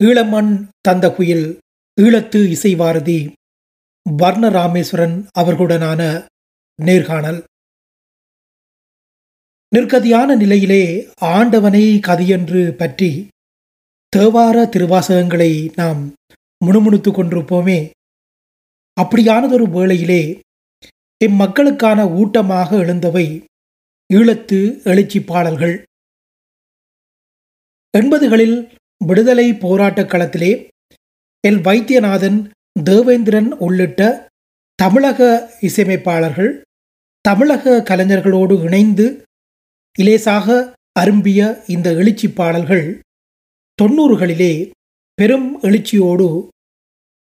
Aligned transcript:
ஈழமண் 0.00 0.52
தந்த 0.80 1.10
குயில் 1.10 1.58
ஈழத்து 2.00 2.40
இசைவாரதி 2.54 3.18
வர்ண 4.16 4.48
ராமேஸ்வரன் 4.50 5.14
அவர்களுடனான 5.38 6.00
நேர்காணல். 6.78 7.38
நிற்கதியான 9.72 10.36
நிலையிலே 10.36 10.82
ஆண்டவனை 11.20 11.84
கதியென்று 12.08 12.62
பற்றி 12.70 13.28
தேவார 14.16 14.56
திருவாசகங்களை 14.74 15.52
நாம் 15.74 16.02
முணுமுணுத்துக் 16.64 17.18
கொண்டிருப்போமே. 17.18 17.78
அப்படியானதொரு 18.96 19.66
வேளையிலே 19.76 20.22
இம்மக்களுக்கான 21.24 22.00
ஊட்டமாக 22.20 22.70
எழுந்தவை 22.84 23.26
ஈழத்து 24.14 24.60
எழுச்சி 24.84 25.20
பாடல்கள் 25.20 25.76
எண்பதுகளில் 27.98 28.56
விடுதலை 29.04 29.52
போராட்டக் 29.54 30.10
களத்திலே 30.10 30.52
எல். 31.44 31.60
வைத்தியநாதன் 31.60 32.38
தேவேந்திரன் 32.84 33.50
உள்ளிட்ட 33.58 34.00
தமிழக 34.78 35.18
இசையமைப்பாளர்கள் 35.60 36.52
தமிழக 37.24 37.82
கலைஞர்களோடு 37.88 38.64
இணைந்து 38.64 39.06
இலேசாக 39.98 40.46
அரும்பிய 41.00 41.40
இந்த 41.66 41.90
எழுச்சி 41.92 42.28
பாடல்கள் 42.32 42.86
தொண்ணூறுகளிலே 43.78 44.52
பெரும் 45.18 45.62
எழுச்சியோடு 45.62 46.26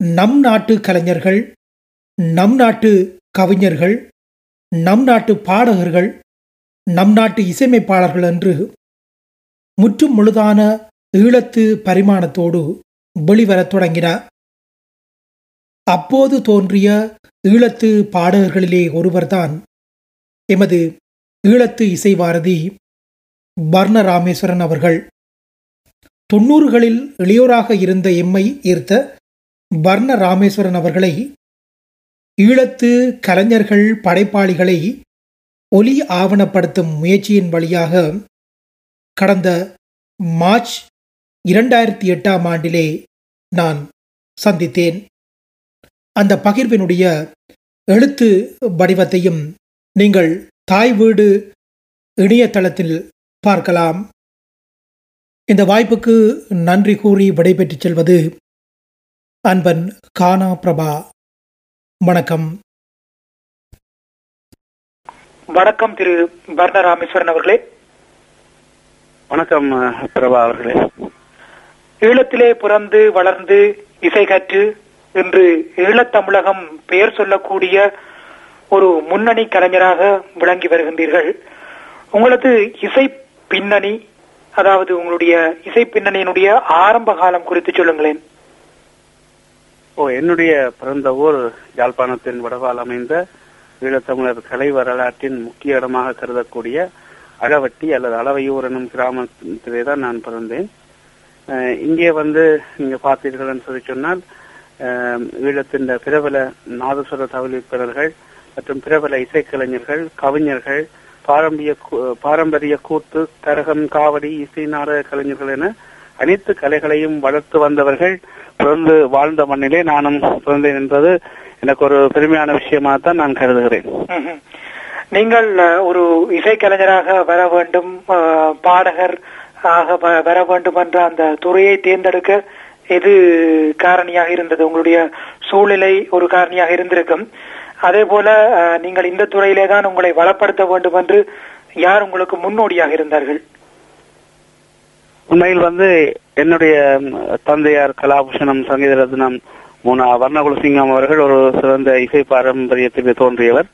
நம் 0.00 0.40
நாட்டு 0.40 0.80
கலைஞர்கள் 0.80 1.40
நம் 2.18 2.54
நாட்டு 2.54 2.90
கவிஞர்கள் 3.30 3.96
நம் 4.72 5.04
நாட்டு 5.04 5.32
பாடகர்கள் 5.40 6.08
நம் 6.86 7.12
நாட்டு 7.12 7.42
இசையமைப்பாளர்கள் 7.46 8.22
என்று 8.22 8.52
முற்றும் 9.78 10.14
முழுதான 10.14 10.60
ஈழத்து 11.16 11.62
பரிமாணத்தோடு 11.86 12.60
வெளிவரத் 13.16 13.66
தொடங்கினார். 13.66 14.22
அப்போது 15.86 16.42
தோன்றிய 16.42 17.16
ஈழத்து 17.48 17.88
பாடகர்களிலே 18.14 18.92
ஒருவர்தான் 18.92 19.62
எமது 20.52 20.78
ஈழத்து 21.48 21.84
இசைவாரதி 21.96 22.56
வர்ண 23.70 24.02
ராமேஸ்வரன் 24.02 24.60
அவர்கள். 24.60 24.98
தொண்ணூறுகளில் 26.30 27.00
இளையோராக 27.22 27.70
இருந்த 27.80 28.10
எம்மை 28.12 28.44
ஈர்த்த 28.62 28.92
வர்ண 29.70 30.14
ராமேஸ்வரன் 30.16 30.74
அவர்களை 30.74 31.34
ஈழத்து 32.42 33.18
கலைஞர்கள் 33.20 33.86
படைப்பாளிகளை 34.00 34.78
ஒலி 35.68 35.94
ஆவணப்படுத்தும் 36.20 36.92
முயற்சியின் 36.98 37.48
வழியாக 37.48 38.14
கடந்த 39.16 39.48
மார்ச் 40.40 40.74
இரண்டாயிரத்தி 41.48 42.06
எட்டாம் 42.14 42.44
ஆண்டிலே 42.50 42.86
நான் 43.56 43.78
சந்தித்தேன். 44.38 44.98
அந்த 46.12 46.40
பகிர்வினுடைய 46.44 47.04
எழுத்து 47.84 48.56
வடிவத்தையும் 48.78 49.40
நீங்கள் 49.98 50.46
தாய் 50.64 50.92
வீடு 50.92 51.26
இணையதளத்தில் 52.22 53.08
பார்க்கலாம். 53.46 54.08
இந்த 55.44 55.64
வாய்ப்புக்கு 55.64 56.14
நன்றி 56.68 56.94
கூறி 56.96 57.30
விடைபெற்றுச் 57.30 57.80
செல்வது 57.80 58.36
அன்பன் 59.40 59.82
கானா 60.12 60.50
பிரபா. 60.52 60.90
வணக்கம். 62.04 62.46
வணக்கம் 65.46 65.94
திரு 65.94 66.14
வர்ண 66.46 66.80
ராமேஸ்வரன் 66.80 67.32
அவர்களே. 67.34 67.58
வணக்கம் 69.28 69.70
பிரபா 70.14 70.40
அவர்களே. 70.42 70.76
ஈழத்திலே 72.06 72.48
பிறந்து 72.62 73.00
வளர்ந்து 73.16 73.58
இசை 74.06 74.22
கற்று 74.30 74.62
இன்று 75.20 75.44
ஈழத்தமிழகம் 75.86 76.62
பெயர் 76.90 77.16
சொல்லக்கூடிய 77.18 77.76
ஒரு 78.74 78.88
முன்னணி 79.10 79.44
கலைஞராக 79.54 80.00
விளங்கி 80.40 80.68
வருகின்றீர்கள். 80.72 81.28
உங்களது 82.16 82.50
இசை 82.86 83.04
பின்னணி 83.52 83.94
அதாவது 84.54 84.92
உங்களுடைய 84.98 85.34
இசை 85.68 85.84
பின்னணியினுடைய 85.94 86.48
ஆரம்ப 86.84 87.14
காலம் 87.20 87.48
குறித்து 87.50 87.72
சொல்லுங்களேன். 87.72 88.20
ஓ 89.98 90.08
என்னுடைய 90.18 90.52
பிறந்த 90.80 91.08
ஊர் 91.24 91.40
யாழ்ப்பாணத்தின் 91.80 92.44
வடவால் 92.44 92.82
அமைந்த 92.84 93.14
ஈழத்தமிழர் 93.86 94.46
கலை 94.50 94.70
வரலாற்றின் 94.78 95.38
முக்கிய 95.46 95.78
இடமாக 95.80 96.18
கருதக்கூடிய 96.20 96.88
அழவட்டி 97.44 97.86
அல்லது 97.96 98.14
அளவையூர் 98.22 98.68
எனும் 98.68 98.92
கிராமத்திலே 98.94 99.82
தான் 99.88 100.04
நான் 100.06 100.24
பிறந்தேன். 100.26 100.68
இங்கே 101.80 102.10
வந்து 102.10 102.42
நீங்க 102.76 102.96
பார்த்தீர்கள் 103.02 103.48
என்று 103.48 103.66
சொல்லி 103.66 103.82
சொன்னால் 103.86 104.20
ஈழத்தின் 105.42 105.90
பிரபல 106.04 106.36
நாதஸ்வர 106.78 107.26
தவிலிப்பவர்கள் 107.26 108.10
மற்றும் 108.56 108.80
பிரபல 108.80 109.18
இசைக்கலைஞர்கள் 109.18 110.02
கவிஞர்கள் 110.14 110.82
பாரம்பரிய 111.24 111.72
பாரம்பரிய 112.22 112.76
கூத்து 112.82 113.20
கரகம் 113.44 113.84
காவடி 113.88 114.30
இசை 114.38 114.66
நாடக 114.66 115.02
கலைஞர்கள் 115.02 115.48
என 115.48 115.68
அனைத்து 116.16 116.52
கலைகளையும் 116.54 117.18
வளர்த்து 117.18 117.58
வந்தவர்கள் 117.58 118.16
பிறந்து 118.56 119.08
வாழ்ந்த 119.08 119.44
மண்ணிலே 119.46 119.82
நானும் 119.82 120.18
பிறந்தேன் 120.44 120.80
என்பது 120.80 121.12
எனக்கு 121.60 121.84
ஒரு 121.84 121.98
பெருமையான 122.14 122.52
விஷயமாக 122.52 122.98
தான் 122.98 123.16
நான் 123.16 123.32
கருதுகிறேன். 123.32 123.86
நீங்கள் 125.10 125.48
ஒரு 125.80 126.02
இசைக்கலைஞராக 126.32 127.24
வர 127.24 127.40
வேண்டும் 127.48 127.92
பாடகர் 128.60 129.16
ஆக 129.70 129.96
வர 130.22 130.42
வேண்டும் 130.42 130.76
என்ற 130.76 131.04
அந்த 131.04 131.36
துறையை 131.40 131.80
தேர்ந்தெடுக்க 131.80 132.32
எது 132.88 133.12
காரணியாக 133.84 134.30
இருந்தது? 134.30 134.66
உங்களுடைய 134.66 134.98
சூழ்நிலை 135.40 136.06
ஒரு 136.10 136.26
காரணியாக 136.26 136.70
இருந்திருக்கும். 136.70 137.24
அதே 137.80 138.04
போல 138.04 138.26
அஹ், 138.58 138.78
நீங்கள் 138.80 139.04
இந்த 139.04 139.24
துறையிலே 139.24 139.66
தான் 139.66 139.84
உங்களை 139.84 140.12
வளப்படுத்த 140.12 140.64
வேண்டும் 140.64 140.94
என்று 140.94 141.18
யார் 141.76 142.02
உங்களுக்கு 142.02 142.36
முன்னோடியாக 142.36 142.92
இருந்தார்கள்? 142.92 143.40
உண்மையில் 145.28 145.58
வந்து 145.60 145.88
என்னுடைய 146.34 146.74
தந்தையார் 147.44 147.94
கலாபூஷணம் 148.02 148.64
சங்கீத 148.64 148.94
ரத்னம் 148.94 149.36
முனா 149.84 150.06
வர்ணகுலசிங்கம் 150.16 150.90
அவர்கள் 150.90 151.18
ஒரு 151.18 151.50
சிறந்த 151.54 151.98
இசை 151.98 152.24
பாரம்பரியத்தில் 152.28 153.14
தோன்றியவர். 153.14 153.68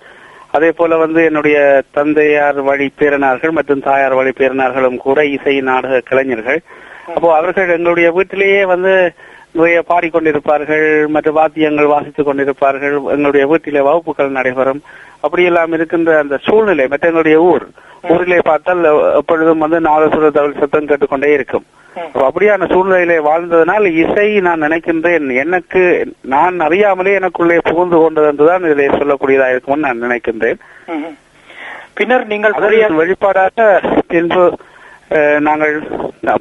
அதே 0.50 0.70
போல 0.70 0.96
வந்து 0.96 1.24
என்னுடைய 1.24 1.82
தந்தையார் 1.92 2.60
வழி 2.62 2.92
பேரனார்கள் 2.98 3.50
மற்றும் 3.50 3.80
தாயார் 3.80 4.14
வழி 4.14 4.30
பேரனார்களும் 4.30 4.96
கூட 4.96 5.24
இசை 5.24 5.60
நாடக 5.60 6.00
கலைஞர்கள். 6.00 6.60
அப்போ 7.14 7.36
அவர்கள் 7.36 7.68
எங்களுடைய 7.68 8.10
வீட்டிலேயே 8.10 8.64
வந்து 8.64 9.12
பாடிக்கொண்டிருப்பார்கள் 9.90 11.08
மற்ற 11.14 11.30
வாத்தியங்கள் 11.38 11.92
வாசித்துக் 11.92 12.28
கொண்டிருப்பார்கள் 12.28 12.96
எங்களுடைய 13.14 13.44
வீட்டிலே 13.46 13.80
வகுப்புகள் 13.80 14.36
நடைபெறும். 14.38 14.82
அப்படியெல்லாம் 15.20 15.72
இருக்கின்ற 15.72 16.18
அந்த 16.18 16.38
சூழ்நிலை 16.46 16.86
மற்ற 16.88 17.08
எங்களுடைய 17.08 17.38
ஊர் 17.40 17.66
ஊரிலே 18.14 18.38
பார்த்தால் 18.44 18.84
எப்பொழுதும் 19.20 19.64
வந்து 19.64 19.78
நாதசுர 19.88 20.30
தமிழ் 20.30 20.60
சத்தம் 20.60 20.88
கேட்டுக்கொண்டே 20.90 21.32
இருக்கும். 21.32 21.66
அப்ப 21.96 22.24
அப்படியான 22.28 22.66
சூழ்நிலையிலே 22.72 23.16
வாழ்ந்ததனால் 23.28 23.86
இசை 24.02 24.26
நான் 24.46 24.64
நினைக்கின்றேன் 24.66 25.26
எனக்கு 25.44 25.82
நான் 26.34 26.60
அறியாமலே 26.66 27.18
எனக்குள்ளே 27.18 27.56
புகுந்து 27.70 27.98
கொண்டது 28.02 28.28
என்றுதான் 28.30 28.66
இதிலே 28.68 28.86
சொல்லக்கூடியதாக 29.00 29.54
இருக்கும்னு 29.54 29.86
நான் 29.86 30.04
நினைக்கின்றேன். 30.06 30.60
பின்னர் 31.98 32.26
நீங்கள் 32.26 32.54
வெளிப்பாடாக 33.00 33.64
பின்பு 34.06 34.44
நாங்கள் 35.40 35.74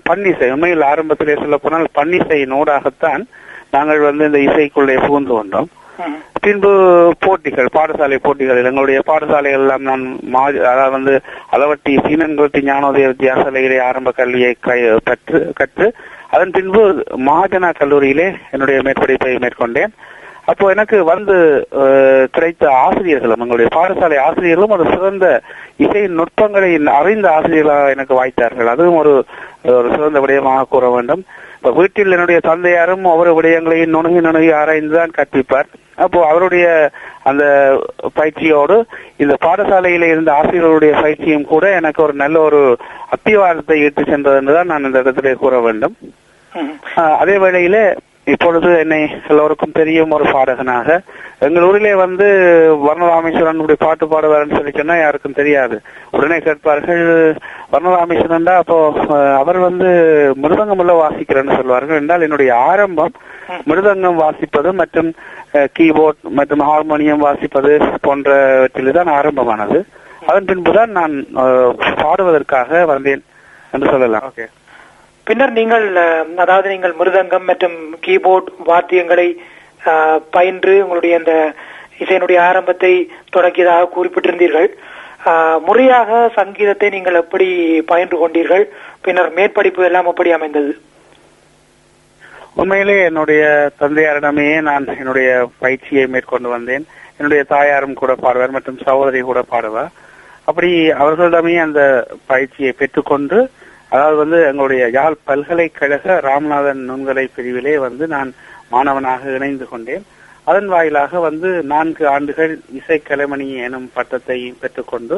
பன்னிசை 0.07 0.47
உண்மையில் 0.51 0.83
ஆரம்பத்திலே 0.83 1.35
சொல்ல 1.35 1.57
போனால் 1.57 1.93
பன்னிசை 1.95 2.39
நூடாகத்தான் 2.51 3.23
நாங்கள் 3.71 4.01
வந்து 4.01 4.25
இந்த 4.25 4.39
இசைக்குள்ளே 4.43 4.95
புகுந்து 5.01 5.33
கொண்டோம். 5.33 5.69
பின்பு 6.41 6.71
போட்டிகள் 7.19 7.69
பாடசாலை 7.73 8.17
போட்டிகள் 8.17 8.59
எங்களுடைய 8.61 8.99
பாடசாலைகள் 9.07 9.59
எல்லாம் 9.59 9.81
நான் 9.81 10.03
மா- 10.33 10.43
அதாவது 10.63 10.91
வந்து 10.91 11.13
அளவட்டி 11.51 11.93
சீனன்குளத்தி 12.05 12.61
ஞானோதய 12.67 13.07
வித்தியாசாலையிலே 13.07 13.79
ஆரம்ப 13.83 14.11
கல்வியை 14.11 14.51
கற்று 15.05 15.39
கற்று 15.53 15.87
அதன் 16.29 16.51
பின்பு 16.51 16.83
மகாஜனா 17.25 17.71
கல்லூரியிலே 17.75 18.27
என்னுடைய 18.51 18.79
மேற்படிப்பை 18.81 19.33
மேற்கொண்டேன் 19.39 19.93
அப்போ 20.51 20.65
எனக்கு 20.73 20.97
வந்து 21.13 21.35
கிடைத்த 22.35 22.63
ஆசிரியர்களும் 22.83 23.41
எங்களுடைய 23.43 23.69
பாடசாலை 23.77 24.17
ஆசிரியர்களும் 24.25 24.75
ஒரு 24.75 24.85
சிறந்த 24.93 25.25
இசை 25.85 26.03
நுட்பங்களை 26.19 26.69
அறிந்த 26.99 27.27
ஆசிரியர்களாக 27.37 27.95
எனக்கு 27.95 28.13
வாய்த்தார்கள். 28.19 28.71
அதுவும் 28.73 28.99
ஒரு 29.01 29.13
ஒரு 29.79 29.89
சிறந்த 29.95 30.19
விடயமாக 30.23 30.69
கூற 30.73 30.85
வேண்டும். 30.95 31.23
இப்ப 31.57 31.71
வீட்டில் 31.79 32.15
என்னுடைய 32.15 32.39
தந்தையாரும் 32.47 33.05
ஒவ்வொரு 33.13 33.31
விடயங்களையும் 33.37 33.93
நுணுகி 33.95 34.19
நுணுகி 34.27 34.49
ஆராய்ந்துதான் 34.61 35.15
கற்பிப்பார். 35.17 35.69
அப்போ 36.05 36.19
அவருடைய 36.31 36.65
அந்த 37.29 37.43
பயிற்சியோடு 38.19 38.75
இந்த 39.23 39.33
பாடசாலையில 39.45 40.09
இருந்த 40.13 40.31
ஆசிரியர்களுடைய 40.39 40.93
பயிற்சியும் 41.03 41.49
கூட 41.53 41.65
எனக்கு 41.79 41.99
ஒரு 42.05 42.13
நல்ல 42.23 42.37
ஒரு 42.47 42.61
அத்திவாரத்தை 43.15 43.77
இட்டு 43.87 44.03
சென்றது 44.11 44.39
என்றுதான் 44.41 44.71
நான் 44.71 44.87
இந்த 44.89 45.01
இடத்திலே 45.03 45.33
கூற 45.43 45.55
வேண்டும். 45.67 45.95
அதே 47.21 47.35
வேளையிலே 47.43 47.81
இப்பொழுது 48.33 48.69
என்னை 48.83 48.99
எல்லோருக்கும் 49.31 49.75
தெரியும் 49.77 50.13
ஒரு 50.15 50.25
பாடகனாக. 50.35 50.87
எங்கள் 51.45 51.65
ஊரிலே 51.67 51.93
வந்து 52.03 52.25
வர்ணராமேஸ்வரனுடைய 52.85 53.77
பாட்டு 53.83 54.05
பாடுவார்னு 54.13 54.57
சொல்லி 54.57 54.71
சொன்னா 54.77 54.95
யாருக்கும் 54.99 55.37
தெரியாது. 55.39 55.77
உடனே 56.15 56.37
கேட்பார்கள் 56.47 57.03
வர்ணராமேஸ்வரன் 57.73 58.49
தான் 58.49 58.61
அப்போ 58.63 58.77
அவர் 59.41 59.59
வந்து 59.67 59.89
மிருதங்கம் 60.43 60.81
உள்ள 60.83 60.95
வாசிக்கிறேன்னு 61.03 61.57
சொல்வார்கள். 61.59 61.99
என்றால் 62.01 62.25
என்னுடைய 62.27 62.51
ஆரம்பம் 62.71 63.15
மிருதங்கம் 63.69 64.21
வாசிப்பது 64.23 64.71
மற்றும் 64.81 65.09
கீபோர்ட் 65.77 66.21
மற்றும் 66.39 66.65
ஹார்மோனியம் 66.69 67.25
வாசிப்பது 67.27 67.71
போன்றவற்றில் 68.07 68.97
தான் 68.99 69.15
ஆரம்பமானது. 69.19 69.79
அதன் 70.29 70.49
பின்புதான் 70.51 70.91
நான் 70.99 71.13
பாடுவதற்காக 72.03 72.85
வந்தேன் 72.93 73.23
என்று 73.75 73.87
சொல்லலாம். 73.93 74.25
ஓகே. 74.31 74.47
பின்னர் 75.27 75.57
நீங்கள் 75.59 75.85
அதாவது 76.43 76.67
நீங்கள் 76.73 76.97
மிருதங்கம் 76.99 77.47
மற்றும் 77.49 77.77
கீபோர்ட் 78.05 78.49
வாத்தியங்களை 78.69 79.27
பயின்று 80.35 80.75
உங்களுடைய 80.83 81.15
அந்த 81.19 81.33
இசையினுடைய 82.03 82.39
ஆரம்பத்தை 82.49 82.91
தொடங்கியதாக 83.35 83.89
குறிப்பிட்டிருந்தீர்கள். 83.95 84.69
முறையாக 85.67 86.19
சங்கீதத்தை 86.37 86.87
நீங்கள் 86.95 87.19
எப்படி 87.21 87.47
பயின்று 87.91 88.17
கொண்டீர்கள்? 88.21 88.65
பின்னர் 89.05 89.31
மேற்படிப்பு 89.37 89.87
எல்லாம் 89.89 90.09
எப்படி 90.11 90.31
அமைந்தது? 90.37 90.71
உண்மையிலே 92.61 92.97
என்னுடைய 93.09 93.43
தந்தையாரிடமே 93.81 94.49
நான் 94.69 94.85
என்னுடைய 95.01 95.29
பயிற்சியை 95.63 96.05
மேற்கொண்டு 96.13 96.49
வந்தேன். 96.55 96.85
என்னுடைய 97.17 97.41
தாயாரும் 97.53 97.99
கூட 98.01 98.13
பாடுவார் 98.23 98.55
மற்றும் 98.57 98.81
சகோதரி 98.87 99.19
கூட 99.29 99.41
பாடுவார். 99.53 99.93
அப்படி 100.49 100.71
அவர்களிடமே 101.01 101.55
அந்த 101.67 101.81
பயிற்சியை 102.31 102.73
பெற்றுக்கொண்டு 102.81 103.39
அதாவது 103.89 104.17
வந்து 104.23 104.37
எங்களுடைய 104.49 104.83
யாழ் 104.97 105.15
பல்கலைக்கழக 105.29 106.15
ராமநாதன் 106.27 106.81
நுண்கலை 106.89 107.25
பிரிவிலே 107.35 107.75
வந்து 107.87 108.07
நான் 108.15 108.29
மாணவனாக 108.73 109.33
இணைந்து 109.37 109.65
கொண்டேன். 109.67 110.05
அதன் 110.49 110.67
வாயிலாக 110.73 111.19
வந்து 111.19 111.49
நான்கு 111.73 112.03
ஆண்டுகள் 112.15 112.53
இசைக்கலைமணி 112.79 113.47
எனும் 113.67 113.89
பட்டத்தை 113.93 114.39
பெற்றுக்கொண்டு 114.61 115.17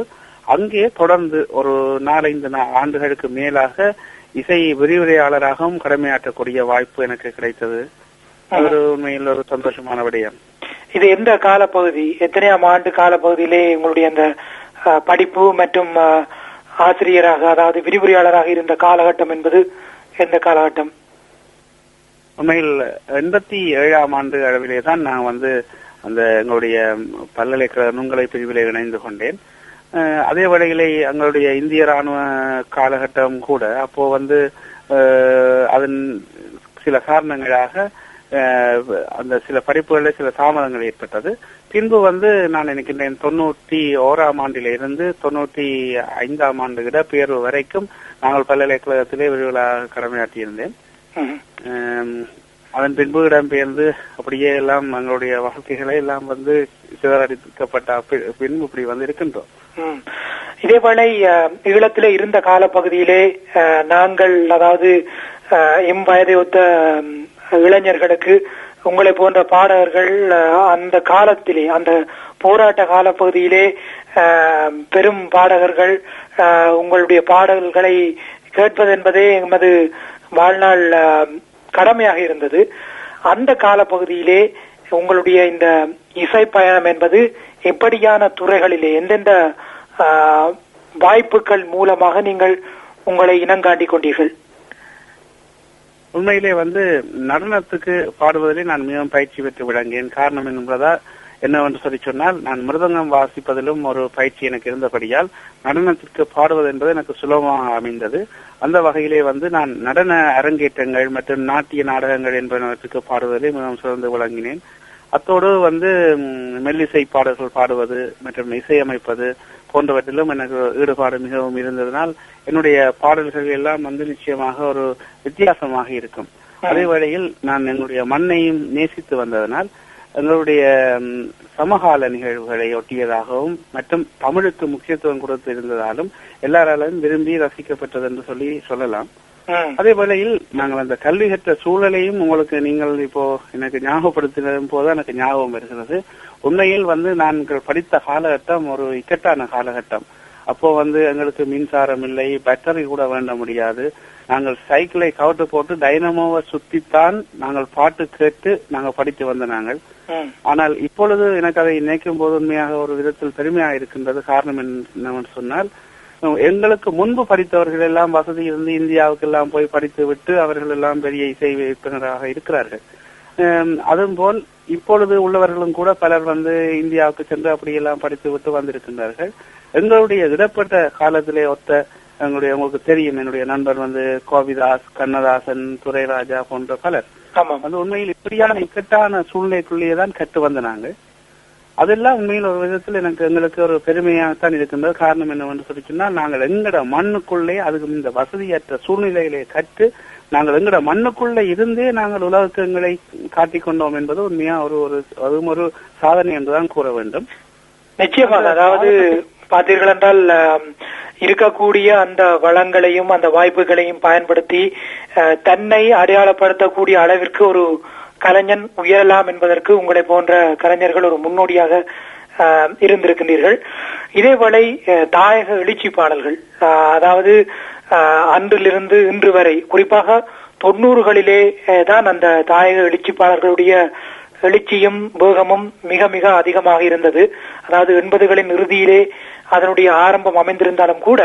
அங்கே 0.54 0.86
தொடர்ந்து 1.00 1.40
ஒரு 1.60 1.74
நாலைந்து 2.10 2.50
ஆண்டுகளுக்கு 2.82 3.28
மேலாக 3.40 3.94
இசை 4.42 4.60
விரிவுரையாளராகவும் 4.82 5.82
கடமையாற்றக்கூடிய 5.84 6.60
வாய்ப்பு 6.72 7.04
எனக்கு 7.08 7.30
கிடைத்தது. 7.38 7.80
அது 8.52 8.66
ஒரு 8.70 8.80
உண்மையில் 8.92 9.32
ஒரு 9.34 9.44
சந்தோஷமான 9.54 10.00
விடயம். 10.08 10.38
இது 10.98 11.06
எந்த 11.16 11.32
காலப்பகுதி? 11.48 12.06
எத்தனையாம் 12.26 12.66
ஆண்டு 12.72 12.90
காலப்பகுதியிலே 12.90 13.64
உங்களுடைய 13.76 14.06
அந்த 14.12 14.26
படிப்பு 15.10 15.44
மற்றும் 15.62 15.94
ஆசிரியராக 16.88 17.44
அதாவது 17.54 17.80
விரிவுரையாளராக 17.86 18.50
இருந்த 18.54 18.74
காலகட்டம் 18.86 19.32
என்பது 19.36 19.60
எந்த 20.24 20.36
காலகட்டம்? 20.46 20.92
உண்மையில் 22.38 22.74
எண்பத்தி 23.20 23.60
ஏழாம் 23.82 24.14
ஆண்டு 24.20 24.38
அளவிலே 24.50 24.80
தான் 24.88 25.02
நான் 25.08 25.28
வந்து 25.30 25.52
அந்த 26.08 26.22
எங்களுடைய 26.42 26.76
பல்கலைக்கழக 27.38 27.96
நுண்கலை 27.98 28.26
பிரிவிலே 28.34 28.64
இணைந்து 28.72 29.00
கொண்டேன். 29.06 29.40
அதே 30.30 30.44
வேளையிலே 30.52 30.88
எங்களுடைய 31.12 31.48
இந்திய 31.62 31.84
ராணுவ 31.92 32.18
காலகட்டம் 32.76 33.38
கூட 33.50 33.64
அப்போ 33.86 34.04
வந்து 34.18 34.38
அதன் 35.76 35.98
சில 36.84 37.00
காரணங்களாக 37.10 37.74
அந்த 39.20 39.40
சில 39.46 39.58
படிப்புகளில் 39.68 40.18
சில 40.18 40.30
தாமதங்கள் 40.40 40.88
ஏற்பட்டது. 40.90 41.32
பின்பு 41.72 41.98
வந்து 42.08 42.30
நான் 42.54 42.70
நினைக்கின்றேன் 42.72 43.16
தொண்ணூற்றி 43.24 43.80
ஓராம் 44.08 44.40
ஆண்டில 44.44 44.74
இருந்து 44.78 45.06
தொண்ணூற்றி 45.24 45.68
ஐந்தாம் 46.26 46.60
ஆண்டு 46.66 46.86
இடப்பெயர்வு 46.90 47.40
வரைக்கும் 47.48 47.88
நாங்கள் 48.22 48.48
பல்கலைக்கழகத்திலே 48.50 49.30
விரிவுலா 49.34 49.66
கடமையாற்றியிருந்தேன். 49.96 50.76
அதன் 52.74 52.98
பின்பு 52.98 53.20
இடம்பெயர்ந்து 53.28 53.86
அப்படியே 54.18 54.50
எல்லாம் 54.62 54.88
எங்களுடைய 54.98 55.36
வாழ்க்கைகளை 55.46 55.96
எல்லாம் 56.02 56.26
வந்து 56.34 56.56
சிதறடிக்கப்பட்ட 57.00 57.98
பின்பு 58.40 58.66
இப்படி 58.68 58.84
வந்து 58.92 59.08
இருக்கின்றோம். 59.08 59.50
இதேவேளை 60.64 61.08
ஈழத்திலே 61.72 62.10
இருந்த 62.18 62.38
காலப்பகுதியிலே 62.50 63.22
நாங்கள் 63.94 64.36
அதாவது 64.58 64.92
எம் 65.92 66.06
வயதை 66.10 66.36
ஒத்த 66.42 66.60
இளைஞர்களுக்கு 67.52 68.48
உங்களை 68.84 69.12
போன்ற 69.12 69.44
பாடகர்கள் 69.44 70.12
அந்த 70.74 71.00
காலத்திலே 71.00 71.68
அந்த 71.68 72.04
போராட்ட 72.38 72.84
காலப்பகுதியிலே 72.84 73.12
பகுதியிலே 73.18 74.86
பெரும் 74.90 75.28
பாடகர்கள் 75.28 75.94
உங்களுடைய 76.72 77.22
பாடல்களை 77.22 78.18
கேட்பது 78.52 78.92
என்பதே 78.92 79.36
எமது 79.36 79.92
வாழ்நாள் 80.30 80.84
கடமையாக 81.72 82.20
இருந்தது. 82.20 82.74
அந்த 83.22 83.54
காலப்பகுதியிலே 83.54 84.54
உங்களுடைய 84.90 85.46
இந்த 85.46 85.88
இசை 86.14 86.46
பயணம் 86.46 86.86
என்பது 86.86 87.38
எப்படியான 87.64 88.30
துறைகளிலே 88.42 88.94
எந்தெந்த 88.94 89.52
வாய்ப்புகள் 90.96 91.66
மூலமாக 91.66 92.22
நீங்கள் 92.22 92.64
உங்களை 93.04 93.46
இனங்காட்டிக் 93.46 93.96
கொண்டீர்கள்? 93.96 94.32
உண்மையிலே 96.12 96.54
வந்து 96.54 97.06
நடனத்துக்கு 97.28 97.96
பாடுவதிலே 98.20 98.64
நான் 98.64 98.86
மிகவும் 98.86 99.14
பயிற்சி 99.16 99.42
பெற்று 99.42 99.66
விளங்கினேன். 99.66 100.10
காரணம் 100.10 100.48
என்பதா 100.52 100.92
என்னவென்று 101.40 101.80
சொல்லி 101.84 102.00
சொன்னால் 102.04 102.38
நான் 102.42 102.70
மிருதங்கம் 102.70 103.12
வாசிப்பதிலும் 103.16 103.82
ஒரு 103.82 104.10
பயிற்சி 104.16 104.46
எனக்கு 104.46 104.70
இருந்தபடியால் 104.70 105.30
நடனத்திற்கு 105.64 106.24
பாடுவது 106.34 106.68
என்பது 106.68 106.92
எனக்கு 106.92 107.14
சுலபமாக 107.14 107.76
அமைந்தது. 107.76 108.28
அந்த 108.60 108.82
வகையிலே 108.82 109.22
வந்து 109.22 109.50
நான் 109.50 109.78
நடன 109.78 110.18
அரங்கேற்றங்கள் 110.40 111.10
மற்றும் 111.10 111.42
நாட்டிய 111.42 111.84
நாடகங்கள் 111.84 112.42
என்பனவற்றுக்கு 112.42 113.02
பாடுவதிலே 113.10 113.52
மிகவும் 113.52 113.82
சிறந்து 113.82 114.12
விளங்கினேன். 114.12 114.62
அத்தோடு 115.10 115.60
வந்து 115.60 115.90
மெல்லிசை 116.66 117.06
பாடல்கள் 117.12 117.58
பாடுவது 117.60 118.16
மற்றும் 118.22 118.52
இசையமைப்பது 118.52 119.36
போன்றவற்றிலும் 119.72 120.32
எனக்கு 120.36 120.60
ஈடுபாடு 120.82 121.18
மிகவும் 121.26 121.60
இருந்ததனால் 121.62 122.12
என்னுடைய 122.50 122.78
பாடல்கள் 123.04 123.50
எல்லாம் 123.58 123.86
வந்து 123.90 124.06
நிச்சயமாக 124.12 124.58
ஒரு 124.72 124.86
வித்தியாசமாக 125.26 125.90
இருக்கும். 126.00 126.30
அதே 126.70 126.84
வேளையில் 126.92 127.28
நான் 127.50 127.70
எங்களுடைய 127.74 128.02
மண்ணையும் 128.14 128.62
நேசித்து 128.78 129.16
வந்ததனால் 129.22 129.70
எங்களுடைய 130.20 130.62
சமகால 131.58 132.08
நிகழ்வுகளை 132.14 132.68
ஒட்டியதாகவும் 132.78 133.56
மற்றும் 133.76 134.04
தமிழுக்கு 134.24 134.66
முக்கியத்துவம் 134.74 135.22
கொடுத்து 135.24 135.50
இருந்ததாலும் 135.54 136.10
எல்லாராலும் 136.48 137.00
விரும்பி 137.04 137.34
ரசிக்கப்பட்டது 137.44 138.08
என்று 138.10 138.24
சொல்லி 138.30 138.48
சொல்லலாம். 138.70 139.10
அதே 139.80 139.92
வேளையில் 140.00 140.34
நாங்கள் 140.60 140.82
அந்த 140.84 140.96
கல்வி 141.06 141.28
கற்ற 141.30 141.54
சூழலையும் 141.64 142.22
உங்களுக்கு 142.24 142.58
நீங்கள் 142.68 142.94
இப்போ 143.08 143.24
எனக்கு 143.58 143.80
ஞாபகப்படுத்தினதும் 143.88 144.72
போது 144.74 144.90
எனக்கு 144.96 145.14
ஞாபகம் 145.22 145.56
வருகிறது. 145.58 145.98
உண்மையில் 146.48 146.86
வந்து 146.94 147.10
நாங்கள் 147.24 147.66
படித்த 147.70 148.02
காலகட்டம் 148.08 148.68
ஒரு 148.74 148.86
இக்கட்டான 149.00 149.48
காலகட்டம். 149.56 150.06
அப்போ 150.52 150.68
வந்து 150.82 151.00
எங்களுக்கு 151.12 151.44
மின்சாரம் 151.54 152.06
இல்லை 152.10 152.28
பேட்டரி 152.46 152.84
கூட 152.84 153.04
வேண்ட 153.08 153.34
முடியாது. 153.42 153.84
நாங்கள் 154.32 154.58
சைக்கிளை 154.70 155.10
கவுட்டு 155.20 155.46
போட்டு 155.52 155.74
டைனமோவை 155.84 156.40
சுத்தித்தான் 156.52 157.18
நாங்கள் 157.44 157.68
பாட்டு 157.78 158.04
கேட்டு 158.18 158.52
நாங்கள் 158.76 158.98
படித்து 159.00 159.24
வந்த 159.30 159.46
நாங்கள். 159.56 159.80
ஆனால் 160.52 160.74
இப்பொழுது 160.88 161.26
எனக்கு 161.40 161.62
அதை 161.64 161.74
நினைக்கும் 161.80 162.20
போது 162.22 162.36
உண்மையாக 162.42 162.76
ஒரு 162.84 162.94
விதத்தில் 163.00 163.38
பெருமையாக 163.40 163.78
இருக்கின்றது 163.80 164.22
காரணம் 164.32 164.62
என்னவென்று 164.64 165.38
சொன்னால் 165.38 165.70
எங்களுக்கு 166.50 166.90
முன்பு 166.92 167.24
படித்தவர்கள் 167.26 167.84
எல்லாம் 167.88 168.12
வசதி 168.12 168.44
இருந்து 168.46 168.72
இந்தியாவுக்கு 168.74 169.28
எல்லாம் 169.28 169.50
போய் 169.50 169.74
படித்து 169.76 170.06
விட்டு 170.06 170.34
அவர்கள் 170.40 170.70
எல்லாம் 170.70 171.00
பெரிய 171.00 171.26
இசை 171.26 171.52
வைப்பினராக 171.56 172.24
இருக்கிறார்கள். 172.30 172.82
ஹம், 173.38 173.78
அதுவும் 173.84 174.16
போல் 174.16 174.40
இப்பொழுது 174.68 175.16
உள்ளவர்களும் 175.26 175.72
கூட 175.72 175.94
பலர் 175.94 176.24
வந்து 176.24 176.54
இந்தியாவுக்கு 176.82 177.24
சென்று 177.26 177.50
அப்படியெல்லாம் 177.54 178.04
படித்து 178.04 178.30
விட்டு 178.32 178.52
வந்திருக்கின்றார்கள். 178.52 179.32
எங்களுடைய 179.74 180.22
இடப்பட்ட 180.28 180.76
காலத்திலே 181.00 181.46
ஒத்த 181.46 181.72
எங்களுடைய 182.20 182.56
உங்களுக்கு 182.56 182.80
தெரியும் 182.84 183.20
என்னுடைய 183.22 183.44
நண்பர் 183.46 183.78
வந்து 183.78 184.02
கோவிதாஸ் 184.32 184.88
கண்ணதாசன் 184.94 185.66
துரைராஜா 185.84 186.40
போன்ற 186.50 186.76
பலர். 186.84 187.08
அது 187.64 187.78
உண்மையில் 187.82 188.14
இப்படியான 188.16 188.60
இக்கட்டான 188.60 189.22
சூழ்நிலைக்குள்ளேயே 189.32 189.96
தான் 189.96 190.18
கட்டு 190.20 190.40
வந்த 190.42 190.60
நாங்கள் 190.62 190.96
அதெல்லாம் 191.80 192.18
உண்மையில் 192.20 192.48
ஒரு 192.48 192.60
விதத்தில் 192.62 193.00
எனக்கு 193.00 193.26
எங்களுக்கு 193.26 193.60
ஒரு 193.66 193.76
பெருமையாகத்தான் 193.86 194.56
இருக்கின்றது. 194.58 194.94
காரணம் 195.00 195.32
என்னவென்று 195.34 195.68
சொல்லி 195.68 195.84
சொன்னால் 195.84 196.18
நாங்கள் 196.18 196.46
எங்கட 196.48 196.78
மண்ணுக்குள்ளே 196.92 197.56
அதுக்கு 197.66 197.92
இந்த 197.94 198.12
வசதியற்ற 198.16 198.80
சூழ்நிலைகளை 198.86 199.42
கற்று 199.50 199.88
நாங்கள் 200.32 200.58
எங்கட 200.58 200.78
மண்ணுக்குள்ளே 200.86 201.44
இருந்தே 201.52 201.86
நாங்கள் 201.98 202.26
உலகக்கு 202.26 202.66
எங்களை 202.66 202.92
காட்டிக் 203.32 203.66
கொண்டோம் 203.66 203.98
என்பது 204.00 204.22
உண்மையா 204.26 204.56
ஒரு 204.66 204.78
ஒரு 204.86 204.98
அதுவும் 205.24 205.52
ஒரு 205.54 205.66
சாதனை 206.02 206.34
என்றுதான் 206.36 206.74
கூற 206.74 206.88
வேண்டும். 206.92 207.28
நிச்சயமாக. 208.00 208.50
அதாவது 208.50 208.90
பார்த்தீர்கள் 209.52 209.94
என்றால் 209.94 210.22
இருக்கக்கூடிய 211.22 211.88
அந்த 212.02 212.24
வளங்களையும் 212.44 213.10
அந்த 213.16 213.28
வாய்ப்புகளையும் 213.30 214.04
பயன்படுத்தி 214.04 214.62
அஹ், 215.16 215.38
தன்னை 215.44 215.82
அடையாளப்படுத்தக்கூடிய 216.02 216.96
அளவிற்கு 217.00 217.42
ஒரு 217.48 217.64
கலைஞன் 218.22 218.64
உயரலாம் 218.78 219.28
என்பதற்கு 219.28 219.72
உங்களை 219.78 220.04
போன்ற 220.04 220.34
கலைஞர்கள் 220.58 221.10
ஒரு 221.10 221.18
முன்னோடியாக 221.18 221.74
அஹ், 222.40 222.72
இருந்திருக்கின்றீர்கள். 222.80 223.56
இதேவேளை 224.14 224.62
அஹ், 224.88 225.08
தாயக 225.12 225.50
எழுச்சி 225.60 225.90
பாடல்கள் 225.90 226.38
அதாவது 226.92 227.34
அன்றிலிருந்து 228.36 228.98
இன்று 229.08 229.32
வரை 229.32 229.56
குறிப்பாக 229.68 230.18
தொண்ணூறுகளிலே 230.62 231.42
தான் 231.86 232.06
அந்த 232.06 232.28
தாயக 232.48 232.78
எழுச்சிப்பாளர்களுடைய 232.88 233.74
எழுச்சியும் 234.42 235.00
வேகமும் 235.18 235.66
மிக 235.84 236.08
மிக 236.08 236.26
அதிகமாக 236.36 236.82
இருந்தது. 236.84 237.24
அதாவது 237.66 237.92
எண்பதுகளின் 238.02 238.52
இறுதியிலே 238.56 239.02
அதனுடைய 239.50 239.90
ஆரம்பம் 240.00 240.38
அமைந்திருந்தாலும் 240.38 241.02
கூட 241.02 241.22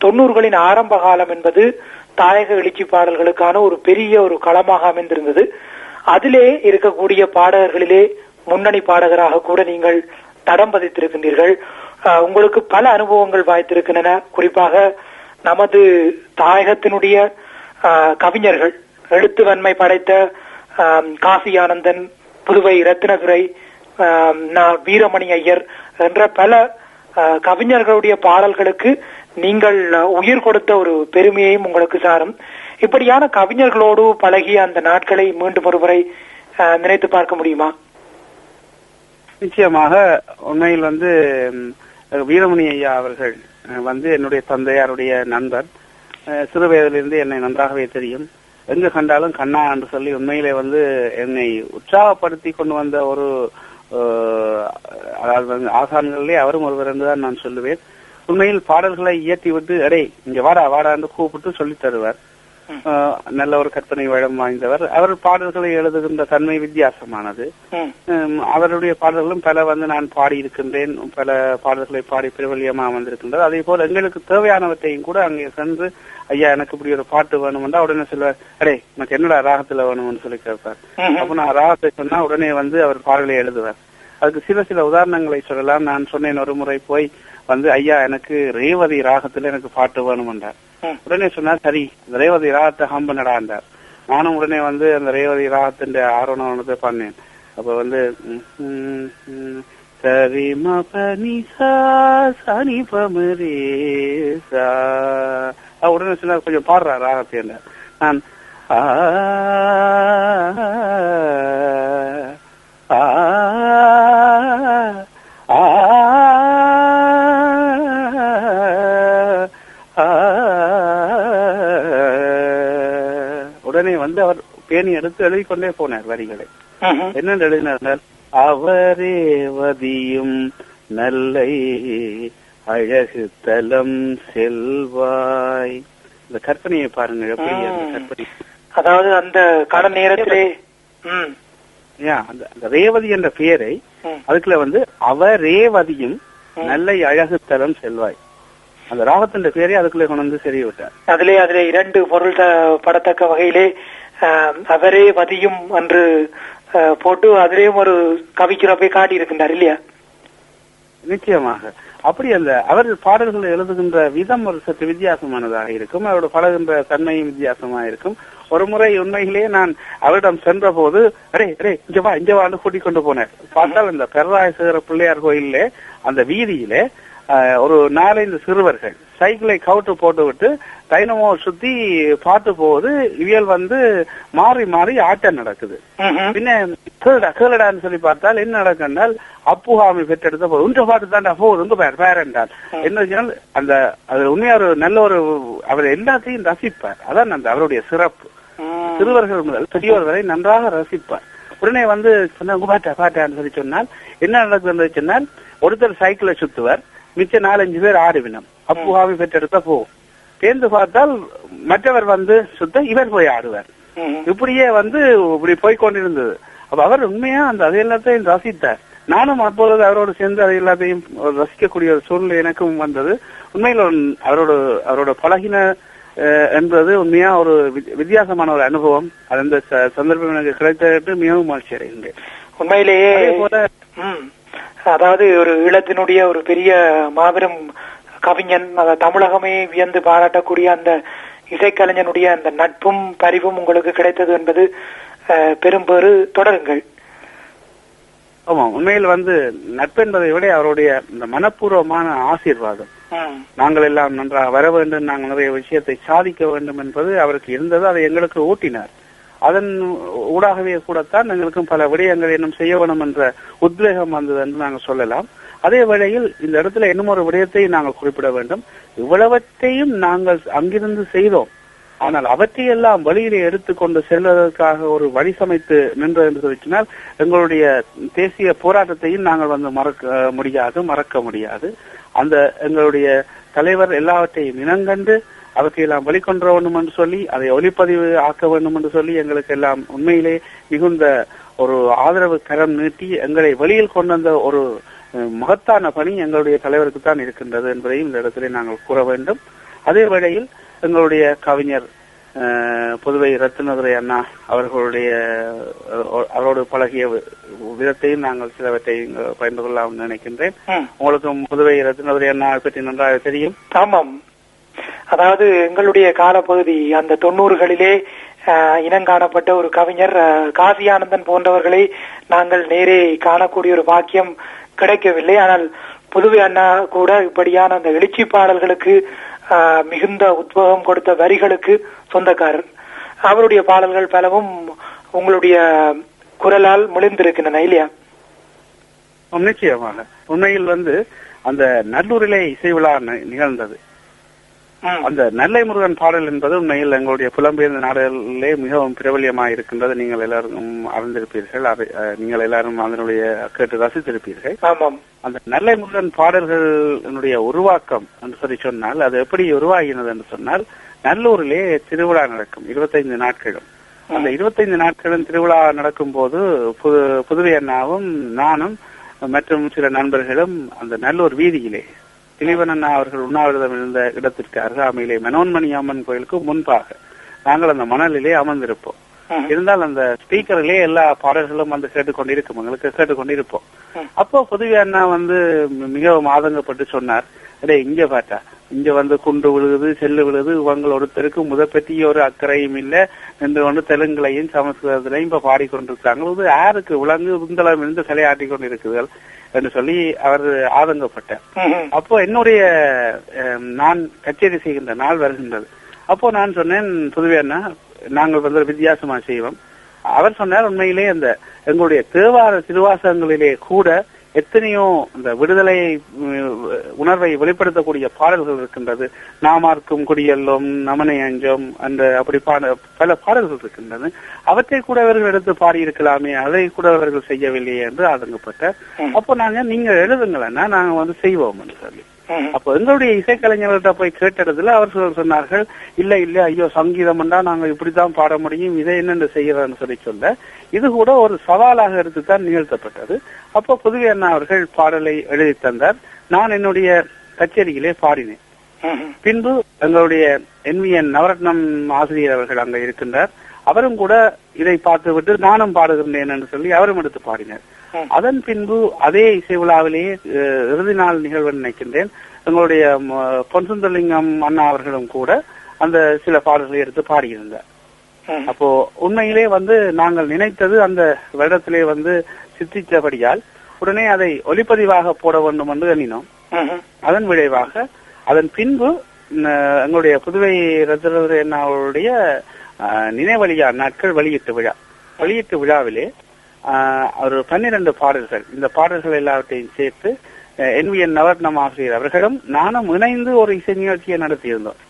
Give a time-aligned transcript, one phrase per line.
[0.00, 1.62] தொண்ணூறுகளின் ஆரம்ப காலம் என்பது
[2.16, 5.42] தாயக எழுச்சி பாடல்களுக்கான ஒரு பெரிய ஒரு களமாக அமைந்திருந்தது.
[6.14, 8.02] அதிலே இருக்கக்கூடிய பாடகர்களிலே
[8.50, 9.98] முன்னணி பாடகராக கூட நீங்கள்
[10.48, 11.54] தடம் பதித்திருக்கின்றீர்கள்.
[12.26, 14.10] உங்களுக்கு பல அனுபவங்கள் வாய்த்திருக்கின்றன.
[14.36, 14.74] குறிப்பாக
[15.48, 15.80] நமது
[16.40, 17.16] தாயகத்தினுடைய
[18.24, 18.74] கவிஞர்கள்
[19.16, 20.12] எழுத்து வன்மை படைத்த
[21.24, 22.02] காசி ஆனந்தன்
[22.46, 23.40] புதுவை ரத்தினதுரை
[24.86, 25.62] வீரமணி ஐயர்
[26.06, 26.52] என்ற பல
[27.48, 28.90] கவிஞர்களுடைய பாடல்களுக்கு
[29.44, 29.78] நீங்கள்
[30.18, 32.34] உயிர் கொடுத்த ஒரு பெருமையையும் உங்களுக்கு சாரும்.
[32.80, 35.98] இப்படியான கவிஞர்களோடு பழகிய அந்த நாட்களை மீண்டும் ஒருமுறை
[36.58, 37.68] அஹ், நினைத்து பார்க்க முடியுமா?
[39.42, 39.94] நிச்சயமாக
[40.50, 41.08] உண்மையில் வந்து
[42.26, 43.34] வீரமணி ஐயா அவர்கள்
[43.82, 45.66] வந்து என்னுடைய தந்தையாருடைய நண்பர்.
[46.52, 48.24] சிறு வயதிலிருந்து என்னை நன்றாகவே தெரியும்.
[48.68, 50.80] எங்கு கண்டாலும் கண்ணா என்று சொல்லி உண்மையிலே வந்து
[51.16, 53.26] என்னை உற்சாகப்படுத்தி கொண்டு வந்த ஒரு
[55.22, 57.82] அதாவது ஆசான்களிலே அவரும் ஒருவர் என்றுதான் நான் சொல்லுவேன்.
[58.28, 62.18] உண்மையில் பாடல்களை இயற்றி விட்டு அடே இங்க வாடா வாடா என்று கூப்பிட்டு சொல்லித் தருவார்.
[63.38, 64.84] நல்ல ஒரு கற்பனை வளம் வாய்ந்தவர்.
[64.98, 67.44] அவர் பாடல்களை எழுதுகின்ற தன்மை வித்தியாசமானது.
[68.56, 73.46] அவருடைய பாடல்களும் பல வந்து நான் பாடி இருக்கின்றேன் பல பாடல்களை பாடி பிரபல்யமா வந்திருக்கின்றது.
[73.48, 75.88] அதே போல எங்களுக்கு தேவையானவற்றையும் கூட அங்கே சென்று
[76.34, 80.78] ஐயா எனக்கு இப்படி ஒரு பாட்டு வேணும்னா உடனே சொல்லுவார் அடே எனக்கு என்னடா ராகத்துல வேணும்னு சொல்லி கேட்பார்.
[81.20, 83.80] அப்ப நான் ராகத்தை சொன்னா உடனே வந்து அவர் பாடலை எழுதுவார்.
[84.20, 85.86] அதுக்கு சில சில உதாரணங்களை சொல்லலாம்.
[85.90, 87.06] நான் சொன்னேன் ஒரு முறை போய்
[87.48, 90.58] வந்து ஐயா எனக்கு ரேவதி ராகத்துல எனக்கு பாட்டு வேணும்ன்றார்.
[91.06, 91.82] உடனே சொன்னார் சரி
[92.14, 93.66] ரேவதி ராகத்தை ஹம்ப நடாண்டார்
[94.08, 97.16] நானும் உடனே வந்து அந்த ரேவதி ராகத்தின் ஆர்வணத்தை பண்ணேன்
[97.56, 98.00] அப்ப வந்து
[100.00, 100.46] சரி
[102.40, 103.54] சனி பமரே
[104.50, 104.66] சா
[105.88, 107.40] உடனே சொன்னார் கொஞ்சம் பாடுறா ராகத்தை.
[108.00, 108.20] நான்
[108.70, 108.78] ஆ
[112.90, 113.00] ஆ
[124.68, 126.46] பேணி எடுத்து எழுதி கொண்டே போனார் வரிகளை.
[127.12, 128.00] என்ன எழுதினார்
[128.32, 129.16] அவரே
[129.48, 130.36] வதியும்
[130.90, 131.50] நல்லை
[132.66, 133.98] அழகு தலம்
[134.32, 135.76] செல்வாய்.
[136.30, 137.90] இந்த கற்பனையை பாருங்க எப்படி அந்த.
[137.92, 138.26] கற்பனை.
[138.74, 140.44] அதாவது அந்த கடன் நேரத்திலே
[142.26, 143.72] அந்த ரேவதி என்ற பெயரை
[144.28, 144.80] அதுக்குள்ள வந்து
[145.10, 146.16] அவரேவதியும்
[146.56, 146.64] ம்.
[146.64, 148.18] நல்லை அழகு தலம் செல்வாய்.
[148.86, 152.36] அந்த ராகத்தின் பெயரை அதுக்குள்ளே கொண்டு வந்து சரி விட்டார் அதிலே அதிலே இரண்டு பொருள்
[152.80, 153.64] படத்தக்க வகையிலே
[154.74, 156.02] அவரே வதியும் என்று
[157.02, 157.94] போட்டு அதிலேயும் ஒரு
[158.40, 159.76] கவிக்குறப்பை காட்டி இருக்கின்றார் இல்லையா?
[161.04, 161.72] நிச்சயமாக.
[162.02, 166.06] அப்படி அந்த அவர் பாடல்களை எழுதுகின்ற விதம் ஒரு சற்று வித்தியாசமானதாக இருக்கும்.
[166.06, 168.16] அவரோட பழகுகின்ற தன்மையும் வித்தியாசமா இருக்கும்
[168.54, 171.00] ஒரு முறை உண்மையிலேயே நான் அவரிடம் சென்ற போது
[171.36, 175.64] அரே அரே இங்க வா இங்க வான்னு கூட்டிக் கொண்டு போனேன் பார்த்தால் இந்த பெரராயசேகர பிள்ளையார் கோயிலே
[176.02, 176.82] அந்த வீதியிலே
[177.64, 178.96] ஒரு நாலஞ்சு சிறுவர்கள்.
[179.18, 180.48] சைக்கிளை கவுட்டு போட்டு விட்டு
[180.90, 181.70] டைனமோ சுத்தி
[182.24, 182.90] பார்த்து போகுது.
[183.22, 183.78] இவியல் வந்து
[184.38, 185.76] மாறி மாறி ஆட்டம் நடக்குது.
[186.36, 186.50] பின்ன
[187.04, 189.14] கேளுடா கேளுடான்னு சொல்லி பார்த்தால் என்ன நடக்கண்டால்
[189.52, 192.52] அப்புகாமி பெற்றெடுத்த போது உன்ற பாட்டு தாண்டா போகுது உங்க பேர் பேர் என்றால்
[192.88, 193.24] என்ன
[193.60, 193.72] அந்த
[194.12, 195.18] அது உண்மையா ஒரு நல்ல ஒரு
[195.72, 197.00] அவர் எல்லாத்தையும் ரசிப்பார்.
[197.10, 198.28] அதான் அந்த அவருடைய சிறப்பு.
[198.98, 201.24] சிறுவர்கள் முதல் பெரியவர் வரை நன்றாக ரசிப்பார்.
[201.62, 203.88] உடனே வந்து சொன்னா உங்க பாட்டா பாட்டான்னு சொல்லி சொன்னால்
[204.26, 205.26] என்ன நடக்குதுன்னு சொன்னால்
[205.66, 206.84] ஒருத்தர் சைக்கிளை சுத்துவார்.
[207.18, 209.92] மிச்ச நாலஞ்சு பேர் ஆடுவினம் அப்புகாமி பெற்றெடுத்த போகும்
[210.40, 211.12] சேர்ந்து பார்த்தால்
[211.70, 213.68] மற்றவர் வந்து சுத்த இவர் போய் ஆடுவார்.
[214.30, 215.00] இப்படியே வந்து
[215.36, 216.34] இப்படி போய் கொண்டிருந்தது.
[216.70, 218.80] அப்ப அவர் உண்மையா அந்த அதை எல்லாத்தையும் ரசித்தார்.
[219.12, 221.02] நானும் அப்பொழுது அவரோடு சேர்ந்து அதை எல்லாத்தையும்
[221.40, 223.12] ரசிக்கக்கூடிய ஒரு சூழ்நிலை எனக்கும் வந்தது.
[223.54, 223.82] உண்மையில்
[224.28, 224.52] அவரோட
[224.90, 225.56] அவரோட பழகின
[226.58, 227.54] என்பது உண்மையா ஒரு
[228.00, 229.08] வித்தியாசமான ஒரு அனுபவம்.
[229.30, 229.58] அது அந்த
[229.98, 232.20] சந்தர்ப்பம் எனக்கு கிடைத்தது மிகவும் மகிழ்ச்சி அடைகின்றேன்
[232.60, 233.12] உண்மையிலேயே.
[234.94, 236.70] அதாவது ஒரு ஈழத்தினுடைய ஒரு பெரிய
[237.18, 237.58] மாபெரும்
[238.26, 238.68] கவிஞன்
[239.04, 240.90] தமிழகமே வியந்து பாராட்டக்கூடிய அந்த
[241.54, 244.62] இசைக்கலைஞனுடைய அந்த நட்பும் பரிவும் உங்களுக்கு கிடைத்தது என்பது
[245.62, 246.82] பெரும்பேறு தொடருங்கள்.
[248.46, 249.34] ஆமா உண்மையில் வந்து
[249.78, 252.92] நட்பு என்பதை விட அவருடைய இந்த மனப்பூர்வமான ஆசீர்வாதம்.
[253.60, 258.40] நாங்கள் எல்லாம் நன்றாக வர வேண்டும் நாங்கள் நிறைய விஷயத்தை சாதிக்க வேண்டும் என்பது அவருக்கு இருந்தது அதை எங்களுக்கு
[258.50, 258.92] ஊட்டினார்.
[259.48, 259.70] அதன்
[260.34, 263.32] ஊடாகவே கூடத்தான் எங்களுக்கும் பல விடயங்கள் இன்னும் செய்ய வேணும் என்ற
[263.66, 265.26] உத்வேகம் வந்தது என்று நாங்கள் சொல்லலாம்.
[265.66, 268.64] அதே வேளையில் இந்த இடத்துல இன்னும் ஒரு விடயத்தை நாங்கள் குறிப்பிட வேண்டும்.
[269.02, 271.50] இவ்வளவற்றையும் நாங்கள் அங்கிருந்து செய்தோம்.
[272.00, 276.90] ஆனால் அவற்றையெல்லாம் வழியிலே எடுத்துக்கொண்டு செல்வதற்காக ஒரு வழி சமைத்து நின்றது என்று சொல்லினால்
[277.24, 277.64] எங்களுடைய
[278.18, 281.68] தேசிய போராட்டத்தையும் நாங்கள் வந்து மறக்க முடியாது மறக்க முடியாது.
[282.20, 283.08] அந்த எங்களுடைய
[283.56, 285.14] தலைவர் எல்லாவற்றையும் இனங்கண்டு
[285.60, 290.34] அவற்றையெல்லாம் வெளிக்கொண்டு வேண்டும் என்று சொல்லி அதை ஒளிப்பதிவு ஆக்க வேண்டும் என்று சொல்லி எங்களுக்கு எல்லாம் உண்மையிலே
[290.72, 291.04] மிகுந்த
[291.64, 294.62] ஒரு ஆதரவு கரம் நீட்டி எங்களை வெளியில் கொண்டு வந்த ஒரு
[295.42, 299.40] மகத்தான பணி எங்களுடைய தலைவருக்கு தான் இருக்கின்றது என்பதையும் இந்த இடத்திலே நாங்கள் கூற வேண்டும்.
[299.90, 300.48] அதே வேளையில்
[300.86, 301.86] எங்களுடைய கவிஞர்
[303.02, 304.18] புதுவை ரத்தினதுரை அண்ணா
[304.52, 305.10] அவர்களுடைய
[306.36, 307.04] அவரோடு பழகிய
[307.78, 308.96] விதத்தையும் நாங்கள் சிலவற்றை
[309.38, 310.56] பகிர்ந்து கொள்ளலாம் நினைக்கின்றேன்.
[310.98, 313.54] உங்களுக்கும் புதுவை ரத்தினதுரை அண்ணா பற்றி நன்றாக தெரியும்.
[313.82, 314.12] ஆமாம்.
[315.06, 317.92] அதாவது எங்களுடைய காலப்பகுதி அந்த தொண்ணூறுகளிலே
[318.46, 321.82] ஆஹ், இனங்காணப்பட்ட ஒரு கவிஞர் ஆஹ், காசியானந்தன் போன்றவர்களை
[322.28, 324.30] நாங்கள் நேரே காணக்கூடிய ஒரு பாக்கியம்
[324.74, 325.36] கிடைக்கவில்லை.
[325.36, 325.64] ஆனால்
[326.10, 328.94] புதுவை அண்ணா கூட இப்படியான அந்த எழுச்சி பாடல்களுக்கு
[329.50, 331.74] ஆஹ், மிகுந்த உத்வேகம் கொடுத்த வரிகளுக்கு
[332.12, 332.66] சொந்தக்காரர்.
[333.22, 334.50] அவருடைய பாடல்கள் பலவும்
[335.12, 335.56] உங்களுடைய
[336.40, 337.86] குரலால் முழிந்திருக்கின்றன இல்லையா?
[339.32, 339.98] நிச்சயமாக.
[340.26, 340.94] உண்மையில் வந்து
[341.42, 342.92] அந்த நல்லூரிலே இசை விழா
[343.26, 343.76] நிகழ்ந்தது.
[345.08, 349.94] அந்த நெல்லை முருகன் பாடல் என்பது உண்மையில் எங்களுடைய புலம்பெயர்ந்த நாடுகளிலே மிகவும் பிரபல்யமாக இருக்கின்றது.
[350.00, 351.66] நீங்கள் எல்லாரும் அறிந்திருப்பீர்கள்.
[352.22, 353.22] நீங்கள் எல்லாரும் அதனுடைய
[353.56, 354.56] கேட்டு ரசித்திருப்பீர்கள்.
[355.26, 360.64] அந்த நெல்லை முருகன் பாடல்களுடைய உருவாக்கம் என்று சொல்லி சொன்னால் அது எப்படி உருவாகினது என்று சொன்னால்
[361.06, 362.68] நல்லூரிலே திருவிழா நடக்கும்.
[362.74, 363.66] இருபத்தைந்து நாட்களும்.
[364.08, 366.40] அந்த இருபத்தைந்து நாட்களும் திருவிழா நடக்கும் போது
[366.80, 368.08] புது புதுவை அண்ணாவும்
[368.40, 368.76] நானும்
[369.34, 371.82] மற்றும் சில நண்பர்களும் அந்த நல்லூர் வீதியிலே
[372.38, 376.86] திலீபன் அண்ணா அவர்கள் உண்ணாவிரதம் இருந்த இடத்திற்கு அருகாமையிலே மனோன்மணி அம்மன் கோயிலுக்கு முன்பாக
[377.46, 378.98] நாங்கள் அந்த மணலிலே அமர்ந்திருப்போம்.
[379.52, 382.58] இருந்தால் அந்த ஸ்பீக்கரிலே எல்லா பாடல்களும் வந்து கேட்டுக்கொண்டிருக்கும்.
[382.60, 383.64] எங்களுக்கு கேட்டுக்கொண்டிருப்போம்.
[384.22, 385.36] அப்போ புதுவை அண்ணா வந்து
[385.96, 387.26] மிகவும் ஆதங்கப்பட்டு சொன்னார்
[387.62, 388.38] அடே இங்க பாட்டா
[388.76, 392.94] இங்க வந்து குண்டு விழுகுது செல்லு விழுது உங்கள் ஒருத்தருக்கு முத பற்றி ஒரு அக்கறையும் இல்ல
[393.44, 399.08] என்று கொண்டு தெலுங்குலையும் சமஸ்கிருதத்திலையும் இப்ப பாடிக்கொண்டிருக்காங்க இது யாருக்கு விலங்கு விந்தளம் இருந்து சிலையாட்டி கொண்டு இருக்குதுகள்
[399.56, 400.44] என்று சொல்லி அவர்
[400.80, 401.42] ஆதங்கப்பட்டார்.
[401.54, 401.74] ம்.
[401.90, 402.60] அப்போ என்னுடைய
[403.76, 405.66] நான் கச்சேரி செய்கின்ற நாள் வருகின்றது.
[406.06, 407.60] அப்போ நான் சொன்னேன் புதுவே அண்ணா
[408.08, 409.56] நாங்கள் வந்து வித்தியாசமா செய்வோம்.
[410.04, 411.28] அவர் சொன்னார் உண்மையிலே அந்த
[411.64, 413.88] எங்களுடைய தேவார திருவாசகங்களிலே கூட
[414.36, 414.84] எத்தனையோ
[415.16, 415.76] இந்த விடுதலை
[416.98, 419.06] உணர்வை வெளிப்படுத்தக்கூடிய பாடல்கள் இருக்கின்றது
[419.42, 424.08] நாமார்க்கும் குடியல்லோம் நமனை அஞ்சோம் அந்த அப்படி பாட பல பாடல்கள் இருக்கின்றது
[424.46, 429.14] அவற்றை கூட அவர்கள் எடுத்து பாடியிருக்கலாமே அதை கூட அவர்கள் செய்யவில்லையே என்று ஆதங்கப்பட்டார் ம்.
[429.18, 432.04] அப்போ நாங்க நீங்க எழுதுங்களேன்னா நாங்க வந்து செய்வோம் என்று சொல்லி.
[432.56, 435.64] அப்போ எங்களுடைய இசைக்கலைஞர்கள்ட்ட போய் கேட்டதுல அவர்கள் சொன்னார்கள்
[436.02, 440.34] இல்ல இல்ல ஐயோ சங்கீதம் நாங்க இப்படித்தான் பாட முடியும் இதை என்னென்று செய்யறோம்னு சொல்லி சொல்ல.
[440.76, 443.16] இது கூட ஒரு சவாலாக எடுத்துத்தான் நிகழ்த்தப்பட்டது.
[443.58, 445.98] அப்போ புதுவை அண்ணா அவர்கள் பாடலை எழுதி தந்தார்.
[446.34, 446.88] நான் என்னுடைய
[447.38, 448.42] கச்சேரியிலே பாடினேன்.
[449.24, 449.52] பின்பு
[449.86, 450.24] எங்களுடைய
[450.70, 451.64] என்விஎன் நவரத்னம்
[452.00, 453.30] ஆசிரியர் அவர்கள் அங்க இருக்கின்றார்.
[453.70, 454.14] அவரும் கூட
[454.62, 457.64] இதை பார்த்துவிட்டு நானும் பாடுகின்றேன் என்று சொல்லி அவரும் எடுத்து பாடினார்.
[458.16, 460.12] அதன் பின்பு அதே இசை விழாவிலேயே
[460.72, 462.10] இறுதி நாள் நிகழ்வு நினைக்கின்றேன்.
[462.46, 463.12] எங்களுடைய ம,
[463.52, 465.30] பொன்சுந்தரலிங்கம் அண்ணா அவர்களும் கூட
[465.78, 467.66] அந்த சில பாடல்களை எடுத்து பாடியிருந்தார்.
[468.46, 471.02] அப்போ உண்மையிலே வந்து நாங்கள் நினைத்தது அந்த
[471.38, 472.12] வருடத்திலே வந்து
[472.58, 473.42] சித்தித்தபடியால்
[473.82, 476.26] உடனே அதை ஒலிப்பதிவாக போட வேண்டும் என்று எண்ணினோம்.
[477.00, 477.72] அதன் விளைவாக
[478.26, 478.88] அதன் பின்பு
[479.84, 480.52] எங்களுடைய புதுவை
[482.84, 484.72] ஆஹ், நினைவழியா நாட்கள் வெளியீட்டு விழா.
[485.18, 486.06] வெளியீட்டு விழாவிலே
[487.22, 488.44] ஒரு பன்னிரண்டு பாடல்கள்.
[488.54, 490.18] இந்த பாடல்கள் எல்லாவற்றையும் சேர்த்து
[490.56, 494.80] என்விஎன் நவர்ணம் ஆசிரியர் அவர்களும் நானும் இணைந்து ஒரு இசை நிகழ்ச்சியை நடத்தியிருந்தோம்.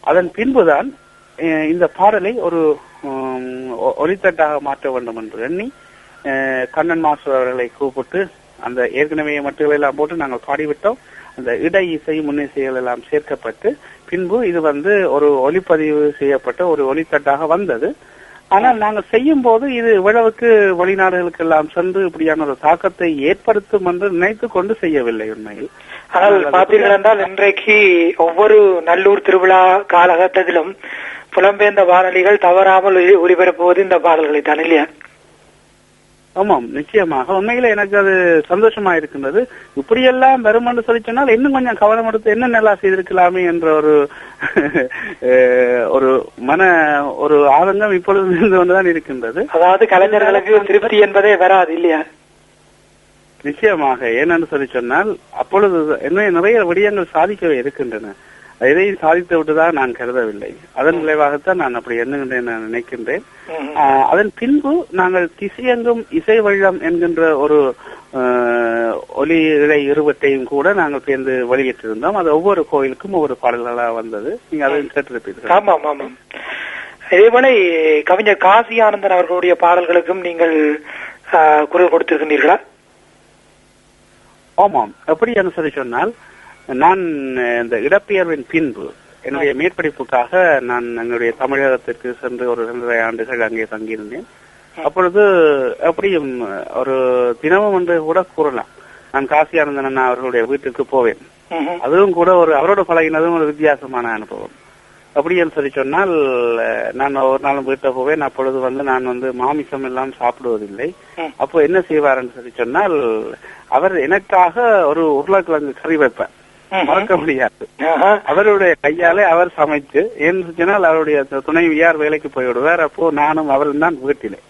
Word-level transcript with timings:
அதன் 0.00 0.30
பின்புதான் 0.30 0.96
இந்த 1.42 1.86
பாடலை 1.86 2.32
ஒரு 2.32 2.78
உம், 3.02 3.78
ஒ- 3.78 4.06
ஒலித்தட்டாக 4.06 4.58
மாற்ற 4.58 4.90
வேண்டும் 4.90 5.16
என்று 5.16 5.42
எண்ணி 5.42 5.72
கண்ணன் 6.70 7.00
மாஸ்டர் 7.00 7.34
அவர்களை 7.34 7.70
கூப்பிட்டு 7.78 8.28
அந்த 8.60 8.88
ஏற்கனவே 8.88 9.38
மட்டுகள் 9.38 9.72
எல்லாம் 9.72 9.94
போட்டு 9.94 10.16
நாங்கள் 10.16 10.44
பாடிவிட்டோம். 10.46 10.96
அந்த 11.36 11.56
இடை 11.56 11.92
இசை 11.92 12.20
முன்னிசைகள் 12.20 12.74
எல்லாம் 12.74 13.02
சேர்க்கப்பட்டு 13.10 13.76
பின்பு 14.08 14.48
இது 14.48 14.60
வந்து 14.60 15.10
ஒரு 15.10 15.40
ஒலிப்பதிவு 15.40 16.14
செய்யப்பட்ட 16.18 16.66
ஒரு 16.66 16.94
ஒலித்தட்டாக 16.94 17.46
வந்தது. 17.46 17.96
ஆனால் 18.50 18.76
நாங்கள் 18.76 19.08
செய்யும் 19.10 19.42
போது 19.42 19.66
இது 19.74 19.90
இவ்வளவுக்கு 19.94 20.48
வெளிநாடுகளுக்கு 20.80 21.42
எல்லாம் 21.44 21.72
சென்று 21.74 22.00
இப்படியான 22.06 22.44
ஒரு 22.46 22.54
தாக்கத்தை 22.60 23.08
ஏற்படுத்தும் 23.30 23.88
என்று 23.90 24.08
நினைத்து 24.14 24.46
கொண்டு 24.48 24.72
செய்யவில்லை 24.82 25.26
உண்மையில். 25.30 25.70
ஆனால் 26.12 26.36
பார்த்தீர்கள் 26.54 26.94
என்றால் 26.96 27.24
இன்றைக்கு 27.26 27.76
ஒவ்வொரு 28.26 28.58
நல்லூர் 28.88 29.26
திருவிழா 29.28 29.60
காலகட்டத்திலும் 29.94 30.70
புலம்பெயர்ந்த 31.34 31.82
வானொலிகள் 31.84 32.44
தவறாமல் 32.44 33.00
ஒளிபரப்புவது 33.22 33.80
இந்த 33.86 33.98
பாடல்களை 34.06 34.42
தான் 34.42 34.62
இல்லையா? 34.64 34.84
ஆமாம் 36.36 36.66
நிச்சயமாக 36.70 37.32
உண்மையில 37.32 37.68
எனக்கு 37.68 37.96
அது 37.96 38.12
சந்தோஷமா 38.48 38.92
இருக்கின்றது 38.96 39.40
இப்படியெல்லாம் 39.76 40.40
வரும் 40.40 40.66
என்று 40.66 40.82
சொல்லி 40.82 41.02
சொன்னால் 41.02 41.28
இன்னும் 41.28 41.52
கொஞ்சம் 41.52 41.80
கவனம் 41.82 42.08
எடுத்து 42.10 42.34
என்ன 42.34 42.46
நல்லா 42.46 42.72
செய்திருக்கலாமே 42.82 43.42
என்ற 43.52 43.66
ஒரு 43.72 43.94
ஒரு 45.88 46.08
மன 46.40 46.62
ஒரு 47.16 47.36
ஆதங்கம் 47.58 47.94
இப்பொழுது 47.94 48.36
இருந்து 48.36 48.56
கொண்டுதான் 48.56 48.90
இருக்கின்றது. 48.90 49.40
அதாவது 49.48 49.84
கலைஞர்களுக்கு 49.86 50.60
திருப்தி 50.60 50.98
என்பதே 50.98 51.32
வராது 51.36 51.72
இல்லையா? 51.72 52.00
நிச்சயமாக. 53.44 54.00
ஏனென்று 54.20 54.50
சொல்லி 54.50 54.66
சொன்னால் 54.66 55.10
அப்பொழுது 55.32 55.78
என்ன 56.02 56.28
நிறைய 56.30 56.64
விடயங்கள் 56.64 57.14
சாதிக்கவே 57.14 57.56
இருக்கின்றன. 57.58 58.12
எதையும் 58.58 59.00
சாதித்து 59.02 59.34
விட்டுதான் 59.38 59.76
நான் 59.78 59.96
கருதவில்லை. 59.98 60.50
அதன் 60.80 61.00
விளைவாகத்தான் 61.00 61.60
நான் 61.62 61.76
அப்படி 61.78 61.96
எண்ணுகின்றேன் 62.02 62.48
நான் 62.50 62.66
நினைக்கின்றேன். 62.68 63.24
அதன் 64.12 64.30
பின்பு 64.40 64.72
நாங்கள் 65.00 65.26
திசையெங்கும் 65.40 66.02
இசை 66.18 66.36
வெள்ளம் 66.46 66.78
என்கின்ற 66.88 67.22
ஒரு 67.44 67.58
ஒலி 69.22 69.38
இழை 69.64 69.80
இருவட்டையும் 69.90 70.46
கூட 70.52 70.72
நாங்கள் 70.80 71.04
சேர்ந்து 71.08 71.32
வெளியிட்டிருந்தோம். 71.50 72.18
அது 72.20 72.28
ஒவ்வொரு 72.36 72.62
கோயிலுக்கும் 72.70 73.16
ஒவ்வொரு 73.18 73.36
பாடல்களாக 73.42 73.96
வந்தது. 74.00 74.30
நீங்க 74.50 74.64
அதையும் 74.68 74.94
கேட்டிருப்பீர்கள். 74.94 75.52
ஆமாம் 75.56 75.84
ஆமாம் 75.90 76.14
இதேபோல 77.16 77.48
கவிஞர் 78.10 78.44
காசி 78.46 78.80
ஆனந்தன் 78.86 79.16
அவர்களுடைய 79.16 79.56
பாடல்களுக்கும் 79.64 80.24
நீங்கள் 80.28 80.54
குரல் 81.72 81.92
கொடுத்திருக்கின்றீர்களா? 81.92 82.56
ஆமாம். 84.64 84.94
எப்படி 85.12 85.32
என்று 85.40 85.54
சொல்லி 85.58 85.72
சொன்னால் 85.76 86.12
நான் 86.68 87.02
இந்த 87.62 87.76
இடப்பெயர்வின் 87.76 88.46
பின்பு 88.48 88.92
என்னுடைய 89.24 89.54
மேற்படிப்புக்காக 89.54 90.60
நான் 90.60 90.96
என்னுடைய 90.96 91.34
தமிழகத்திற்கு 91.38 92.18
சென்று 92.20 92.50
ஒரு 92.50 92.64
இரண்டரை 92.64 93.00
ஆண்டுகள் 93.00 93.40
அங்கே 93.40 93.66
தங்கியிருந்தேன். 93.70 94.26
அப்பொழுது 94.76 95.22
அப்படியும் 95.82 96.46
ஒரு 96.74 96.94
தினமும் 97.40 97.74
என்று 97.74 98.00
கூட 98.00 98.22
கூறலாம். 98.22 98.66
நான் 99.12 99.26
காசி 99.26 99.58
ஆனந்தன் 99.58 99.96
அவர்களுடைய 99.96 100.46
வீட்டுக்கு 100.46 100.86
போவேன். 100.86 101.18
அதுவும் 101.80 102.12
கூட 102.12 102.34
ஒரு 102.36 102.54
அவரோட 102.54 102.80
பழகினதும் 102.80 103.34
ஒரு 103.34 103.44
வித்தியாசமான 103.44 104.08
அனுபவம். 104.08 104.54
அப்படி 105.16 105.36
என்று 105.36 105.54
சொல்லி 105.54 105.70
சொன்னால் 105.70 106.14
நான் 106.92 107.14
ஒரு 107.16 107.42
நாளும் 107.42 107.64
வீட்டை 107.64 107.90
போவேன். 107.90 108.20
அப்பொழுது 108.20 108.58
வந்து 108.58 108.82
நான் 108.82 109.04
வந்து 109.04 109.32
மாமிசம் 109.32 109.84
எல்லாம் 109.84 110.12
சாப்பிடுவதில்லை. 110.20 110.94
அப்போ 111.36 111.62
என்ன 111.62 111.78
செய்வார்னு 111.78 112.34
சொல்லி 112.34 112.52
சொன்னால் 112.56 113.34
அவர் 113.68 113.98
எனக்காக 113.98 114.86
ஒரு 114.86 115.14
உருளைக்கிழங்கு 115.14 115.72
கறி 115.82 115.96
வைப்பார். 115.96 116.28
ம்ஹும். 116.28 116.35
மறக்க 116.88 117.16
முடியாது. 117.20 117.64
அவருடைய 118.30 118.72
கையாலே 118.86 119.24
அவர் 119.32 119.56
சமைத்து 119.58 120.00
சொன்னால் 120.58 120.88
அவருடைய 120.90 121.18
துணைவியார் 121.48 122.02
வேலைக்கு 122.02 122.28
போய் 122.34 122.48
விடுவார் 122.50 122.82
அப்போ 122.86 123.10
நானும் 123.22 123.52
அவரும் 123.56 123.84
தான் 123.84 123.98
வீட்டிலே. 124.08 124.40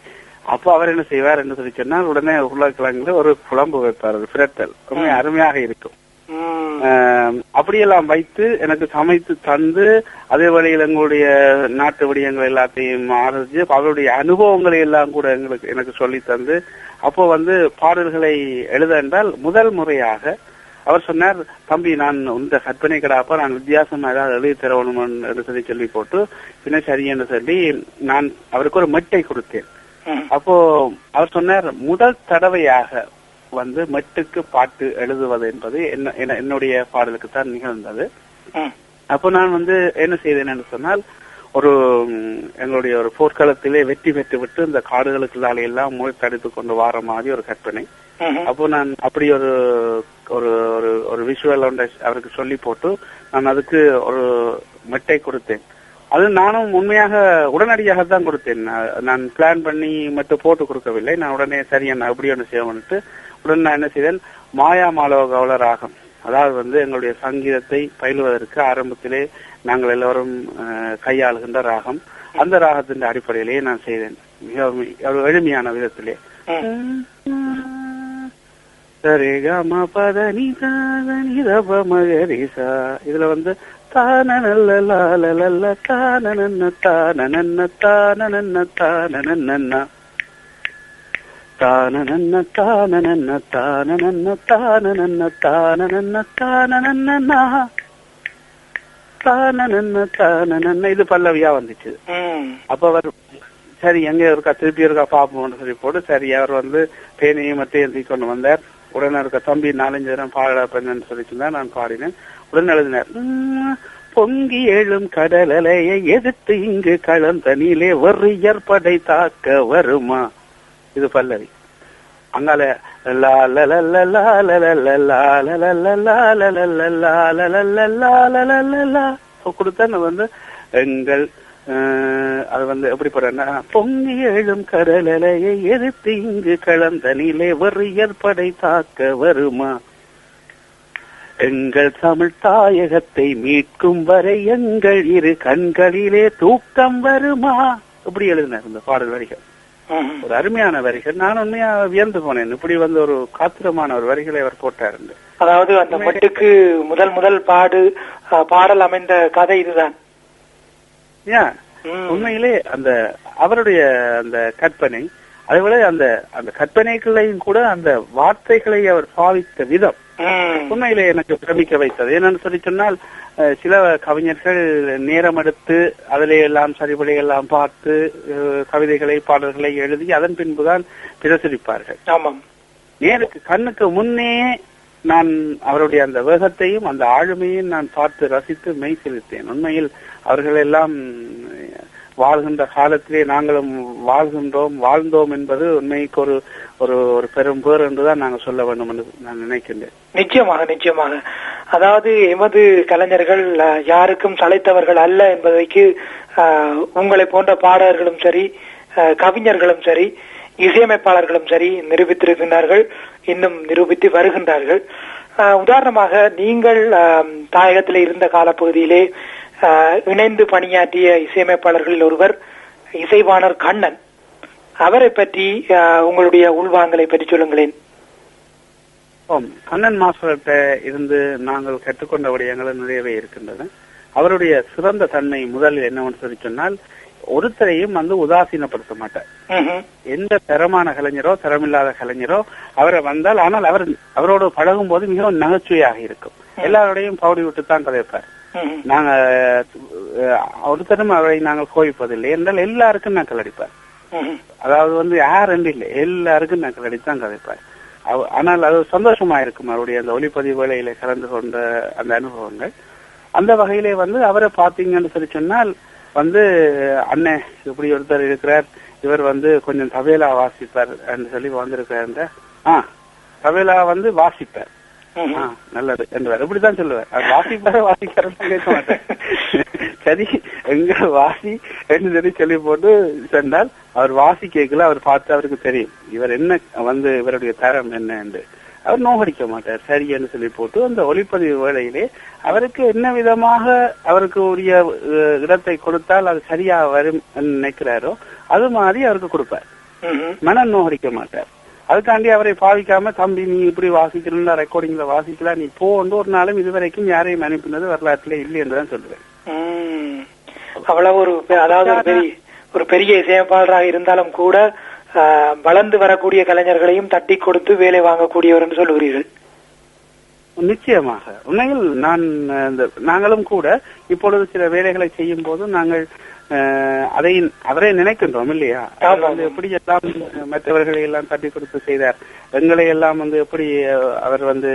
அப்போ 0.55 0.68
அவர் 0.76 0.90
என்ன 0.92 1.05
செய்வார் 1.12 1.40
என்று 1.42 1.59
சொல்லி 1.59 1.72
சொன்னால் 1.79 2.11
உடனே 2.12 2.35
உருளைக்கிழங்குல 2.48 3.14
ஒரு 3.20 3.31
குழம்பு 3.50 3.79
வைப்பார் 3.85 4.18
ஒரு 4.20 4.29
பிரட்டல் 4.35 4.74
ரொம்ப 4.90 5.07
அருமையாக 5.20 5.57
இருக்கும். 5.66 5.96
அப்படியெல்லாம் 7.59 8.07
வைத்து 8.12 8.44
எனக்கு 8.64 8.87
சமைத்து 8.94 9.33
தந்து 9.48 9.85
அதே 10.35 10.48
வழியில் 10.55 10.85
எங்களுடைய 10.87 11.26
நாட்டு 11.81 12.05
விடயங்கள் 12.09 12.48
எல்லாத்தையும் 12.50 13.07
ஆரம்பிச்சு 13.20 13.61
அவருடைய 13.76 14.09
அனுபவங்களை 14.22 14.81
எல்லாம் 14.87 15.14
கூட 15.16 15.26
எங்களுக்கு 15.37 15.70
எனக்கு 15.74 15.92
சொல்லி 16.00 16.20
தந்து 16.31 16.57
அப்போ 17.09 17.22
வந்து 17.35 17.55
பாடல்களை 17.83 18.35
எழுத 18.76 18.92
என்றால் 19.02 19.31
முதல் 19.46 19.72
முறையாக 19.79 20.35
அவர் 20.87 21.07
சொன்னார் 21.07 21.38
தம்பி 21.66 21.92
நான் 21.96 22.18
இந்த 22.35 22.57
கற்பனை 22.59 22.99
கடாப்ப 23.01 23.37
நான் 23.37 23.53
வித்தியாசமா 23.53 24.11
ஏதாவது 24.11 24.35
எழுதி 24.35 24.55
தரணும் 24.61 25.01
என்று 25.29 25.42
சொல்லி 25.42 25.62
சொல்லி 25.62 25.87
போட்டு 25.87 26.18
பின்ன 26.62 26.81
சரி 26.85 27.07
என்று 27.07 27.27
சொல்லி 27.27 27.57
நான் 28.03 28.27
அவருக்கு 28.51 28.79
ஒரு 28.79 28.88
மெட்டை 28.88 29.20
கொடுத்தேன். 29.22 29.68
அப்போ 30.29 30.55
அவர் 31.12 31.29
சொன்னார் 31.29 31.68
முதல் 31.83 32.20
தடவையாக 32.27 33.03
வந்து 33.53 33.81
மெட்டுக்கு 33.94 34.40
பாட்டு 34.51 34.87
எழுதுவது 34.96 35.46
என்பது 35.53 35.79
என்ன 35.90 36.12
என்ன- 36.16 36.37
என்னுடைய 36.37 36.87
பாடலுக்கு 36.90 37.29
தான் 37.31 37.51
நிகழ்ந்தது. 37.51 38.05
அப்போ 39.09 39.31
நான் 39.31 39.53
வந்து 39.53 39.75
என்ன 39.96 40.14
செய்தேன் 40.16 40.53
என்று 40.53 40.66
சொன்னால் 40.70 41.03
ஒரு 41.59 41.71
எங்களுடைய 42.62 42.95
ஒரு 43.03 43.11
போர்க்களத்திலே 43.19 43.81
வெற்றி 43.90 44.11
பெற்று 44.16 44.37
விட்டு 44.42 44.61
இந்த 44.69 44.81
காடுகளுக்குள்ளாலே 44.90 45.62
எல்லாம் 45.69 45.97
மூழ்கடித்து 45.99 46.49
கொண்டு 46.57 46.75
வார 46.81 47.01
மாதிரி 47.11 47.35
ஒரு 47.37 47.42
கற்பனை. 47.49 47.85
அப்போ 48.51 48.64
நான் 48.75 48.90
அப்படி 49.07 49.27
ஒரு 49.37 49.51
ஒரு 50.37 50.51
ஒரு 50.77 50.90
ஒரு 51.12 51.23
விஷுவல் 51.31 51.66
ஒன்றை 51.69 51.87
அவருக்கு 52.07 52.31
சொல்லி 52.38 52.57
போட்டு 52.66 52.90
நான் 53.33 53.51
அதுக்கு 53.53 53.81
ஒரு 54.09 54.23
மெட்டை 54.92 55.19
கொடுத்தேன். 55.27 55.64
அது 56.11 56.27
நானும் 56.40 56.75
உண்மையாக 56.79 57.14
உடனடியாக 57.57 58.03
தான் 58.12 58.27
கொடுத்தேன். 58.29 58.64
நான் 59.09 59.23
பிளான் 59.37 59.62
பண்ணி 59.66 59.92
மட்டும் 60.19 60.42
போட்டு 60.45 60.64
கொடுக்கவில்லை. 60.71 61.14
நான் 61.23 61.35
உடனே 61.37 61.61
சரி 61.73 61.87
நான் 61.92 62.11
அப்படி 62.11 62.33
ஒன்று 62.35 62.53
செய்வேன்ட்டு 62.55 62.99
உடனே 63.45 63.64
நான் 63.66 63.79
என்ன 63.79 63.90
செய்தேன்? 63.95 64.21
மாயா 64.61 64.88
மாலவ 64.99 65.25
கவுள 65.33 65.57
ராகம் 65.66 65.97
அதாவது 66.27 66.55
வந்து 66.55 66.79
எங்களுடைய 66.79 67.15
சங்கீதத்தை 67.21 67.91
பயிலுவதற்கு 68.01 68.61
ஆரம்பத்திலே 68.61 69.29
நாங்கள் 69.62 69.91
எல்லோரும் 69.91 70.45
கையாளுகின்ற 71.05 71.61
ராகம். 71.61 72.03
அந்த 72.35 72.59
ராகத்தின் 72.59 73.03
அடிப்படையிலேயே 73.03 73.61
நான் 73.61 73.81
செய்தேன். 73.85 74.17
மிக 74.39 74.73
எளிமையான 75.23 75.73
விதத்திலே. 75.73 76.15
ம். 76.62 77.07
சரிகம 79.03 79.85
தாதனி 79.95 81.43
ரப 81.45 81.83
மகரிசா 81.83 82.97
இதுல 83.09 83.29
வந்து 83.29 83.57
தானநல்ல 83.95 85.75
தானநன்ன 85.89 86.73
தானநன்ன 86.83 87.69
தானநன்ன 87.81 88.65
தானநன்ன 88.81 89.87
தானநன்ன 91.59 92.42
தானநன்ன 92.59 93.38
தானநன்ன 93.51 94.35
தானநன்ன 94.49 95.29
தானநன்ன 95.45 96.23
தானநன்னா 96.40 97.40
தானநன்ன 99.21 100.05
தானநன்ன 100.19 100.90
இது 100.90 101.05
பல்லவியா 101.05 101.51
வந்துச்சு 101.57 101.92
அப்ப 102.66 102.83
அவர் 102.87 103.09
சரி 103.83 104.01
எங்க 104.03 104.25
இருக்கா 104.31 104.53
திருப்பி 104.53 104.87
இருக்கா 104.87 105.05
பாப்போம்னு 105.11 105.59
சொல்லி 105.59 105.75
போட்டு 105.75 106.01
சரி 106.03 106.29
அவர் 106.33 106.53
வந்து 106.53 106.83
பேனையும் 107.19 107.64
எழுதி 107.81 108.03
கொண்டு 108.03 108.27
வந்தார் 108.27 108.62
உடனே 108.92 109.19
இருக்க 109.21 109.38
தம்பி 109.40 109.71
நாலஞ்சு 109.73 110.11
நேரம் 110.11 110.33
பாட 110.33 110.62
பண்ணு 110.66 111.09
சொல்லிட்டு 111.09 111.51
நான் 111.51 111.77
பாடினேன் 111.77 112.16
உடனே 112.51 112.75
எழுதினார் 112.75 113.11
பொங்கி 114.14 114.61
எழும் 114.71 115.09
கடலையை 115.09 115.97
எதிர்த்து 116.14 116.55
இங்கு 116.62 116.95
கலந்த 117.01 117.55
நீலே 117.57 117.90
வரியற்படை 118.05 118.95
தாக்க 119.05 119.57
வருமா 119.64 120.23
இது 120.97 121.09
பல்லவி 121.09 121.49
அங்கால 122.33 122.63
கொடுத்தா 129.57 129.85
வந்து 129.99 130.25
எங்கள் 130.73 131.25
அது 132.49 132.65
வந்து 132.67 132.91
எப்படி 132.91 133.11
போறேன்னா 133.11 133.47
பொங்கி 133.73 134.17
எழும் 134.31 134.65
கடலலையை 134.65 135.55
எதிர்த்து 135.65 136.13
இங்கு 136.23 136.59
கலந்த 136.59 137.15
நிலை 137.15 137.49
வறியர் 137.55 138.21
படை 138.21 138.49
தாக்க 138.61 139.17
வருமா 139.17 139.73
எங்கள் 141.39 141.91
தமிழ் 142.01 142.39
தாயகத்தை 142.43 143.27
மீட்கும் 143.37 144.05
வரை 144.05 144.45
எங்கள் 144.45 145.05
இரு 145.07 145.37
கண்களிலே 145.37 146.25
தூக்கம் 146.39 147.01
வருமா 147.01 147.57
இப்படி 148.07 148.27
எழுதினார் 148.27 148.65
இந்த 148.65 148.79
பாடல் 148.85 149.09
வரிகள் 149.09 149.43
ஒரு 150.25 150.35
அருமையான 150.38 150.81
வரிகள். 150.87 151.20
நான் 151.22 151.40
உண்மையா 151.42 151.70
வியந்து 151.92 152.20
போனேன். 152.27 152.55
இப்படி 152.57 152.77
வந்து 152.85 152.99
ஒரு 153.01 153.16
காத்திரமான 153.38 153.96
ஒரு 153.99 154.07
வரிகளை 154.12 154.40
அவர் 154.40 154.62
போட்டார் 154.64 154.99
அதாவது 155.44 155.72
அந்த 155.83 155.96
மட்டுக்கு 155.99 156.49
முதல் 156.92 157.12
முதல் 157.18 157.38
பாடு 157.51 157.83
பாடல் 158.53 158.85
அமைந்த 158.87 159.14
கதை 159.38 159.59
இதுதான். 159.64 159.94
உண்மையிலே 162.12 162.53
அந்த 162.75 162.90
அவருடைய 163.44 163.81
அந்த 164.22 164.38
கற்பனை 164.61 165.03
அதேபோல 165.49 165.77
அந்த 165.87 166.05
அந்த 166.39 166.51
கற்பனைகளையும் 166.59 167.45
கூட 167.47 167.59
அந்த 167.75 167.91
வார்த்தைகளை 168.19 168.81
அவர் 168.93 169.07
பாவித்த 169.19 169.67
விதம். 169.73 169.99
உண்மையிலே 170.73 171.05
எனக்கு 171.13 171.35
பிரமிக்க 171.43 171.77
வைத்தது. 171.83 172.11
என்னன்னு 172.19 172.43
சொல்லி 172.45 172.59
சொன்னால் 172.59 172.97
சில 173.63 173.75
கவிஞர்கள் 174.07 174.61
நேரம் 175.09 175.39
எடுத்து 175.41 175.79
அதிலே 176.15 176.39
எல்லாம் 176.49 176.75
சரிபடி 176.79 177.15
எல்லாம் 177.23 177.47
பார்த்து 177.47 177.95
கவிதைகளை 178.71 179.17
பாடல்களை 179.29 179.71
எழுதி 179.85 180.07
அதன் 180.19 180.39
பின்புதான் 180.39 180.85
பிரசுரிப்பார்கள். 181.23 182.01
ஆமாம். 182.15 182.41
நேருக்கு 183.01 183.41
கண்ணுக்கு 183.51 183.89
முன்னே 183.91 184.33
நான் 185.11 185.31
அவருடைய 185.71 186.01
அந்த 186.05 186.21
வேகத்தையும் 186.29 186.87
அந்த 186.91 187.05
ஆளுமையும் 187.19 187.73
நான் 187.75 187.89
பார்த்து 187.95 188.29
ரசித்து 188.29 188.73
மெய் 188.83 189.03
செலுத்தேன். 189.03 189.49
உண்மையில் 189.55 189.91
அவர்கள் 190.23 190.59
எல்லாம் 190.65 190.95
வாழ்கின்ற 192.18 192.64
காலத்திலே 192.74 193.20
நாங்களும் 193.24 193.72
வாழ்கின்றோம் 194.07 194.74
வாழ்ந்தோம் 194.83 195.33
என்பது 195.33 195.64
உண்மைக்கு 195.76 196.20
ஒரு 196.22 196.35
ஒரு 196.79 196.96
ஒரு 197.12 197.29
பெரும் 197.35 197.61
பேர் 197.61 197.87
என்றுதான் 197.87 198.22
நாங்கள் 198.22 198.44
சொல்ல 198.44 198.64
வேண்டும் 198.64 198.90
என்று 198.92 199.05
நான் 199.20 199.42
நினைக்கின்றேன். 199.44 199.94
நிச்சயமாக 200.14 200.64
நிச்சயமாக. 200.64 201.14
அதாவது 201.70 202.11
எமது 202.31 202.61
கலைஞர்கள் 202.87 203.44
யாருக்கும் 203.87 204.37
சளைத்தவர்கள் 204.37 205.00
அல்ல 205.02 205.31
என்பதைக்கு 205.35 205.85
உங்களை 206.94 207.26
போன்ற 207.26 207.52
பாடகர்களும் 207.59 208.22
சரி 208.22 208.44
அஹ், 208.96 209.14
கவிஞர்களும் 209.16 209.83
சரி 209.83 210.07
இசையமைப்பாளர்களும் 210.59 211.48
சரி 211.48 211.70
நிரூபித்திருக்கின்றார்கள் 211.90 212.83
இன்னும் 213.24 213.57
நிரூபித்து 213.64 214.09
வருகின்றார்கள். 214.11 214.81
உதாரணமாக 215.61 216.12
நீங்கள் 216.38 216.81
அஹ், 217.00 217.26
தாயகத்திலே 217.52 218.00
இருந்த 218.02 218.26
காலப்பகுதியிலே 218.29 219.02
இணைந்து 220.12 220.45
பணியாற்றிய 220.53 221.09
இசையமைப்பாளர்களில் 221.27 222.07
ஒருவர் 222.09 222.35
இசைவாணர் 223.03 223.57
கண்ணன். 223.64 223.99
அவரை 224.87 225.09
பற்றி 225.19 225.47
உங்களுடைய 226.09 226.47
உள்வாங்கலை 226.61 227.07
பற்றி 227.09 227.27
சொல்லுங்களேன். 227.31 227.75
கண்ணன் 229.71 229.99
மாஸ்டர்கிட்ட 230.03 230.53
இருந்து 230.88 231.19
நாங்கள் 231.49 231.85
கற்றுக்கொண்ட 231.87 232.29
விடயங்கள் 232.35 232.81
நிறையவே 232.83 233.12
இருக்கின்றன. 233.21 233.66
அவருடைய 234.19 234.53
சிறந்த 234.75 235.09
தன்மை 235.14 235.40
முதலில் 235.55 235.88
என்னவென்று 235.88 236.23
சொல்லி 236.23 236.38
சொன்னால் 236.45 236.77
ஒருத்தரையும் 237.37 237.97
வந்து 237.99 238.14
உதாசீனப்படுத்த 238.25 238.95
மாட்டார். 239.01 239.29
எந்த 240.16 240.40
தரமான 240.51 240.92
கலைஞரோ 240.99 241.33
தரமில்லாத 241.45 241.90
கலைஞரோ 242.01 242.38
அவரை 242.81 243.01
வந்தால் 243.11 243.42
ஆனால் 243.45 243.69
அவர் 243.71 243.85
அவரோடு 244.19 244.47
பழகும் 244.59 244.90
போது 244.92 245.05
மிகவும் 245.12 245.42
நகைச்சுவையாக 245.42 245.99
இருக்கும். 246.07 246.37
எல்லாரோடையும் 246.66 247.21
பவுடி 247.25 247.42
விட்டு 247.47 247.62
தான் 247.64 247.87
கதைப்பார். 247.88 248.29
நாங்க 248.90 249.11
ஒருத்தரும் 250.71 251.16
அவரை 251.16 251.38
நாங்கள் 251.49 251.73
கோவிப்பதில்லை 251.75 252.31
என்றால் 252.37 252.64
எல்லாருக்கும் 252.66 253.16
நான் 253.19 253.42
அடிப்பார் 253.42 253.75
அதாவது 254.64 254.92
வந்து 255.01 255.16
யார் 255.16 255.53
என்று 255.55 255.71
இல்லை 255.75 255.88
எல்லாருக்கும் 256.05 256.62
நான் 256.64 256.87
அடித்தான் 256.90 257.25
கதைப்பார் 257.25 257.62
ஆனால் 258.38 258.66
அது 258.69 258.79
சந்தோஷமா 258.92 259.37
இருக்கும் 259.45 259.71
அவருடைய 259.73 260.01
அந்த 260.01 260.12
ஒளிப்பதிவு 260.16 260.61
வேலையில 260.61 260.90
கலந்து 261.01 261.29
கொண்ட 261.29 261.57
அந்த 262.01 262.12
அனுபவங்கள். 262.19 262.73
அந்த 263.35 263.53
வகையிலே 263.61 263.95
வந்து 264.03 264.19
அவரை 264.25 264.49
பாத்தீங்கன்னு 264.61 265.12
சொல்லி 265.14 265.29
சொன்னால் 265.33 265.71
வந்து 266.14 266.42
அண்ணன் 267.12 267.42
இப்படி 267.71 267.88
ஒருத்தர் 267.95 268.27
இருக்கிறார். 268.29 268.66
இவர் 269.05 269.23
வந்து 269.31 269.49
கொஞ்சம் 269.66 269.92
தவேலா 269.97 270.29
வாசிப்பார் 270.40 270.92
என்று 271.12 271.29
சொல்லி 271.35 271.49
வந்திருக்கிறார் 271.49 272.31
ஆ 272.66 272.77
தவேலா 273.42 273.77
வந்து 273.92 274.09
வாசிப்பார். 274.23 274.71
நல்லது. 275.76 276.05
என்று 276.16 276.44
இப்படிதான் 276.46 276.79
சொல்லுவார் 276.81 277.12
அவர் 277.14 277.31
வாசிப்பார 277.35 277.81
வாசிக்கார 277.88 278.33
கேட்க 278.50 278.68
மாட்டேன். 278.76 279.02
சரி 280.05 280.26
எங்க 280.74 280.92
வாசி 281.16 281.52
என்று 281.94 282.12
சொல்லி 282.16 282.33
சொல்லி 282.40 282.57
போட்டு 282.66 282.90
சென்றால் 283.33 283.70
அவர் 283.98 284.12
வாசி 284.20 284.46
கேட்கல 284.57 284.87
அவர் 284.88 285.00
பார்த்து 285.09 285.35
அவருக்கு 285.37 285.59
தெரியும். 285.68 285.94
இவர் 286.16 286.37
என்ன 286.38 286.59
வந்து 286.90 287.11
இவருடைய 287.22 287.55
தரம் 287.62 287.90
என்ன 288.00 288.18
என்று. 288.24 288.42
அவர் 288.87 289.07
நோகடிக்க 289.07 289.44
மாட்டார். 289.52 289.81
சரி 289.88 290.07
என்று 290.16 290.29
சொல்லி 290.35 290.50
போட்டு 290.59 290.79
அந்த 290.88 291.02
ஒளிப்பதிவு 291.11 291.57
வேளையிலே 291.64 292.05
அவருக்கு 292.48 292.83
என்ன 292.92 293.07
விதமாக 293.18 293.64
அவருக்கு 294.11 294.40
உரிய 294.52 294.85
இடத்தை 295.44 295.76
கொடுத்தால் 295.87 296.31
அது 296.33 296.42
சரியா 296.50 296.76
வரும் 296.94 297.20
நினைக்கிறாரோ 297.55 298.12
அது 298.57 298.66
மாதிரி 298.79 299.00
அவருக்கு 299.09 299.31
கொடுப்பார். 299.35 299.66
மனம் 300.48 300.72
நோகடிக்க 300.76 301.11
மாட்டார். 301.18 301.50
அதுக்காண்டி 301.88 302.29
அவரை 302.35 302.53
பாவிக்காம 302.62 303.12
தம்பி 303.20 303.42
நீ 303.51 303.59
இப்படி 303.70 303.88
வாசிக்கணும்னா 303.96 304.55
ரெக்கார்டிங்ல 304.62 305.05
வாசிக்கலாம் 305.12 305.61
நீ 305.62 305.66
போண்டு 305.81 306.16
ஒரு 306.20 306.31
நாளும் 306.37 306.61
இதுவரைக்கும் 306.62 307.11
யாரையும் 307.12 307.46
அனுப்பினது 307.49 307.92
வரலாற்றுல 307.92 308.38
இல்லை 308.44 308.61
என்றுதான் 308.62 308.92
சொல்லுவேன். 308.94 309.22
அவ்வளவு 310.90 311.20
ஒரு 311.22 311.33
அதாவது 311.66 312.14
ஒரு 312.75 312.85
பெரிய 312.92 313.12
இசையமைப்பாளராக 313.22 313.90
இருந்தாலும் 313.90 314.33
கூட 314.42 314.57
வளர்ந்து 315.66 315.96
வரக்கூடிய 316.05 316.40
கலைஞர்களையும் 316.49 317.12
தட்டி 317.12 317.37
கொடுத்து 317.37 317.72
வேலை 317.83 318.01
வாங்கக்கூடியவர் 318.07 318.64
என்று 318.64 318.81
சொல்லுகிறீர்கள். 318.81 319.27
நிச்சயமாக. 320.57 321.25
உண்மையில் 321.49 321.85
நான் 322.05 322.22
நாங்களும் 323.11 323.46
கூட 323.53 323.66
இப்பொழுது 324.14 324.44
சில 324.53 324.64
வேலைகளை 324.75 325.09
செய்யும் 325.16 325.46
போது 325.49 325.62
நாங்கள் 325.77 326.05
அதை 327.19 327.33
அவரை 327.71 327.89
நினைக்கின்றோம் 327.93 328.51
இல்லையா. 328.55 328.83
வந்து 329.21 329.45
எப்படி 329.49 329.69
எல்லாம் 329.79 330.05
மற்றவர்களை 330.53 331.01
எல்லாம் 331.03 331.31
தட்டி 331.31 331.49
கொடுத்து 331.49 331.79
செய்தார்? 331.79 332.19
எங்களை 332.59 332.87
எல்லாம் 332.95 333.19
வந்து 333.23 333.39
எப்படி 333.45 333.67
அவர் 334.27 334.45
வந்து 334.53 334.73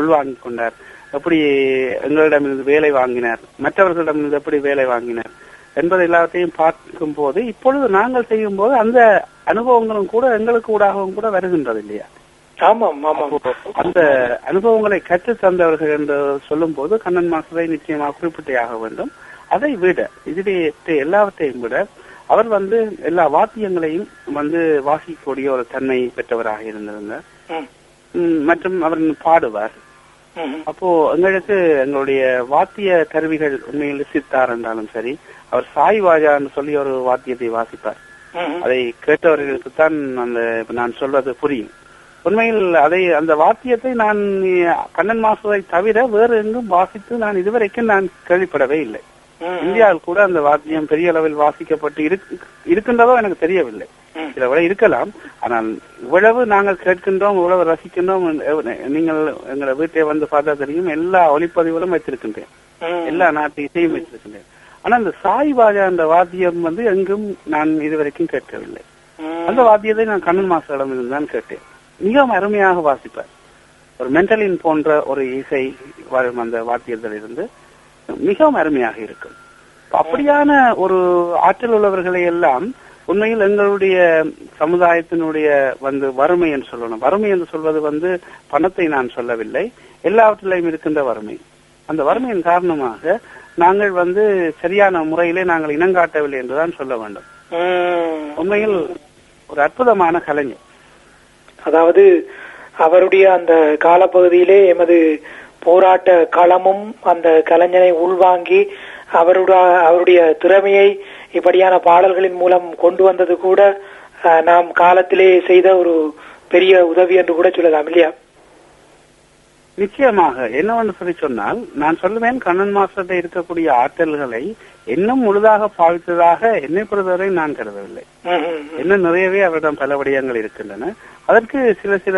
உள்வாங்கிக் 0.00 0.42
கொண்டார்? 0.42 0.76
எப்படி 1.16 1.38
எங்களிடமிருந்து 2.06 2.70
வேலை 2.72 2.90
வாங்கினார்? 2.90 3.42
மற்றவர்களிடமிருந்து 3.66 4.40
எப்படி 4.40 4.58
வேலை 4.68 4.84
வாங்கினார்? 4.94 5.32
என்பது 5.80 6.02
எல்லாத்தையும் 6.08 6.58
பார்க்கும் 6.60 7.14
போது 7.14 7.38
இப்பொழுது 7.52 7.86
நாங்கள் 7.96 8.28
செய்யும் 8.28 8.58
போது 8.60 8.74
அந்த 8.82 9.00
அனுபவங்களும் 9.52 10.12
கூட 10.14 10.26
எங்களுக்கு 10.38 10.70
ஊடாகவும் 10.76 11.16
கூட 11.16 11.30
வருகின்றது 11.34 11.80
இல்லையா? 11.84 12.06
அந்த 13.82 14.00
அனுபவங்களை 14.50 14.98
கற்று 15.08 15.32
தந்தவர்கள் 15.42 15.92
என்று 15.96 16.16
சொல்லும் 16.46 16.74
போது 16.74 16.96
கண்ணன் 17.04 17.32
மாஸ்டரை 17.32 17.66
நிச்சயமாக 17.74 18.16
குறிப்பிட்டே 18.20 18.54
ஆக 18.62 18.76
வேண்டும். 18.76 19.12
அதை 19.54 19.72
விட 19.82 20.00
இதிலே 20.30 20.54
எல்லாவற்றையும் 21.04 21.62
விட 21.64 21.76
அவர் 22.32 22.48
வந்து 22.56 22.78
எல்லா 23.08 23.24
வாத்தியங்களையும் 23.36 24.08
வந்து 24.38 24.60
வாசிக்கக்கூடிய 24.88 25.46
ஒரு 25.54 25.64
தன்மை 25.72 25.98
பெற்றவராக 26.16 26.62
இருந்திருந்தார் 26.70 27.26
மற்றும் 28.48 28.78
அவர் 28.86 29.02
பாடுவார். 29.26 29.74
அப்போ 30.70 30.88
எங்களுக்கு 31.14 31.56
எங்களுடைய 31.84 32.22
வாத்திய 32.54 32.90
கருவிகள் 33.12 33.56
உண்மையில் 33.68 34.10
சித்தார் 34.12 34.52
என்றாலும் 34.54 34.90
சரி 34.94 35.12
அவர் 35.50 35.66
சாய் 35.74 36.00
வாஜான்னு 36.06 36.50
சொல்லி 36.56 36.72
ஒரு 36.82 36.92
வாத்தியத்தை 37.08 37.48
வாசிப்பார். 37.56 38.00
அதை 38.64 38.80
கேட்டவர்களுக்கு 39.06 39.70
தான் 39.80 39.96
அந்த 40.24 40.40
நான் 40.78 40.98
சொல்வது 41.00 41.32
புரியும் 41.42 41.72
உண்மையில் 42.24 42.62
அதை 42.84 43.00
அந்த 43.18 43.32
வாத்தியத்தை 43.42 43.92
நான் 44.04 44.20
கண்ணன் 44.96 45.22
மாசுவை 45.26 45.60
தவிர 45.74 46.06
வேறு 46.14 46.36
எங்கும் 46.42 46.72
வாசித்து 46.76 47.22
நான் 47.24 47.40
இதுவரைக்கும் 47.42 47.90
நான் 47.92 48.06
கேள்விப்படவே 48.28 48.78
இல்லை. 48.86 49.02
இந்தியாவில் 49.40 50.00
கூட 50.04 50.22
அந்த 50.22 50.40
வாத்தியம் 50.40 50.86
பெரிய 50.86 51.08
அளவில் 51.08 51.36
வாசிக்கப்பட்டு 51.36 51.98
இருக்கு- 51.98 52.40
இருக்கின்றதோ 52.64 53.14
எனக்கு 53.14 53.36
தெரியவில்லை. 53.38 53.86
சில 54.32 54.48
விட 54.48 54.62
இருக்கலாம். 54.62 55.12
ஆனால் 55.40 55.78
இவ்வளவு 56.02 56.46
நாங்கள் 56.46 56.78
கேட்கின்றோம் 56.84 57.34
இவ்வளவு 57.34 57.72
ரசிக்கின்றோம் 57.72 58.86
நீங்கள் 58.86 59.34
எங்களை 59.46 59.74
வீட்டை 59.74 60.02
வந்து 60.02 60.26
பார்த்தா 60.30 60.56
தெரியும் 60.56 60.86
எல்லா 60.86 61.34
ஒளிப்பதிவுகளும் 61.34 61.88
வைத்திருக்கின்றேன். 61.88 63.04
எல்லா 63.06 63.30
நாட்டு 63.30 63.62
இசையும் 63.62 63.96
வச்சிருக்கின்றேன் 63.96 64.44
ஆனா 64.82 64.96
அந்த 64.96 65.12
சாய் 65.20 65.54
வாஜா 65.54 65.84
அந்த 65.84 66.06
வாத்தியம் 66.06 66.60
வந்து 66.60 66.84
எங்கும் 66.84 67.38
நான் 67.44 67.80
இதுவரைக்கும் 67.80 68.26
கேட்கவில்லை. 68.26 68.82
அந்த 69.46 69.62
வாத்தியத்தை 69.62 70.04
நான் 70.04 70.22
கண்ணன் 70.22 70.52
மாஸ்டரிடம் 70.52 70.86
இருந்து 70.86 71.08
தான் 71.08 71.26
கேட்டேன். 71.26 71.58
மிகவும் 71.98 72.30
அருமையாக 72.30 72.92
வாசிப்பார். 72.92 73.34
ஒரு 73.98 74.10
மென்டலின் 74.10 74.58
போன்ற 74.62 75.02
ஒரு 75.02 75.36
இசை 75.36 75.76
வரும் 76.10 76.38
அந்த 76.38 76.62
வாத்தியத்தில் 76.62 77.14
இருந்து 77.14 77.48
மிகவும் 78.28 78.58
அருமையாக 78.62 78.98
இருக்கும். 79.06 79.36
அப்படியான 80.00 80.50
ஒரு 80.84 80.98
ஆற்றல் 81.46 81.74
உள்ளவர்களை 81.76 82.22
எல்லாம் 82.32 82.66
உண்மையில் 83.10 83.44
எங்களுடைய 83.46 83.96
சமுதாயத்தினுடைய 84.60 85.48
வந்து 85.86 86.06
வறுமை 86.20 86.48
என்று 86.54 86.68
சொல்லணும். 86.72 87.02
வறுமை 87.06 87.28
என்று 87.34 87.46
சொல்வது 87.52 87.80
வந்து 87.88 88.08
பணத்தை 88.52 88.86
நான் 88.94 89.14
சொல்லவில்லை. 89.16 89.64
எல்லாவற்றிலையும் 90.04 90.70
இருக்கின்ற 90.70 91.02
வறுமை. 91.10 91.36
அந்த 91.88 92.02
வறுமையின் 92.08 92.48
காரணமாக 92.50 93.20
நாங்கள் 93.64 93.92
வந்து 94.00 94.22
சரியான 94.62 95.02
முறையிலே 95.10 95.44
நாங்கள் 95.52 95.76
இனங்காட்டவில்லை 95.76 96.40
என்றுதான் 96.42 96.76
சொல்ல 96.78 96.94
வேண்டும். 97.02 97.28
உண்மையில் 98.42 98.76
ஒரு 99.50 99.60
அற்புதமான 99.66 100.18
கலைஞர். 100.28 100.64
அதாவது 101.68 102.04
அவருடைய 102.86 103.24
அந்த 103.32 103.52
காலப்பகுதியிலே 103.84 104.58
எமது 104.72 104.96
போராட்ட 105.62 106.28
களமும் 106.30 106.94
அந்த 107.02 107.42
கலைஞனை 107.46 107.90
உள்வாங்கி 107.98 108.60
அவருடைய 109.12 109.58
அவருடைய 109.80 110.34
திறமையை 110.38 110.88
இப்படியான 111.32 111.78
பாடல்களின் 111.78 112.34
மூலம் 112.34 112.74
கொண்டு 112.76 113.02
வந்தது 113.02 113.36
கூட 113.36 113.60
நாம் 114.42 114.72
காலத்திலே 114.72 115.40
செய்த 115.46 115.76
ஒரு 115.76 115.94
பெரிய 116.48 116.86
உதவி 116.86 117.14
என்று 117.14 117.34
கூட 117.34 117.50
சொல்லலாம் 117.50 117.86
இல்லையா? 117.86 118.10
நிச்சயமாக 119.80 120.46
என்னவென்று 120.58 120.92
சொல்லி 120.98 121.14
சொன்னால் 121.22 121.58
நான் 121.82 122.00
சொல்லுவேன் 122.02 122.38
கண்ணன் 122.44 122.76
மாஸ்டர்கிட்ட 122.76 123.14
இருக்கக்கூடிய 123.22 123.66
ஆற்றல்களை 123.82 124.42
இன்னும் 124.94 125.22
முழுதாக 125.26 125.68
பாவித்ததாக 125.78 126.40
என்னை 126.66 126.82
பொறுத்தவரை 126.90 127.28
நான் 127.38 127.56
கருதவில்லை. 127.58 128.04
இன்னும் 128.80 129.04
நிறையவே 129.06 129.40
அவரிடம் 129.46 129.78
பல 129.80 129.96
விடயங்கள் 130.00 130.40
இருக்கின்றன. 130.40 130.90
அதற்கு 131.30 131.58
சில 131.80 131.92
சில 132.04 132.16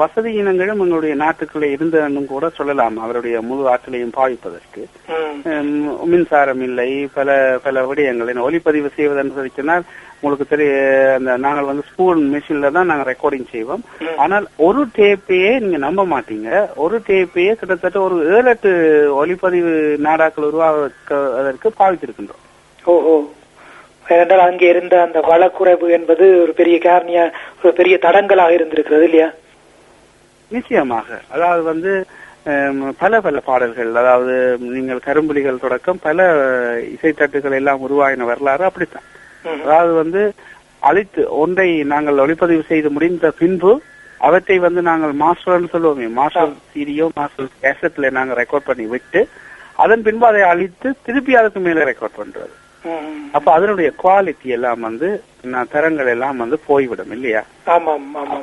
வசதி 0.00 0.30
இனங்களும் 0.40 0.82
எங்களுடைய 0.84 1.14
நாட்டுக்குள்ளே 1.22 1.68
இருந்ததுன்னு 1.76 2.22
கூட 2.32 2.48
சொல்லலாம். 2.58 2.96
அவருடைய 3.04 3.36
முழு 3.48 3.62
ஆற்றலையும் 3.72 4.16
பாவிப்பதற்கு. 4.18 4.82
மின்சாரம் 6.12 6.62
இல்லை 6.68 6.90
பல 7.18 7.38
பல 7.66 7.84
விடயங்கள். 7.90 8.44
ஒலிப்பதிவு 8.48 8.90
செய்வதென்று 8.98 9.38
சொல்லி 9.38 9.52
சொன்னால் 9.56 9.86
உங்களுக்கு 10.20 10.46
தெரிய 10.52 10.72
அந்த 11.16 11.30
நாங்கள் 11.44 11.68
வந்து 11.70 11.84
ஸ்கூல் 11.88 12.20
மிஷின்ல 12.34 12.70
தான் 12.76 12.90
நாங்கள் 12.90 13.08
ரெக்கார்டிங் 13.10 13.48
செய்வோம். 13.54 13.82
ஆனால் 14.24 14.46
ஒரு 14.66 14.82
டேப்பையே 14.98 15.52
நீங்க 15.64 15.78
நம்ப 15.86 16.04
மாட்டீங்க. 16.12 16.50
ஒரு 16.84 16.98
டேப்பையே 17.08 17.52
கிட்டத்தட்ட 17.60 18.00
ஒரு 18.06 18.18
ஏழு 18.36 18.48
எட்டு 18.54 18.72
ஒலிப்பதிவு 19.22 19.72
நாடாக்கள் 20.06 20.48
உருவாக்குவதற்கு 20.50 21.70
பாவித்திருக்கின்றோம். 21.80 22.44
ஓஹோ 22.92 23.16
ஏனென்றால் 24.14 24.46
அங்கே 24.48 24.66
இருந்த 24.72 24.94
அந்த 25.06 25.18
வளக்குறைவு 25.30 25.86
என்பது 25.98 26.26
ஒரு 26.42 26.52
பெரிய 26.60 26.76
காரணியா 26.86 27.24
ஒரு 27.62 27.72
பெரிய 27.80 27.96
தடங்கலாக 28.04 28.56
இருந்திருக்கிறது 28.56 29.06
இல்லையா? 29.08 29.28
நிச்சயமாக. 30.50 31.08
அதாவது 31.34 31.62
வந்து 31.72 31.92
பல 33.00 33.20
பல 33.26 33.38
பாடல்கள் 33.46 33.90
அதாவது 34.02 34.34
நீங்கள் 34.74 35.06
கரும்புலிகள் 35.06 35.64
தொடக்கம் 35.64 36.02
பல 36.04 36.26
இசைத்தட்டுகள் 36.94 37.56
எல்லாம் 37.60 37.82
உருவாகின 37.86 38.28
வரலாறு 38.30 38.64
அப்படித்தான். 38.68 39.06
அதாவது 39.54 39.92
வந்து 40.02 40.22
அழித்து 40.82 41.22
ஒன்றை 41.42 41.68
நாங்கள் 41.92 42.22
ஒளிப்பதிவு 42.24 42.64
செய்து 42.70 42.88
முடிந்த 42.96 43.30
பின்பு 43.40 43.70
அவற்றை 44.20 44.56
வந்து 44.64 44.80
நாங்கள் 44.82 45.14
மாஸ்டர்னு 45.22 45.72
சொல்லுவோமே 45.72 46.06
மாஸ்டர் 46.18 46.52
சீரியோ 46.72 47.06
மாஸ்டர் 47.18 47.50
கேசட்ல 47.62 48.10
நாங்க 48.18 48.34
ரெக்கார்ட் 48.40 48.68
பண்ணி 48.68 48.86
விட்டு 48.92 49.20
அதன் 49.84 50.04
பின்பு 50.06 50.24
அதை 50.28 50.42
அழித்து 50.52 50.88
திருப்பி 51.06 51.32
அதுக்கு 51.40 51.60
மேல 51.66 51.84
ரெக்கார்ட் 51.90 52.20
பண்றது. 52.20 52.54
அப்ப 53.36 53.48
அதனுடைய 53.54 53.88
குவாலிட்டி 54.02 54.48
எல்லாம் 54.56 54.82
வந்து 54.88 55.08
தரங்கள் 55.72 56.10
எல்லாம் 56.12 56.40
வந்து 56.42 56.56
போய்விடும் 56.68 57.12
இல்லையா? 57.16 57.42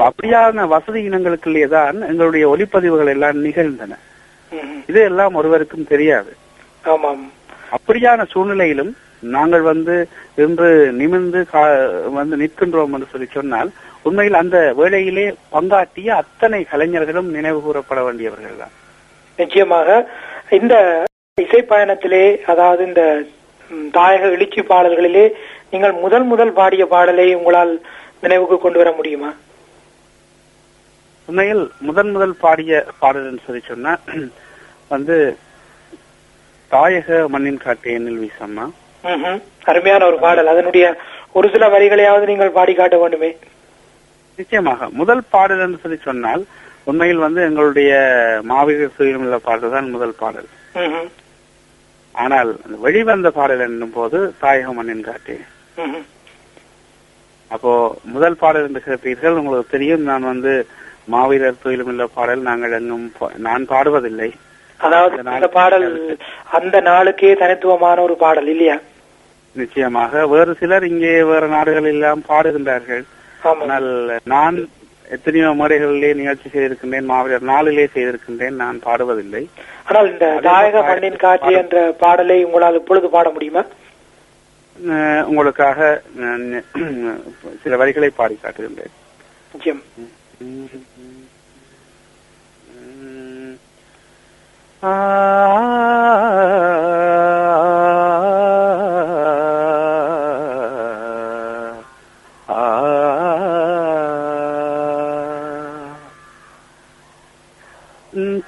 அப்படியான 0.07 0.65
வசதி 0.73 0.99
இனங்களுக்குள்ளே 1.09 1.67
தான் 1.75 1.97
எங்களுடைய 2.09 2.45
ஒளிப்பதிவுகள் 2.53 3.11
எல்லாம் 3.15 3.39
நிகழ்ந்தன. 3.47 3.97
இது 4.89 4.99
எல்லாம் 5.09 5.37
ஒருவருக்கும் 5.39 5.89
தெரியாது. 5.93 6.31
அப்படியான 7.77 8.25
சூழ்நிலையிலும் 8.33 8.91
நாங்கள் 9.31 9.61
வந்து 9.61 9.95
இன்று 10.35 10.69
நிமிர்ந்து 10.91 11.41
வந்து 12.13 12.37
நிற்கின்றோம் 12.37 12.93
என்று 12.93 13.11
சொல்லி 13.11 13.27
சொன்னால் 13.31 13.69
உண்மையில் 14.03 14.33
அந்த 14.33 14.73
வேளையிலே 14.73 15.25
பங்காற்றிய 15.51 16.09
அத்தனை 16.13 16.63
கலைஞர்களும் 16.63 17.29
நினைவு 17.29 17.61
கூறப்பட 17.61 18.01
வேண்டியவர்கள் 18.03 18.57
தான் 18.57 18.73
நிச்சயமாக 19.39 19.89
இந்த 20.51 20.75
இசை 21.37 21.61
பயணத்திலே 21.63 22.43
அதாவது 22.45 22.83
இந்த 22.85 23.03
தாயக 23.93 24.23
எழுச்சி 24.31 24.61
பாடல்களிலே 24.61 25.25
நீங்கள் 25.71 25.93
முதல் 25.93 26.23
முதல் 26.23 26.53
பாடிய 26.53 26.85
பாடலை 26.85 27.35
உங்களால் 27.35 27.73
நினைவுக்கு 28.19 28.57
கொண்டு 28.59 28.77
வர 28.77 28.91
முடியுமா 28.91 29.31
உண்மையில் 31.27 31.71
முதன் 31.81 32.11
முதல் 32.11 32.35
பாடிய 32.35 32.85
பாடல் 32.99 33.27
என்று 33.27 33.45
சொல்லி 33.45 33.61
சொன்னா 33.61 33.93
வந்து 34.87 35.37
தாயக 36.71 37.27
மண்ணின் 37.27 37.57
காட்டு 37.57 37.91
எண்ணில் 37.93 38.21
வீசம்மா. 38.21 38.65
அருமையான 39.69 40.01
ஒரு 40.09 40.17
பாடல். 40.25 40.51
அதனுடைய 40.53 40.85
ஒரு 41.37 41.47
சில 41.53 41.67
வரிகளையாவது 41.73 42.25
நீங்கள் 42.31 42.55
பாடி 42.57 42.73
காட்ட 42.79 42.97
வேண்டுமே. 43.03 43.31
நிச்சயமாக. 44.39 44.89
முதல் 44.99 45.23
பாடல் 45.33 45.63
என்று 45.65 45.81
சொல்லி 45.83 45.97
சொன்னால் 46.09 46.43
உண்மையில் 46.89 47.25
வந்து 47.25 47.41
எங்களுடைய 47.47 47.91
மாவீரர் 48.51 48.95
சுயமுள்ள 48.95 49.37
பாடல் 49.47 49.75
தான் 49.75 49.93
முதல் 49.95 50.15
பாடல். 50.21 50.49
ஆனால் 52.23 52.49
அந்த 52.63 52.75
வெளிவந்த 52.85 53.29
பாடல் 53.37 53.65
என்னும் 53.67 53.93
போது 53.97 54.17
தாயக 54.41 54.71
மண்ணின் 54.77 55.05
காட்டு. 55.09 55.35
அப்போ 57.51 57.71
முதல் 58.13 58.39
பாடல் 58.41 58.67
என்று 58.67 58.81
கேட்டீர்கள் 58.87 59.39
உங்களுக்கு 59.41 59.73
தெரியும் 59.75 60.07
நான் 60.09 60.31
வந்து 60.31 60.53
மாவீரர் 61.13 61.61
துயிலுமில்ல 61.63 62.03
பாடல் 62.17 62.47
நாங்கள் 62.49 62.75
எங்கும் 62.79 63.07
நான் 63.47 63.69
பாடுவதில்லை. 63.73 64.29
அதாவது 64.79 65.15
இந்த 65.37 65.49
பாடல் 65.57 65.87
அந்த 66.57 66.77
நாளுக்கே 66.89 67.31
தனித்துவமான 67.41 67.97
ஒரு 68.07 68.15
பாடல் 68.23 68.49
இல்லையா? 68.53 68.77
நிச்சயமாக 69.55 70.23
வேறு 70.27 70.53
சிலர் 70.59 70.85
இங்கே 70.85 71.11
வேறு 71.23 71.47
நாடுகளில் 71.47 71.93
எல்லாம் 71.93 72.23
பாடுகின்றார்கள் 72.29 73.03
ஆனால் 73.51 73.87
நான் 74.25 74.57
எத்தனையோ 75.05 75.49
முறைகளிலே 75.53 76.09
நிகழ்ச்சி 76.13 76.47
செய்திருக்கின்றேன் 76.49 77.09
மாவீரர் 77.09 77.49
நாளிலே 77.49 77.85
செய்திருக்கின்றேன் 77.93 78.55
நான் 78.55 78.77
பாடுவதில்லை 78.85 79.43
ஆனால் 79.85 80.09
இந்த 80.11 80.27
தாயக 80.43 80.83
மண்ணின் 80.83 81.21
காட்சி 81.23 81.53
என்ற 81.53 81.81
பாடலை 81.99 82.37
உங்களால் 82.43 82.79
இப்பொழுது 82.81 83.09
பாட 83.09 83.29
முடியுமா 83.29 83.63
உங்களுக்காக 85.25 85.79
சில 87.63 87.75
வரிகளை 87.75 88.09
பாடி 88.13 88.37
காட்டுகின்றேன் 88.37 88.95
நிச்சயம் 89.51 89.83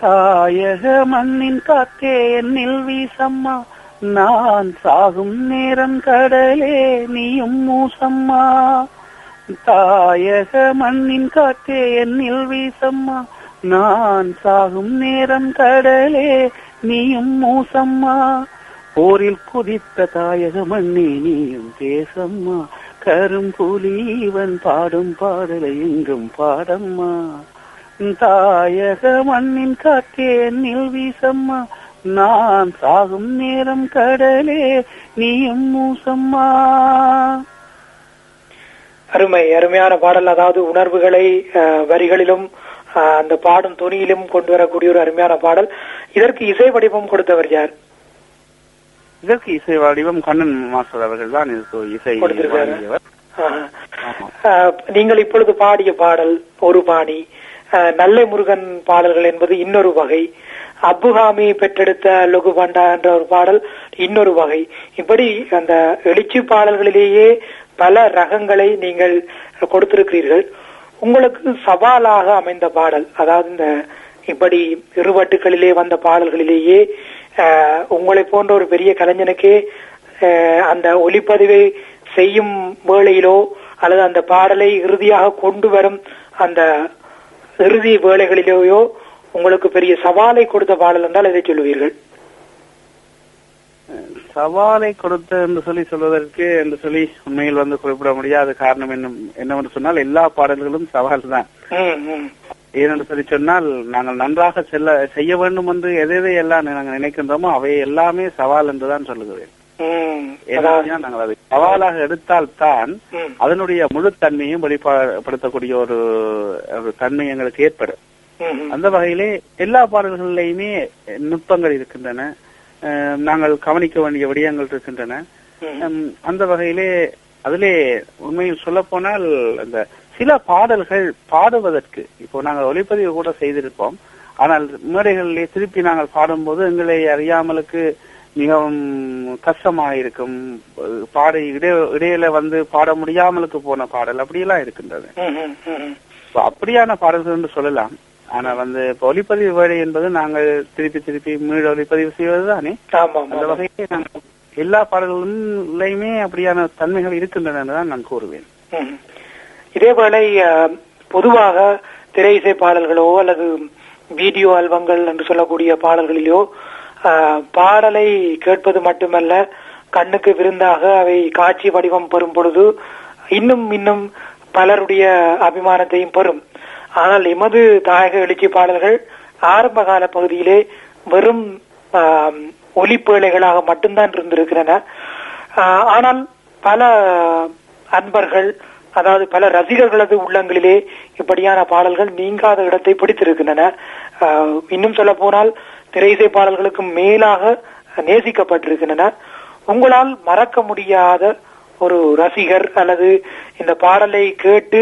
தாயக 0.05 1.05
மண்ணின் 1.05 1.61
காத்தே 1.67 2.41
என்னில் 2.41 2.83
வீசம்மா. 2.85 3.63
நான் 3.99 4.75
சாகும் 4.81 5.47
நேரம் 5.47 5.99
கடலே 5.99 7.05
நீயும் 7.07 7.69
மூசம்மா. 7.69 8.85
தாயக 9.67 10.73
மண்ணின் 10.73 11.29
காத்தே 11.35 12.05
என்னில் 12.05 12.47
வீசம்மா. 12.47 13.25
நான் 13.61 14.35
சாகும் 14.41 14.97
நேரம் 14.97 15.51
கடலே 15.51 16.51
நீயும் 16.81 17.45
மூசம்மா. 17.45 18.43
போரில் 18.93 19.37
குதித்த 19.53 20.07
தாயக 20.13 20.65
மண்ணே 20.65 21.19
நீயும் 21.19 21.73
தேசம்மா. 21.79 22.65
கரும்புலீவன் 23.05 24.55
பாடும் 24.61 25.15
பாடலை 25.19 25.79
எங்கும் 25.79 26.31
பாடம்மா. 26.37 27.25
தாயக 27.99 29.01
மண்ணின் 29.23 29.77
காற்றே 29.77 30.47
என்னில் 30.47 30.89
வீசம்மா. 30.89 31.59
நான் 32.09 32.71
சாகும் 32.79 33.29
நேரம் 33.35 33.89
கடலே 33.89 34.63
நீயும் 35.15 35.75
மூசம்மா. 35.75 36.47
அருமை 39.09 39.53
அருமையான 39.53 39.97
பாடல். 39.97 40.27
அதாவது 40.27 40.69
உணர்வுகளை 40.69 41.25
அஹ், 41.53 41.83
வரிகளிலும் 41.87 42.45
அந்த 43.15 43.35
பாடும் 43.37 43.75
துணியிலும் 43.75 44.25
கொண்டு 44.27 44.51
வரக்கூடிய 44.51 44.91
ஒரு 44.91 44.99
அருமையான 44.99 45.35
பாடல். 45.37 45.69
இதற்கு 46.13 46.45
இசை 46.45 46.69
வடிவம் 46.69 47.07
கொடுத்தவர் 47.07 47.51
யார்? 47.51 47.73
இதற்கு 49.23 49.53
இசை 49.53 49.77
வடிவம் 49.77 50.19
கண்ணன் 50.21 50.55
மாஸ்டர் 50.69 51.01
அவர்கள் 51.01 51.29
தான் 51.29 51.51
இசை 51.95 52.15
நீங்கள் 54.93 55.17
இப்பொழுது 55.17 55.53
பாடிய 55.55 55.93
பாடல் 55.95 56.33
ஒரு 56.59 56.83
பாணி. 56.83 57.17
நல்லை 57.99 58.23
முருகன் 58.31 58.65
பாடல்கள் 58.89 59.29
என்பது 59.31 59.53
இன்னொரு 59.65 59.91
வகை. 59.99 60.21
அப்புகாமி 60.89 61.47
பெற்றெடுத்த 61.61 62.07
லொகு 62.33 62.51
பண்டா 62.59 62.83
என்ற 62.95 63.07
ஒரு 63.17 63.25
பாடல் 63.33 63.59
இன்னொரு 64.05 64.33
வகை. 64.39 64.61
இப்படி 65.01 65.27
அந்த 65.59 65.73
எழுச்சி 66.11 66.39
பாடல்களிலேயே 66.51 67.27
பல 67.81 68.05
ரகங்களை 68.19 68.69
நீங்கள் 68.85 69.15
கொடுத்திருக்கிறீர்கள். 69.73 70.43
உங்களுக்கு 71.05 71.53
சவாலாக 71.67 72.27
அமைந்த 72.41 72.67
பாடல் 72.77 73.07
அதாவது 73.21 73.49
இந்த 73.53 73.67
இப்படி 74.33 74.59
இருவட்டுகளிலே 75.01 75.71
வந்த 75.79 75.95
பாடல்களிலேயே 76.05 76.79
உங்களை 77.95 78.23
போன்ற 78.31 78.51
ஒரு 78.59 78.65
பெரிய 78.73 78.91
கலைஞனுக்கே 78.99 79.55
அந்த 80.71 80.87
ஒளிப்பதிவை 81.05 81.63
செய்யும் 82.15 82.53
வேளையிலோ 82.89 83.37
அல்லது 83.83 84.01
அந்த 84.07 84.21
பாடலை 84.31 84.69
இறுதியாக 84.85 85.35
கொண்டு 85.43 85.67
வரும் 85.73 85.99
அந்த 86.45 86.61
இறுதி 87.59 87.93
வேளைகளிலேயோ 88.05 88.79
உங்களுக்கு 89.37 89.67
பெரிய 89.75 89.93
சவாலை 90.03 90.43
கொடுத்த 90.47 90.73
பாடல் 90.81 91.05
என்றால் 91.07 91.29
எதை 91.29 91.41
சொல்லுவீர்கள்? 91.41 91.93
சவாலை 94.35 94.89
கொடுத்த 95.01 95.41
என்று 95.45 95.61
சொல்லி 95.65 95.83
சொல்வதற்கு 95.89 96.45
என்று 96.61 96.77
சொல்லி 96.83 97.03
உண்மையில் 97.27 97.61
வந்து 97.61 97.77
குறிப்பிட 97.83 98.11
முடியாத. 98.17 98.55
காரணம் 98.63 98.93
என்ன 98.95 99.11
என்னவென்று 99.41 99.75
சொன்னால் 99.75 100.03
எல்லா 100.05 100.23
பாடல்களும் 100.37 100.87
சவால் 100.95 101.33
தான். 101.35 101.47
ஏனென்று 102.81 103.09
சொல்லி 103.09 103.25
சொன்னால் 103.33 103.67
நாங்கள் 103.93 104.21
நன்றாக 104.23 104.63
செல்ல 104.71 104.95
செய்ய 105.17 105.37
வேண்டும் 105.41 105.69
என்று 105.73 105.91
எதை 106.03 106.17
எதை 106.21 106.33
எல்லாம் 106.43 106.67
நாங்கள் 106.67 106.97
நினைக்கின்றோமோ 106.99 107.51
அவை 107.57 107.71
எல்லாமே 107.87 108.25
சவால் 108.39 108.71
என்றுதான் 108.73 109.09
சொல்லுகிறேன். 109.11 109.53
நாங்கள் 111.03 111.23
அதை 111.23 111.35
சவாலாக 111.51 111.95
எடுத்தால் 112.05 112.47
தான். 112.63 112.91
அதனுடைய 113.43 113.87
முழு 113.95 114.09
தன்மையும் 114.23 114.63
வெளிப்படுத்தக்கூடிய 114.65 115.73
ஒரு 115.83 115.97
ஒரு 116.77 116.91
தன்மை 117.01 117.25
எங்களுக்கு 117.33 117.65
ஏற்படும். 117.67 118.01
அந்த 118.75 118.87
வகையிலே 118.95 119.29
எல்லா 119.65 119.81
பாடல்களிலேயுமே 119.93 120.69
நுட்பங்கள் 121.29 121.75
இருக்கின்றன. 121.77 122.21
நாங்கள் 123.27 123.53
கவனிக்க 123.67 123.97
வேண்டிய 124.05 124.25
விடயங்கள் 124.31 124.71
இருக்கின்றன. 124.73 125.13
அந்த 126.29 126.43
வகையிலே 126.53 126.89
அதிலே 127.47 127.73
உண்மையில் 128.27 128.63
சொல்ல 128.65 128.79
போனால் 128.91 129.27
அந்த 129.63 129.77
சில 130.17 130.37
பாடல்கள் 130.49 131.05
பாடுவதற்கு 131.31 132.01
இப்போ 132.23 132.37
நாங்கள் 132.47 132.69
ஒளிப்பதிவு 132.71 133.11
கூட 133.13 133.31
செய்திருப்போம். 133.41 133.95
ஆனால் 134.43 134.65
மேடைகளிலே 134.93 135.45
திருப்பி 135.53 135.81
நாங்கள் 135.87 136.15
பாடும்போது 136.17 136.61
எங்களை 136.71 136.97
அறியாமலுக்கு 137.15 137.81
மிகவும் 138.39 138.79
கஷ்டமாக 139.45 139.99
இருக்கும் 140.01 140.35
பாட 141.15 141.33
இடைய 141.57 141.73
இடையில 141.95 142.29
வந்து 142.37 142.57
பாட 142.73 142.95
முடியாமலுக்கு 143.01 143.59
போன 143.67 143.85
பாடல் 143.93 144.21
அப்படியெல்லாம் 144.23 144.63
இருக்கின்றது. 144.63 145.07
அப்படியான 146.47 146.95
பாடல்கள் 147.03 147.37
என்று 147.37 147.51
சொல்லலாம். 147.57 147.93
ஆனா 148.27 148.49
வந்து 148.61 148.81
இப்ப 148.93 149.07
ஒளிப்பதிவு 149.11 149.53
வேலை 149.59 149.77
என்பது 149.85 150.07
நாங்கள் 150.19 150.47
திருப்பி 150.75 150.99
திருப்பி 151.07 151.33
மீள 151.47 151.65
ஒளிப்பதிவு 151.73 152.11
செய்வதுதானே? 152.17 152.73
ஆமா 153.01 153.21
அந்த 153.33 153.45
வகையிலே 153.51 153.87
நாங்கள் 153.93 154.23
எல்லா 154.63 154.81
பாடல்களிலுமே 154.91 156.11
அப்படியான 156.25 156.67
தன்மைகள் 156.81 157.17
இருக்கின்றன 157.19 157.61
என்றுதான் 157.63 157.91
நான் 157.93 158.09
கூறுவேன். 158.11 158.45
இதேவேளை 159.77 160.23
பொதுவாக 161.11 161.57
திரை 162.15 162.35
இசை 162.37 162.53
பாடல்களோ 162.61 163.07
அல்லது 163.21 163.45
வீடியோ 164.21 164.49
ஆல்பங்கள் 164.57 165.01
என்று 165.11 165.29
சொல்லக்கூடிய 165.29 165.71
பாடல்களிலோ 165.83 166.39
பாடலை 167.53 168.07
கேட்பது 168.39 168.79
மட்டுமல்ல 168.81 169.33
கண்ணுக்கு 169.89 170.31
விருந்தாக 170.33 170.83
அவை 170.99 171.17
காட்சி 171.31 171.69
வடிவம் 171.69 172.07
பெறும் 172.07 172.33
பொழுது 172.33 172.63
இன்னும் 173.29 173.71
இன்னும் 173.71 174.03
பலருடைய 174.53 175.05
அபிமானத்தையும் 175.47 176.15
பெறும். 176.17 176.41
ஆனால் 176.95 177.25
எமது 177.31 177.59
தாயக 177.87 178.13
எழுச்சி 178.19 178.47
பாடல்கள் 178.49 178.97
ஆரம்ப 179.49 179.83
கால 179.83 180.03
பகுதியிலே 180.07 180.57
வெறும் 181.07 181.43
ஒலிப்பேழைகளாக 182.75 183.57
மட்டும்தான் 183.67 184.15
இருந்திருக்கின்றன. 184.15 184.71
ஆஹ், 185.61 185.85
ஆனால் 185.95 186.21
பல 186.63 186.81
அன்பர்கள் 187.89 188.49
அதாவது 188.93 189.25
பல 189.27 189.45
ரசிகர்களது 189.49 190.15
உள்ளங்களிலே 190.25 190.75
இப்படியான 191.19 191.59
பாடல்கள் 191.65 192.11
நீங்காத 192.19 192.59
இடத்தை 192.63 192.93
பிடித்திருக்கின்றன. 192.93 193.63
இன்னும் 194.69 194.97
சொல்ல 194.99 195.13
போனால் 195.13 195.49
திரையிசை 195.95 196.27
பாடல்களுக்கு 196.37 196.83
மேலாக 196.99 197.43
நேசிக்கப்பட்டிருக்கின்றன 198.09 199.05
உங்களால் 199.71 200.11
மறக்க 200.29 200.61
முடியாத 200.69 201.23
ஒரு 201.85 201.97
ரசிகர் 202.21 202.67
அல்லது 202.81 203.07
இந்த 203.61 203.73
பாடலை 203.83 204.25
கேட்டு 204.45 204.81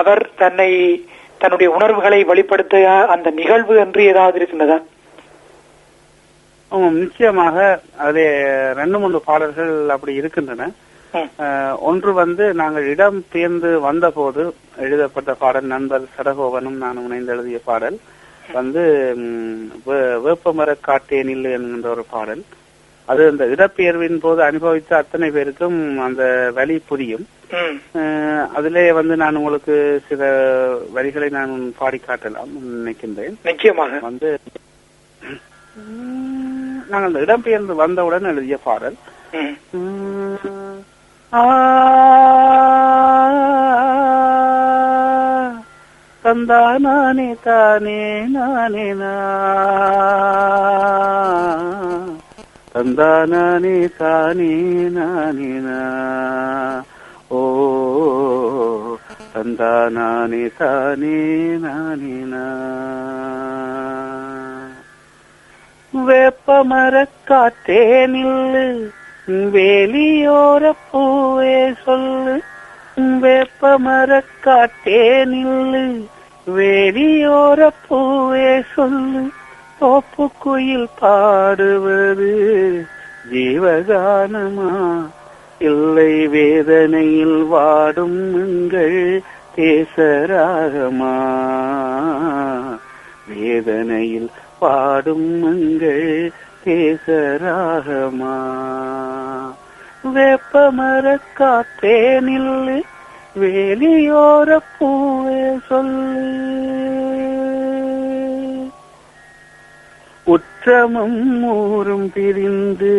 அவர் 0.00 0.22
தன்னை 0.42 0.70
தன்னுடைய 1.42 1.68
உணர்வுகளை 1.76 2.18
வெளிப்படுத்த 2.30 2.76
அந்த 3.14 3.28
நிகழ்வு 3.38 3.74
என்று 3.84 4.00
ஏதாவது 4.12 4.36
இருக்கின்றதா? 4.40 4.78
நிச்சயமாக 6.98 7.56
அதிலே 8.04 8.26
ரெண்டு 8.80 8.96
மூன்று 9.02 9.20
பாடல்கள் 9.28 9.72
அப்படி 9.94 10.12
இருக்கின்றன. 10.20 10.68
ஒன்று 11.88 12.10
வந்து 12.20 12.44
நாங்கள் 12.60 12.86
இடம் 12.92 13.18
பெயர்ந்து 13.32 13.70
வந்தபோது 13.86 14.42
எழுதப்பட்ட 14.84 15.30
பாடல் 15.42 15.72
நண்பர் 15.74 16.04
சடகோவனும் 16.16 16.78
நானும் 16.84 17.06
இணைந்து 17.08 17.32
எழுதிய 17.36 17.60
பாடல். 17.70 17.96
வந்து 18.52 19.14
வேப்பமர 20.22 20.76
காட்டேனில் 20.86 21.52
என்கின்ற 21.52 21.90
ஒரு 21.90 22.04
பாடல். 22.10 22.42
அது 23.04 23.28
அந்த 23.28 23.44
இடப்பெயர்வின் 23.44 24.18
போது 24.20 24.42
அனுபவித்த 24.42 24.96
அத்தனை 24.96 25.30
பேருக்கும் 25.30 25.98
அந்த 25.98 26.50
வலி 26.54 26.82
புரியும். 26.88 27.26
அதிலே 28.54 28.92
வந்து 28.92 29.16
நான் 29.16 29.34
உங்களுக்கு 29.34 30.02
சில 30.08 30.22
வரிகளை 30.90 31.28
நான் 31.28 31.74
பாடி 31.78 32.00
காட்டலாம் 32.06 32.50
நினைக்கின்றேன். 32.84 33.34
நிச்சயமாக. 33.44 33.98
வந்து 33.98 34.38
நாங்கள் 36.88 37.14
அந்த 37.14 37.18
இடம்பெயர்ந்து 37.20 37.74
வந்தவுடன் 37.74 38.24
எழுதிய 38.24 38.56
பாடல். 38.56 38.94
ஆ, 41.32 42.79
தந்தா 46.30 46.58
நானே 46.76 47.34
தானே 47.44 48.00
நானே 48.26 48.84
தந்தா 52.74 53.08
நானே 53.24 53.74
தானே 53.98 54.50
நானே 54.88 55.50
ஓ 57.30 57.42
தந்தா 59.34 59.72
நானே 59.88 60.44
தானே 60.58 61.16
நானே 61.56 62.14
வேப்பமர 65.94 66.94
காத்தே 67.24 67.80
நில்லு 68.06 68.64
வேலியோர 69.50 70.72
பூவே 70.86 71.54
சொல்லு. 71.84 72.36
வேப்பமரக்காற்றே 73.20 75.00
நில்லு 75.24 75.84
வெளியோர 76.46 77.70
பூவே 77.88 78.62
சொல்லு 78.74 79.30
தோப்பு 79.78 80.30
குயில் 80.38 80.88
பாடுவது 80.98 82.84
ஜீவகானமா? 83.32 85.02
இல்லை 85.58 86.28
வேதனையில் 86.28 87.42
வாடும் 87.42 88.34
எங்கள் 88.34 89.22
தேசராகமா? 89.56 91.14
வேதனையில் 93.28 94.30
பாடும் 94.58 95.42
எங்கள் 95.42 96.32
தேசராகமா? 96.64 98.36
வேப்பமரக் 100.14 101.38
காத்தே 101.38 102.20
நில்லு 102.20 102.82
வேலியோர 103.36 104.58
பூவே 104.78 105.42
சொல்லு 105.68 106.38
உற்றமும் 110.26 111.20
ஊரும் 111.52 112.08
பிரிந்து 112.12 112.94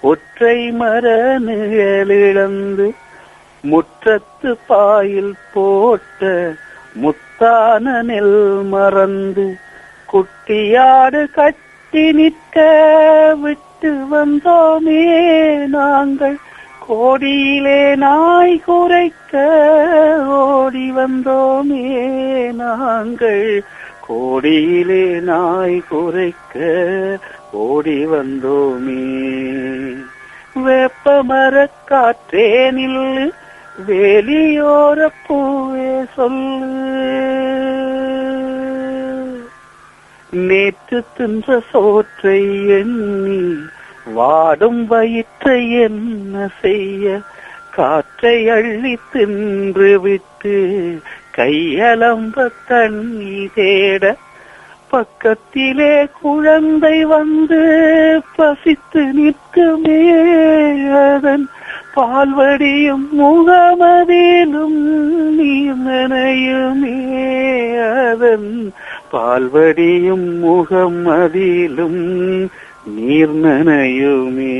ஒற்றை 0.00 0.70
மர 0.70 1.04
நிழலிழந்து 1.38 2.86
முற்றத்து 3.64 4.52
பாயில் 4.66 5.34
போட்ட 5.52 6.30
முத்தான 7.02 8.02
நெல் 8.02 8.62
மறந்து 8.64 9.46
குட்டியாடு 10.12 11.22
கட்டி 11.30 12.04
நிற்க 12.12 12.56
விட்டு 13.42 13.92
வந்தோமே 14.10 15.02
நாங்கள். 15.66 16.38
கோடியிலே 16.90 17.94
நாய் 17.96 18.60
குறைக்க 18.60 19.38
ஓடி 20.28 20.92
வந்தோமே 20.92 22.12
நாங்கள். 22.52 23.62
கோடியிலே 24.00 25.20
நாய் 25.20 25.82
குறைக்க 25.88 26.58
ஓடி 27.52 28.06
வந்தோமே. 28.06 29.34
வேப்பமரக் 30.64 31.88
காற்றே 31.90 32.70
நில்லு 32.70 33.30
வேலியோர 33.88 35.08
பூவே 35.28 36.06
சொல்லு. 36.14 37.48
நேற்று 40.30 41.04
தின்ற 41.16 41.62
சோற்றை 41.70 42.68
எண்ணி 42.68 43.56
வாடும் 44.14 44.86
வயிற்றை 44.86 45.70
என்ன 45.80 46.48
செய்ய? 46.62 47.20
காற்றை 47.76 48.48
அள்ளி 48.48 48.98
தின்று 49.12 49.98
விட்டு 49.98 50.56
கையலம்ப 51.36 52.48
தண்ணி 52.68 53.50
தேட 53.54 54.16
பக்கத்திலே 54.90 56.08
குழந்தை 56.22 57.04
வந்து 57.04 57.60
பசித்து 58.36 59.02
நிற்குமே 59.14 60.00
அதன் 60.90 61.46
பால்வடியும் 61.94 63.06
முகமதிலும் 63.18 64.80
நீர் 65.30 65.82
நனையுமே 65.86 66.96
அதன் 68.10 68.50
பால்வடியும் 69.12 70.28
முகமதிலும் 70.40 72.02
நீர் 72.94 73.34
நனையுமே 73.34 74.56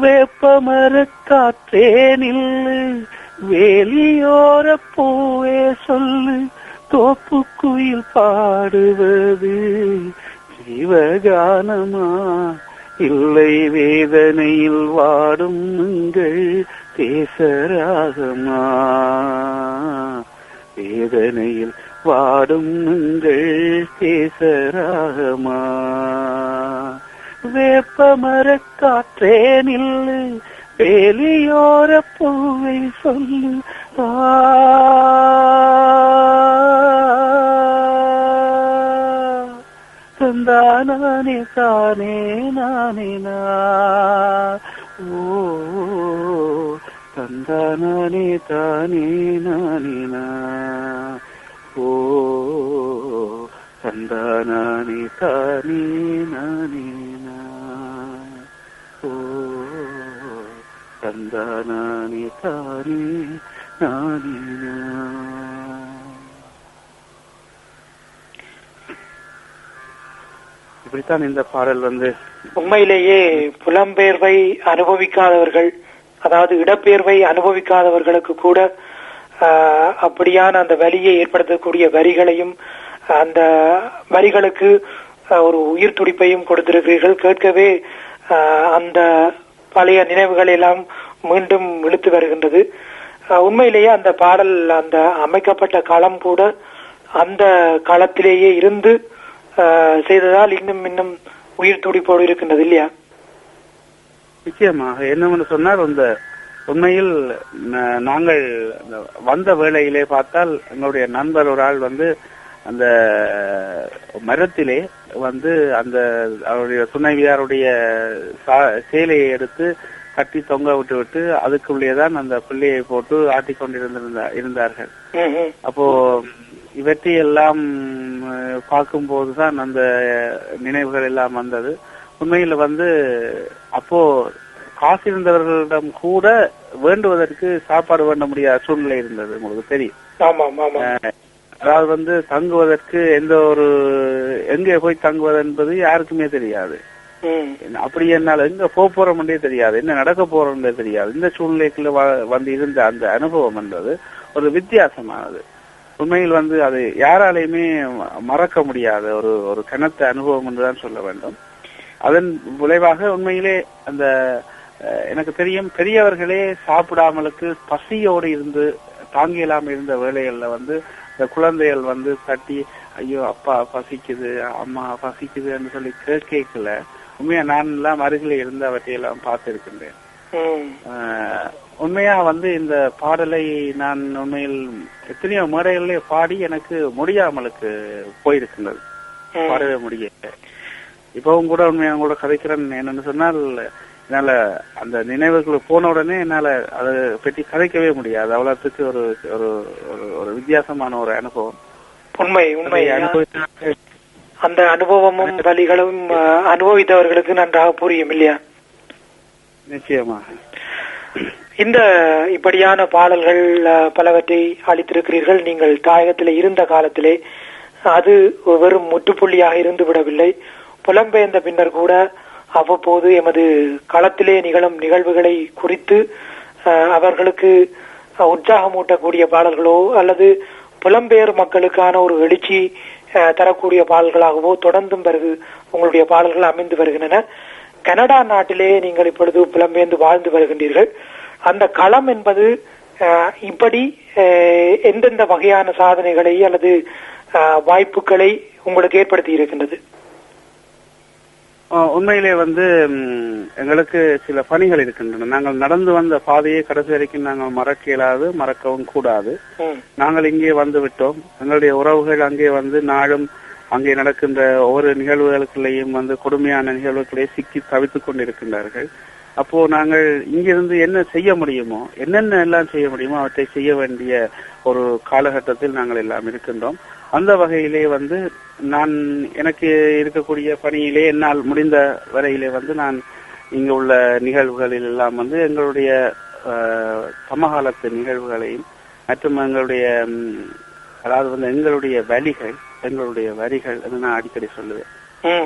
வேப்பமர 0.00 1.06
காற்றே 1.28 2.16
நில்லு 2.16 3.06
வேலியோர 3.50 4.76
பூவே 4.96 5.74
சொல்லு 5.86 6.46
தோப்பு 6.88 7.44
குயில் 7.56 8.04
பாடுவது 8.12 9.56
ஜீவகானமா? 10.68 12.08
இல்லை 12.98 13.68
வேதனையில் 13.68 14.84
வாடும் 14.84 15.78
உங்கள் 15.78 16.66
தேசராகமா? 16.96 18.62
வேதனையில் 20.76 21.74
பாடும் 22.04 22.72
உங்கள் 22.86 23.46
தேசராகமா 24.00 25.60
வேப்பமர 27.54 28.46
காற்றே 28.76 29.36
நில்லு 29.62 30.20
வேலியோர 30.78 32.00
பூவை 32.16 32.78
சொல்லு 33.02 33.52
ஆ. 34.00 34.10
தந்தா 40.18 40.60
நானே 40.82 41.38
தானே 41.54 42.14
நானே 42.50 43.08
ஓ 45.12 45.22
தந்தா 47.16 47.62
நானே 47.74 48.26
தானே 48.48 49.04
நானே 49.38 50.24
ஓ 51.76 51.86
தந்தா 53.82 54.20
நானே 54.42 55.00
தானே 55.18 55.78
நானே 56.24 56.84
நா 57.24 57.38
ஓ 59.02 59.10
தந்தா 61.02 61.46
தானே 61.62 62.22
நானே 63.80 64.36
நா 64.62 64.76
இப்படித்தான் 70.84 71.22
இந்த 71.22 71.42
பாடல் 71.52 71.80
வந்து 71.80 72.08
உண்மையிலேயே 72.54 73.20
புலம்பெயர்வை 73.64 74.36
அனுபவிக்காதவர்கள் 74.64 75.70
அதாவது 76.22 76.54
இடப்பெயர்வை 76.56 77.16
அனுபவிக்காதவர்களுக்கு 77.24 78.34
கூட 78.36 78.58
அப்படியான 80.02 80.58
அந்த 80.58 80.74
வலியை 80.76 81.12
ஏற்படுத்தக்கூடிய 81.16 81.84
வரிகளையும் 81.90 82.52
அந்த 83.20 83.40
வரிகளுக்கு 84.10 84.68
ஒரு 85.40 85.58
உயிர் 85.72 85.98
துடிப்பையும் 85.98 86.48
கொடுத்திருக்கிறீர்கள். 86.48 87.14
கேட்கவே 87.16 87.68
ஆஹ், 88.28 88.68
அந்த 88.72 88.98
பழைய 89.72 90.04
நினைவுகள் 90.04 90.48
எல்லாம் 90.48 90.80
மீண்டும் 91.22 91.84
இழுத்து 91.84 92.10
வருகின்றது. 92.10 92.60
ஆஹ், 93.28 93.38
உண்மையிலேயே 93.38 93.88
அந்த 93.88 94.12
பாடல் 94.14 94.54
அந்த 94.72 94.96
அமைக்கப்பட்ட 95.22 95.80
களம் 95.82 96.18
கூட 96.18 96.40
அந்த 97.14 97.44
களத்திலேயே 97.86 98.50
இருந்து 98.56 98.92
ஆஹ், 99.56 99.98
செய்ததால் 100.06 100.52
இன்னும் 100.52 100.84
இன்னும் 100.84 101.12
உயிர் 101.58 101.84
துடிப்போடு 101.84 102.22
இருக்கின்றது 102.22 102.62
இல்லையா? 102.62 102.86
நிச்சயமாக. 104.46 104.98
என்னவென்று 105.06 105.46
சொன்னால் 105.46 105.80
அந்த 105.80 106.04
உண்மையில் 106.66 107.12
நாங்கள் 108.00 108.44
வந்த 109.24 109.54
வேளையிலே 109.54 110.04
பார்த்தால் 110.04 110.60
எங்களுடைய 110.72 111.06
நண்பர் 111.06 111.48
ஒரு 111.48 111.62
ஆள் 111.62 111.78
வந்து 111.78 112.06
அந்த 112.64 112.84
மரத்திலே 114.24 114.78
வந்து 115.18 115.50
அந்த 115.74 115.96
அவருடைய 116.44 116.86
துணைவியாருடைய 116.92 117.66
சேலையை 118.90 119.28
எடுத்து 119.28 119.66
கட்டி 120.14 120.40
தொங்க 120.42 120.76
விட்டு 120.76 120.96
விட்டு 120.96 121.20
அதுக்குள்ளேதான் 121.44 122.14
அந்த 122.14 122.40
பிள்ளையை 122.40 122.80
போட்டு 122.88 123.30
ஆட்டிக் 123.30 123.58
கொண்டிருந்திருந்த 123.58 124.30
இருந்தார்கள். 124.34 124.90
அப்போ 125.62 125.84
இவற்றையெல்லாம் 126.74 127.62
பார்க்கும்போதுதான் 128.70 129.56
அந்த 129.56 129.80
நினைவுகள் 130.58 131.02
எல்லாம் 131.02 131.32
வந்தது 131.32 131.72
உண்மையில 132.20 132.54
வந்து 132.56 132.86
அப்போ 133.70 134.00
காசு 134.84 135.04
இருந்தவர்களிடம் 135.10 135.90
கூட 136.04 136.26
வேண்டுவதற்கு 136.86 137.48
சாப்பாடு 137.68 138.02
வேண்ட 138.08 138.24
முடியாத 138.30 138.64
சூழ்நிலை 138.64 138.96
இருந்தது 139.02 139.34
உங்களுக்கு 139.40 139.74
தெரியும். 139.74 140.00
அதாவது 141.60 141.86
வந்து 141.92 142.14
தங்குவதற்கு 142.32 143.00
எந்த 143.18 143.34
ஒரு 143.50 143.66
எங்கே 144.54 144.76
போய் 144.84 145.04
தங்குவது 145.04 145.38
என்பது 145.44 145.72
யாருக்குமே 145.86 146.26
தெரியாது. 146.34 146.76
அப்படி 147.84 148.06
என்னால 148.16 148.46
எங்க 148.50 148.66
போக 148.74 148.86
போறோம்ன்றே 148.96 149.36
தெரியாது. 149.44 149.76
என்ன 149.82 149.96
நடக்க 150.00 150.22
போறோம்ன்றே 150.32 150.72
தெரியாது. 150.80 151.10
இந்த 151.16 151.28
சூழ்நிலைக்குள்ள 151.36 151.90
வந்து 152.34 152.50
இருந்த 152.56 152.80
அந்த 152.90 153.04
அனுபவம் 153.18 153.58
என்பது 153.62 153.92
ஒரு 154.38 154.48
வித்தியாசமானது. 154.56 155.40
உண்மையில் 156.02 156.38
வந்து 156.38 156.56
அது 156.68 156.80
யாராலையுமே 157.04 157.64
மறக்க 158.30 158.64
முடியாத 158.68 159.06
ஒரு 159.20 159.32
ஒரு 159.50 159.62
கனத்த 159.70 160.08
அனுபவம் 160.12 160.48
என்றுதான் 160.50 160.82
சொல்ல 160.84 160.98
வேண்டும். 161.06 161.36
அதன் 162.08 162.28
விளைவாக 162.62 163.12
உண்மையிலே 163.16 163.56
அந்த 163.90 164.04
எனக்கு 165.12 165.32
தெரியும் 165.34 165.68
பெரியவர்களே 165.76 166.40
சாப்பிடாமலுக்கு 166.66 167.48
பசியோடு 167.70 168.28
இருந்து 168.30 168.64
தாங்கி 169.14 169.44
இல்லாம 169.44 169.70
இருந்த 169.72 169.94
வேலைகள்ல 170.04 170.46
வந்து 170.56 170.74
இந்த 171.12 171.24
குழந்தைகள் 171.34 171.82
வந்து 171.92 172.12
தட்டி 172.28 172.58
ஐயோ 173.00 173.20
அப்பா 173.32 173.54
பசிக்குது 173.74 174.30
அம்மா 174.62 174.84
பசிக்குதுன்னு 175.02 175.74
சொல்லி 175.74 175.92
கேட்கல. 176.32 176.70
உண்மையா 177.18 177.42
நான் 177.52 177.70
எல்லாம் 177.76 178.02
அருகில 178.06 178.38
இருந்து 178.42 178.64
அவற்றையெல்லாம் 178.68 179.20
பார்த்திருக்கின்றேன். 179.26 179.98
உண்மையா 181.84 182.14
வந்து 182.30 182.48
இந்த 182.60 182.74
பாடலை 183.02 183.44
நான் 183.82 184.02
உண்மையில் 184.22 184.58
எத்தனையோ 185.12 185.44
மேடைகளிலே 185.54 185.96
பாடி 186.12 186.36
எனக்கு 186.48 186.76
முடியாமலுக்கு 186.98 187.70
போயிருக்கின்றது. 188.24 188.80
பாடவே 189.50 189.76
முடியல. 189.84 190.30
இப்பவும் 191.18 191.50
கூட 191.52 191.62
உண்மையா 191.70 191.94
கூட 192.02 192.14
கதைக்கிறேன். 192.22 192.66
என்னன்னு 192.80 193.08
சொன்னால் 193.10 193.40
என்னால 194.10 194.60
அந்த 194.80 195.02
நினைவுகள் 195.02 195.58
போன 195.66 195.88
உடனே 195.88 196.18
என்னால 196.18 196.64
அதை 196.68 196.94
பற்றி 197.22 197.44
கதைக்கவே 197.52 197.92
முடியாது. 197.92 198.32
அவ்வளவுக்கு 198.32 198.86
ஒரு 198.86 199.16
ஒரு 199.32 199.66
ஒரு- 200.22 200.34
வித்தியாசமான 200.34 200.98
ஒரு 200.98 201.14
அனுபவம். 201.14 201.54
உண்மை 202.18 202.54
உண்மை. 202.54 202.90
அந்த 204.40 204.68
அனுபவமும் 204.68 205.38
வலிகளும் 205.38 206.08
அஹ், 206.08 206.42
அனுபவித்தவர்களுக்கு 206.54 207.32
நன்றாக 207.32 207.70
புரியும் 207.72 208.10
இல்லையா? 208.10 208.38
நிச்சயமாக 209.66 210.22
இந்த 211.56 211.78
இப்படியான 212.32 212.86
பாடல்கள் 212.86 213.62
பலவற்றை 213.94 214.58
அளித்திருக்கிறீர்கள். 214.66 215.42
நீங்கள் 215.42 215.80
தாயகத்திலே 215.82 216.28
இருந்த 216.28 216.64
காலத்திலே 216.64 217.22
அது 217.82 218.38
வெறும் 218.44 218.90
முற்றுப்புள்ளியாக 218.90 219.52
இருந்து 219.52 219.84
விடவில்லை. 219.84 220.36
புலம்பெயர்ந்த 220.86 221.40
பின்னர் 221.40 221.70
கூட 221.70 222.12
அவ்வப்போது 222.56 223.08
எமது 223.20 223.44
களத்திலே 223.92 224.36
நிகழும் 224.46 224.76
நிகழ்வுகளை 224.84 225.34
குறித்து 225.60 225.98
அவர்களுக்கு 226.96 227.50
உற்சாகமூட்டக்கூடிய 228.32 229.24
பாடல்களோ 229.34 229.78
அல்லது 230.00 230.26
புலம்பெயர் 230.84 231.32
மக்களுக்கான 231.40 231.94
ஒரு 232.06 232.14
எழுச்சி 232.26 232.60
தரக்கூடிய 233.38 233.80
பாடல்களாகவோ 233.90 234.52
தொடர்ந்தும் 234.66 235.04
பிறகு 235.08 235.30
உங்களுடைய 235.72 236.04
பாடல்கள் 236.12 236.50
அமைந்து 236.50 236.76
வருகின்றன. 236.80 237.18
கனடா 237.88 238.18
நாட்டிலே 238.32 238.70
நீங்கள் 238.84 239.10
இப்பொழுது 239.10 239.40
புலம்பெயர்ந்து 239.54 239.96
வாழ்ந்து 240.04 240.30
வருகின்றீர்கள். 240.36 240.88
அந்த 241.50 241.64
களம் 241.80 242.08
என்பது 242.14 242.46
இப்படி 243.50 243.82
எந்தெந்த 244.90 245.22
வகையான 245.32 245.68
சாதனைகளை 245.80 246.34
அல்லது 246.48 246.70
வாய்ப்புகளை 247.68 248.30
உங்களுக்கு 248.68 249.00
ஏற்படுத்தி 249.02 249.32
இருக்கின்றது? 249.38 249.76
உண்மையிலே 251.96 252.32
வந்து 252.34 252.64
எங்களுக்கு 253.60 254.00
சில 254.26 254.42
பணிகள் 254.50 254.80
இருக்கின்றன. 254.80 255.28
நாங்கள் 255.34 255.62
நடந்து 255.62 255.92
வந்த 255.92 256.18
பாதையை 256.18 256.62
கடைசி 256.62 256.90
வரைக்கும் 256.90 257.26
நாங்கள் 257.28 257.56
மறக்க 257.58 257.90
இயலாது 257.90 258.26
மறக்கவும் 258.32 258.84
கூடாது. 258.84 259.32
நாங்கள் 260.02 260.28
இங்கே 260.32 260.52
வந்து 260.52 260.80
விட்டோம். 260.84 261.18
எங்களுடைய 261.40 261.76
உறவுகள் 261.76 262.20
அங்கே 262.20 262.48
வந்து 262.48 262.80
நாளும் 262.92 263.26
அங்கே 263.68 263.94
நடக்கின்ற 263.94 264.40
ஒவ்வொரு 264.66 264.88
நிகழ்வுகளுக்குள்ளேயும் 265.00 265.96
வந்து 265.98 266.16
கொடுமையான 266.24 266.72
நிகழ்வுகளே 266.72 267.26
சிக்கி 267.34 267.60
தவித்துக் 267.70 268.06
கொண்டிருக்கின்றார்கள். 268.06 268.88
அப்போ 269.40 269.58
நாங்கள் 269.66 270.06
இங்கிருந்து 270.36 270.74
என்ன 270.86 270.98
செய்ய 271.12 271.30
முடியுமோ 271.34 271.80
என்னென்ன 272.04 272.40
எல்லாம் 272.46 272.72
செய்ய 272.72 272.86
முடியுமோ 272.88 273.16
அவற்றை 273.18 273.44
செய்ய 273.54 273.70
வேண்டிய 273.74 274.12
ஒரு 274.68 274.82
காலகட்டத்தில் 275.10 275.78
நாங்கள் 275.78 276.00
எல்லாம் 276.02 276.28
இருக்கின்றோம். 276.30 276.78
அந்த 277.16 277.30
வகையிலே 277.36 277.82
வந்து 277.96 278.18
நான் 278.72 278.92
எனக்கு 279.40 279.68
இருக்கக்கூடிய 280.02 280.52
பணியிலே 280.64 281.04
என்னால் 281.12 281.42
முடிந்த 281.50 281.78
வரையிலே 282.14 282.50
வந்து 282.58 282.74
நான் 282.82 282.96
இங்கு 283.56 283.74
உள்ள 283.74 283.92
நிகழ்வுகளில் 284.26 284.88
எல்லாம் 284.90 285.18
வந்து 285.22 285.36
எங்களுடைய 285.48 285.90
சமகாலத்து 287.28 287.96
நிகழ்வுகளையும் 287.98 288.66
மற்றும் 289.08 289.38
எங்களுடைய 289.46 289.84
அதாவது 291.04 291.28
வந்து 291.32 291.48
எங்களுடைய 291.54 291.96
வழிகள் 292.12 292.54
எங்களுடைய 292.88 293.28
வரிகள் 293.40 293.78
நான் 294.04 294.16
அடிக்கடி 294.16 294.48
சொல்லுவேன். 294.56 294.90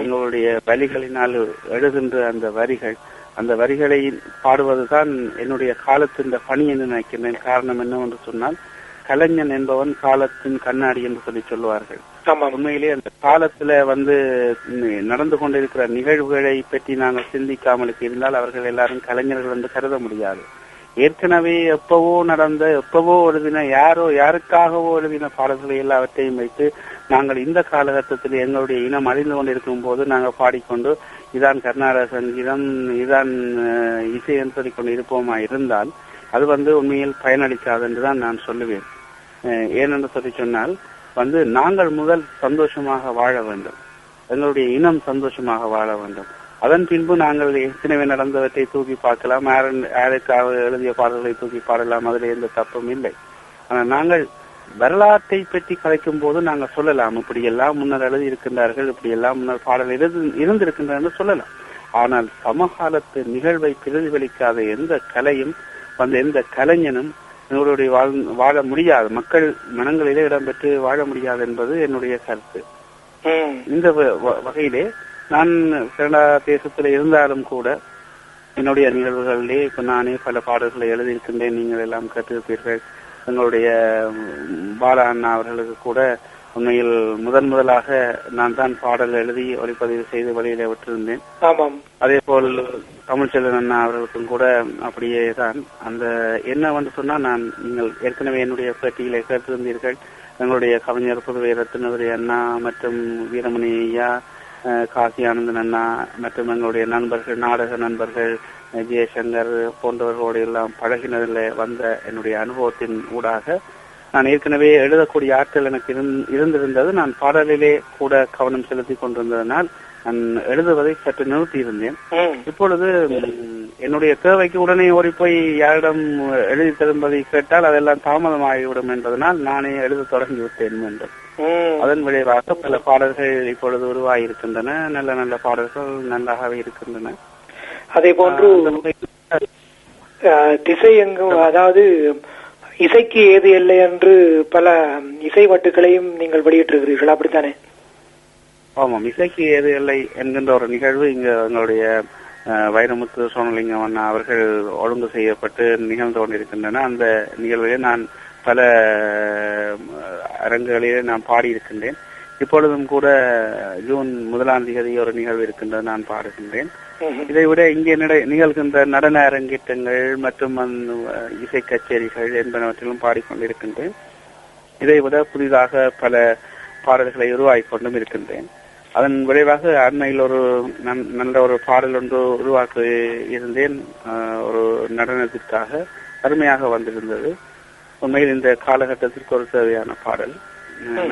எங்களுடைய 0.02 0.46
வரிகளினால் 0.70 1.36
எழுகின்ற 1.76 2.16
அந்த 2.32 2.46
வரிகள் 2.58 2.96
அந்த 3.40 3.52
வரிகளை 3.60 4.00
பாடுவதுதான் 4.44 5.10
என்னுடைய 5.42 5.72
காலத்தின் 5.86 6.34
பணி 6.48 6.66
என்று 6.72 6.86
நினைக்கின்றேன் 6.92 7.38
காரணம் 7.44 7.80
என்னவென்று 7.84 8.18
சொன்னால் 8.26 8.58
கலைஞன் 9.08 9.52
என்பவன் 9.56 9.92
காலத்தின் 10.06 10.56
கண்ணாடி 10.64 11.00
என்று 11.08 11.20
சொல்லி 11.26 11.42
சொல்லுவார்கள். 11.50 12.00
உண்மையிலே 12.56 12.88
அந்த 12.96 13.10
காலத்துல 13.26 13.76
வந்து 13.90 14.16
நடந்து 15.10 15.36
கொண்டிருக்கிற 15.38 15.82
நிகழ்வுகளை 15.96 16.56
பற்றி 16.70 16.94
நாங்கள் 17.02 17.30
சிந்திக்காமலுக்கு 17.34 18.02
இருந்தால் 18.08 18.38
அவர்கள் 18.40 18.70
எல்லாரும் 18.72 19.04
கலைஞர்கள் 19.06 19.54
என்று 19.56 19.70
கருத 19.74 19.98
முடியாது. 20.06 20.42
ஏற்கனவே 20.98 21.54
எப்பவோ 21.74 22.12
நடந்த 22.30 22.64
எப்பவோ 22.78 23.14
எழுதின 23.28 23.62
யாரோ 23.70 24.04
யாருக்காகவோ 24.16 24.90
எழுதின 24.98 25.30
பாடல்களை 25.36 25.76
எல்லாவற்றையும் 25.82 26.40
வைத்து 26.40 26.66
நாங்கள் 27.08 27.38
இந்த 27.44 27.60
காலகட்டத்தில் 27.68 28.36
எங்களுடைய 28.42 28.78
இனம் 28.86 29.08
அழிந்து 29.10 29.34
கொண்டிருக்கும் 29.34 29.82
போது 29.82 30.02
நாங்கள் 30.06 30.38
பாடிக்கொண்டு 30.38 30.92
இதான் 31.34 31.62
கர்நாடக 31.64 32.06
சங்கீதம் 32.12 32.64
இதான் 33.02 33.32
அஹ், 33.66 34.04
இசை 34.16 34.36
என்று 34.36 34.56
சொல்லிக்கொண்டு 34.56 34.94
இருப்போமா 34.96 35.36
இருந்தால் 35.46 35.90
அது 36.32 36.44
வந்து 36.48 36.70
உண்மையில் 36.78 37.20
பயனளிக்காது 37.22 37.86
என்றுதான் 37.86 38.22
நான் 38.24 38.38
சொல்லுவேன். 38.46 38.86
அஹ், 39.44 39.68
ஏனென்று 39.80 40.08
சொல்லி 40.12 40.32
சொன்னால் 40.34 40.72
வந்து 41.16 41.38
நாங்கள் 41.54 41.90
முதல் 41.96 42.24
சந்தோஷமாக 42.40 43.12
வாழ 43.12 43.34
வேண்டும். 43.42 43.78
எங்களுடைய 44.30 44.66
இனம் 44.74 45.00
சந்தோஷமாக 45.06 45.68
வாழ 45.68 45.88
வேண்டும். 45.96 46.28
அதன் 46.60 46.86
பின்பு 46.86 47.16
நாங்கள் 47.16 47.60
ஏற்கனவே 47.60 48.04
நடந்தவற்றை 48.04 48.66
தூக்கி 48.72 48.96
பார்க்கலாம். 49.00 49.46
எழுதிய 49.46 50.92
பாடல்களை 50.92 51.34
தூக்கி 51.40 51.62
பாடலாம். 51.66 52.06
அதில் 52.06 52.34
எந்த 52.34 52.48
தப்பும் 52.54 52.88
இல்லை. 52.88 53.12
ஆனால் 53.68 53.86
நாங்கள் 53.86 54.26
வரலாற்றை 54.78 55.46
பற்றி 55.52 55.78
கலைக்கும் 55.84 56.20
போது 56.20 56.42
நாங்கள் 56.42 56.68
சொல்லலாம். 56.74 57.16
இப்படி 57.16 57.42
எல்லாம் 57.42 57.78
முன்னர் 57.78 58.02
எழுதி 58.02 58.26
இருக்கின்றார்கள் 58.26 58.86
இப்படி 58.88 59.10
எல்லாம் 59.10 59.36
முன்னர் 59.36 59.62
பாடல் 59.64 59.98
இருந்து- 59.98 60.40
இருந்திருக்கின்றன 60.40 61.08
சொல்லலாம். 61.08 61.46
ஆனால் 61.90 62.28
சமகாலத்து 62.44 63.26
நிகழ்வை 63.26 63.76
பிரதிபலிக்காத 63.84 64.78
எந்த 64.78 65.00
கலையும் 65.12 65.54
வந்து 65.96 66.18
எந்த 66.18 66.42
கலைஞனும் 66.56 67.14
எங்களுடைய 67.48 67.90
வாழ் 67.90 68.10
வாழ 68.22 68.62
முடியாது. 68.62 69.10
மக்கள் 69.10 69.54
மனங்களிலே 69.78 70.24
இடம்பெற்று 70.24 70.76
வாழ 70.76 71.04
முடியாது 71.04 71.46
என்பது 71.46 71.80
என்னுடைய 71.80 72.18
கருத்து. 72.26 72.64
இந்த 73.66 73.92
வகையிலே 74.42 74.90
நான் 75.32 75.50
கனடா 75.96 76.22
தேசத்தில் 76.50 76.94
இருந்தாலும் 76.96 77.42
கூட 77.52 77.66
என்னுடைய 78.56 78.86
நிகழ்வுகளிலே 78.94 79.58
இப்ப 79.66 79.82
நானே 79.90 80.14
பல 80.24 80.40
பாடல்களை 80.46 80.86
எழுதியிருக்கின்றேன். 80.94 81.56
நீங்கள் 81.58 81.82
எல்லாம் 81.84 82.06
கற்றிருப்பீர்கள் 82.14 82.80
எங்களுடைய 83.28 83.68
பாலா 84.80 85.04
அண்ணா 85.12 85.30
அவர்களுக்கு 85.36 85.74
கூட 85.82 86.00
உண்மையில் 86.56 86.94
முதன் 87.24 87.48
முதலாக 87.50 87.88
நான் 88.38 88.56
தான் 88.60 88.74
பாடல் 88.84 89.12
எழுதி 89.20 89.44
ஒளிப்பதிவு 89.62 90.04
செய்து 90.12 90.30
வெளியிலே 90.38 90.68
விட்டிருந்தேன். 90.70 91.22
அதே 92.04 92.18
போல் 92.28 92.48
தமிழ்ச்செல்வன் 93.10 93.58
அண்ணா 93.60 93.76
அவர்களுக்கும் 93.84 94.30
கூட 94.32 94.44
அப்படியே 94.88 95.22
தான். 95.42 95.58
அந்த 95.88 96.04
என்ன 96.52 96.72
வந்து 96.78 96.92
சொன்னா 96.96 97.16
நான் 97.26 97.44
நீங்கள் 97.64 97.92
ஏற்கனவே 98.08 98.40
என்னுடைய 98.46 98.72
பேட்டியிலே 98.80 99.20
கேட்டிருந்தீர்கள். 99.30 99.98
எங்களுடைய 100.40 100.74
கவிஞர் 100.88 101.26
புதுவை 101.28 101.52
ரத்னவரி 101.60 102.08
அண்ணா 102.16 102.40
மற்றும் 102.66 102.98
வீரமணி 103.34 103.70
ஐயா 103.84 104.10
காசி 104.92 105.24
ஆனந்தன் 105.24 105.56
அண்ணா 105.56 106.06
மற்றும் 106.16 106.48
எங்களுடைய 106.48 106.86
நண்பர்கள் 106.86 107.36
நாடக 107.36 107.76
நண்பர்கள் 107.76 108.38
ஜெயசங்கர் 108.74 109.52
போன்றவர்களோடு 109.82 110.40
எல்லாம் 110.40 110.74
பழகினதில் 110.80 111.54
வந்த 111.54 112.00
என்னுடைய 112.06 112.40
அனுபவத்தின் 112.40 113.04
ஊடாக 113.10 113.58
நான் 114.12 114.26
ஏற்கனவே 114.26 114.78
எழுதக்கூடிய 114.78 115.34
ஆற்றல் 115.34 115.64
எனக்கு 115.64 115.92
இருந்- 115.94 116.32
இருந்திருந்தது. 116.32 116.92
நான் 116.92 117.14
பாடலிலே 117.20 117.80
கூட 117.98 118.26
கவனம் 118.30 118.64
செலுத்தி 118.68 118.96
கொண்டிருந்ததனால் 119.02 119.68
நான் 120.04 120.20
எழுதுவதை 120.52 120.92
சற்று 121.04 121.24
நிறுத்தி 121.32 121.58
இருந்தேன் 121.64 121.96
இப்பொழுது 122.50 122.88
என்னுடைய 123.86 124.12
தேவைக்கு 124.22 124.58
உடனே 124.64 124.86
ஓடி 124.98 125.10
போய் 125.18 125.36
யாரிடம் 125.62 126.02
எழுதி 126.52 126.72
தரும்பதை 126.78 127.20
கேட்டால் 127.32 127.68
அதெல்லாம் 127.70 128.04
தாமதமாகிவிடும் 128.06 128.92
என்பதனால் 128.94 129.38
நானே 129.48 129.72
எழுத 129.86 130.06
தொடங்கி 130.14 130.40
விட்டேன் 130.44 130.84
என்று. 130.90 131.08
அதன் 131.82 132.02
விளைவாக 132.06 132.54
பல 132.62 132.78
பாடல்கள் 132.86 133.34
இப்பொழுது 133.52 133.84
உருவாகி 133.92 134.26
இருக்கின்றன 134.26 134.78
நல்ல 134.96 135.10
நல்ல 135.20 135.34
பாடல்கள் 135.44 135.92
நல்லாகவே 136.14 136.56
இருக்கின்றன. 136.62 137.14
அதே 137.98 138.10
போன்று 138.20 138.48
திசை 140.66 140.92
எங்கும் 141.04 141.38
அதாவது 141.48 141.84
இசைக்கு 142.86 143.20
ஏது 143.34 143.48
இல்லை 143.60 143.76
என்று 143.86 144.12
பல 144.54 144.66
இசை 145.28 145.44
வட்டுகளையும் 145.52 146.10
நீங்கள் 146.20 146.46
வெளியிட்டிருக்கிறீர்கள். 146.46 147.12
அப்படித்தானே? 147.14 147.52
ஆமாம் 148.78 149.04
இசைக்கு 149.04 149.44
ஏது 149.44 149.74
இல்லை 149.74 150.08
என்கின்ற 150.14 150.54
ஒரு 150.54 150.68
நிகழ்வு 150.68 151.12
இங்க 151.12 151.28
எங்களுடைய 151.28 152.02
வைரமுத்து 152.46 153.28
சோனலிங்கம் 153.34 153.82
அண்ணா 153.82 154.08
அவர்கள் 154.08 154.60
ஒழுங்கு 154.60 155.08
செய்யப்பட்டு 155.12 155.76
நிகழ்ந்து 155.76 156.18
கொண்டிருக்கின்றன. 156.18 156.80
அந்த 156.80 157.28
நிகழ்விலே 157.42 157.76
நான் 157.76 158.08
பல 158.44 158.62
அரங்குகளிலே 160.48 161.02
நான் 161.02 161.22
பாடியிருக்கின்றேன். 161.28 161.94
இப்பொழுதும் 162.38 162.86
கூட 162.86 163.06
ஜூன் 163.86 164.24
முதலாம் 164.24 164.64
தேதி 164.64 164.98
ஒரு 164.98 165.12
நிகழ்வு 165.12 165.42
இருக்கின்றது 165.42 165.82
நான் 165.82 166.04
பாடுகின்றேன். 166.08 166.66
இதை 167.28 167.46
விட 167.46 167.70
இங்கே 167.70 167.96
நட- 167.96 168.26
நிகழ்கின்ற 168.26 168.84
நடன 168.84 169.20
அரங்கேற்றங்கள் 169.20 170.16
மற்றும் 170.16 170.56
இசை 171.42 171.60
கச்சேரிகள் 171.60 172.32
என்பனவற்றிலும் 172.32 172.98
பாடிக்கொண்டிருக்கின்றேன். 173.02 173.90
இதை 174.80 175.00
விட 175.00 175.22
புதிதாக 175.22 175.90
பல 176.00 176.36
பாடல்களை 176.84 177.32
உருவாக்கி 177.32 177.68
கொண்டும் 177.68 177.94
இருக்கின்றேன். 177.94 178.48
அதன் 178.92 179.24
விளைவாக 179.24 179.64
அண்மையில் 179.84 180.20
ஒரு 180.20 180.38
நல்ல 181.18 181.40
ஒரு 181.40 181.60
பாடல் 181.66 181.94
ஒன்று 181.94 182.20
உருவாக்க 182.38 182.84
இருந்தேன். 183.30 183.76
ஒரு 184.46 184.62
நடனத்திற்காக 184.96 185.86
அருமையாக 186.22 186.68
வந்திருந்தது. 186.68 187.36
உண்மையில் 188.00 188.34
இந்த 188.34 188.56
காலகட்டத்திற்கு 188.66 189.36
ஒரு 189.36 189.46
தேவையான 189.50 189.94
பாடல். 190.04 190.34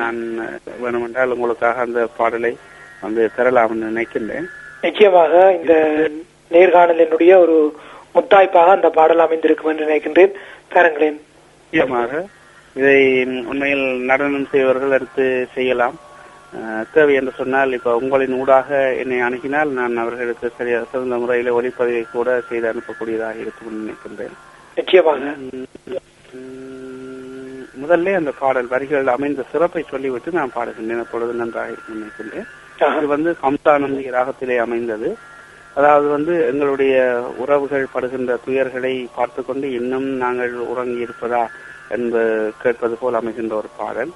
நான் 0.01 0.19
வேணுமென்றால் 0.83 1.33
உங்களுக்காக 1.35 1.81
அந்த 1.81 2.07
பாடலை 2.17 2.57
வந்து 3.01 3.29
தரலாம்னு 3.37 3.89
நினைக்கின்றேன். 3.89 4.47
நிச்சயமாக 4.81 5.33
இந்த 5.59 5.73
நேர்காணலினுடைய 6.51 7.31
ஒரு 7.43 7.77
முத்தாய்ப்பாக 8.15 8.75
அந்த 8.77 8.89
பாடல் 8.89 9.19
அமைந்திருக்கும் 9.19 9.71
என்று 9.71 9.87
நினைக்கின்றேன். 9.89 10.33
தரங்களேன். 10.73 11.19
முக்கியமாக 11.63 12.25
இதை 12.75 12.99
உண்மையில் 13.51 13.85
நடனம் 14.11 14.47
செய்வர்கள் 14.51 14.91
எடுத்து 14.91 15.47
செய்யலாம். 15.53 15.97
தேவை 16.93 17.13
என்று 17.13 17.31
சொன்னால் 17.37 17.71
இப்ப 17.71 17.95
உங்களின் 17.95 18.39
ஊடாக 18.39 18.95
என்னை 18.95 19.21
அணுகினால் 19.21 19.69
நான் 19.69 19.97
அவர்களுக்கு 19.97 20.51
சரியா 20.57 20.79
சிறந்த 20.91 21.17
முறையில் 21.17 21.53
ஒளிப்பதிவை 21.53 22.05
கூட 22.11 22.41
செய்து 22.49 22.73
அனுப்பக்கூடியதாக 22.73 23.39
இருக்கும் 23.39 23.79
நினைக்கின்றேன். 23.81 24.35
நிச்சயமாக. 24.75 25.19
முதல்ல 27.81 28.13
அந்த 28.15 28.31
பாடல் 28.39 28.67
வரிகள் 28.67 29.07
அமைந்த 29.07 29.43
சிறப்பை 29.51 29.85
சொல்லிவிட்டு 29.89 30.31
நான் 30.31 30.55
பாடுகின்றேன். 30.55 30.99
அப்பொழுது 30.99 31.33
நன்றாக 31.33 31.71
இருக்கும் 31.71 31.99
நினைக்கின்றேன். 32.01 32.47
இது 32.97 33.07
வந்து 33.07 33.35
கம்சானந்தி 33.43 34.05
ராகத்திலே 34.17 34.57
அமைந்தது. 34.57 35.17
அதாவது 35.73 36.07
வந்து 36.07 36.45
எங்களுடைய 36.45 36.95
உறவுகள் 37.37 37.85
படுகின்ற 37.93 38.39
துயர்களை 38.45 39.07
பார்த்து 39.15 39.45
கொண்டு 39.45 39.71
இன்னும் 39.71 40.07
நாங்கள் 40.15 40.53
உறங்கி 40.53 41.05
இருப்பதா 41.05 41.47
என்று 41.89 42.53
கேட்பது 42.61 42.95
போல் 42.95 43.13
அமைகின்ற 43.13 43.53
ஒரு 43.53 43.69
பாடல். 43.77 44.11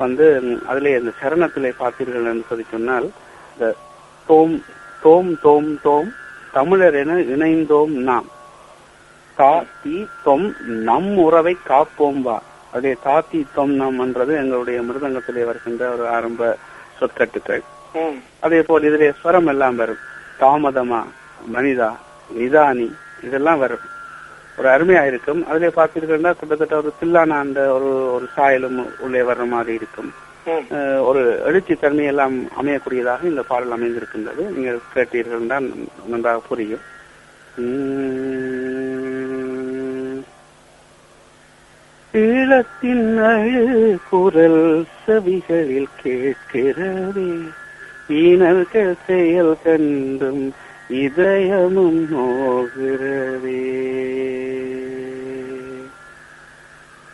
வந்து 0.00 0.26
அதிலே 0.66 0.92
இந்த 0.98 1.12
சரணத்திலே 1.20 1.70
பார்த்தீர்கள் 1.80 2.28
என்று 2.32 2.44
சொல்லி 2.48 2.64
சொன்னால் 2.70 3.08
இந்த 3.52 3.66
தோம் 4.28 4.56
தோம் 5.02 5.30
தோம் 5.42 5.70
தோம் 5.82 6.08
தமிழர் 6.52 6.96
என 7.02 7.14
இணைந்தோம் 7.34 7.94
நாம். 8.08 8.28
தா 9.36 9.64
தி 9.82 9.96
தொம் 10.24 10.46
நம் 10.88 11.10
உறவை 11.26 11.54
காப்போம் 11.68 12.20
வா. 12.22 12.38
அதே 12.72 12.92
தாத்தி 13.02 13.46
தொம் 13.54 13.74
நம் 13.74 13.98
என்றது 13.98 14.32
எங்களுடைய 14.36 14.80
மிருதங்கத்திலே 14.80 15.44
வருகின்ற 15.50 15.90
ஒரு 15.90 16.04
ஆரம்ப 16.08 16.56
சொற்கட்டுக்கள். 16.98 17.62
அதே 18.40 18.60
போல் 18.62 18.88
இதிலே 18.88 19.12
ஸ்வரம் 19.22 19.50
எல்லாம் 19.54 19.76
வரும். 19.76 20.02
தாமதமா 20.40 21.00
மனிதா 21.54 21.90
நிதானி 22.38 22.88
இதெல்லாம் 23.22 23.58
வரும். 23.58 23.86
ஒரு 24.58 24.68
அருமையா 24.74 25.02
இருக்கும் 25.10 25.40
அதிலே 25.50 25.70
பார்த்தீர்கள்னா 25.76 26.32
கிட்டத்தட்ட 26.40 26.74
ஒரு 26.80 26.90
தில்லான 27.00 27.36
அந்த 27.44 27.60
ஒரு 27.76 27.90
ஒரு 28.16 28.26
சாயலும் 28.36 28.80
உள்ளே 29.04 29.22
வர்ற 29.28 29.44
மாதிரி 29.54 29.72
இருக்கும். 29.80 30.10
ஒரு 31.08 31.22
எழுச்சி 31.48 31.74
தன்மை 31.80 32.04
எல்லாம் 32.12 32.36
அமையக்கூடியதாக 32.60 33.22
இந்த 33.30 33.42
பாடல் 33.50 33.74
அமைந்திருக்கின்றது. 33.76 34.42
நீங்கள் 34.56 34.78
கேட்டீர்கள் 34.94 35.50
தான் 35.52 35.66
நன்றாக 36.12 36.40
புரியும். 36.48 36.84
ஈழத்தின் 42.14 43.08
அழு 43.32 43.66
குரல் 44.10 44.62
செவிகளில் 45.04 45.92
கேட்கிறதே. 46.02 47.30
ஈனர்கள் 48.22 48.94
செயல் 49.06 49.54
கண்டும் 49.64 50.44
இதயமும் 50.90 52.14
நோகிறதே. 52.14 53.78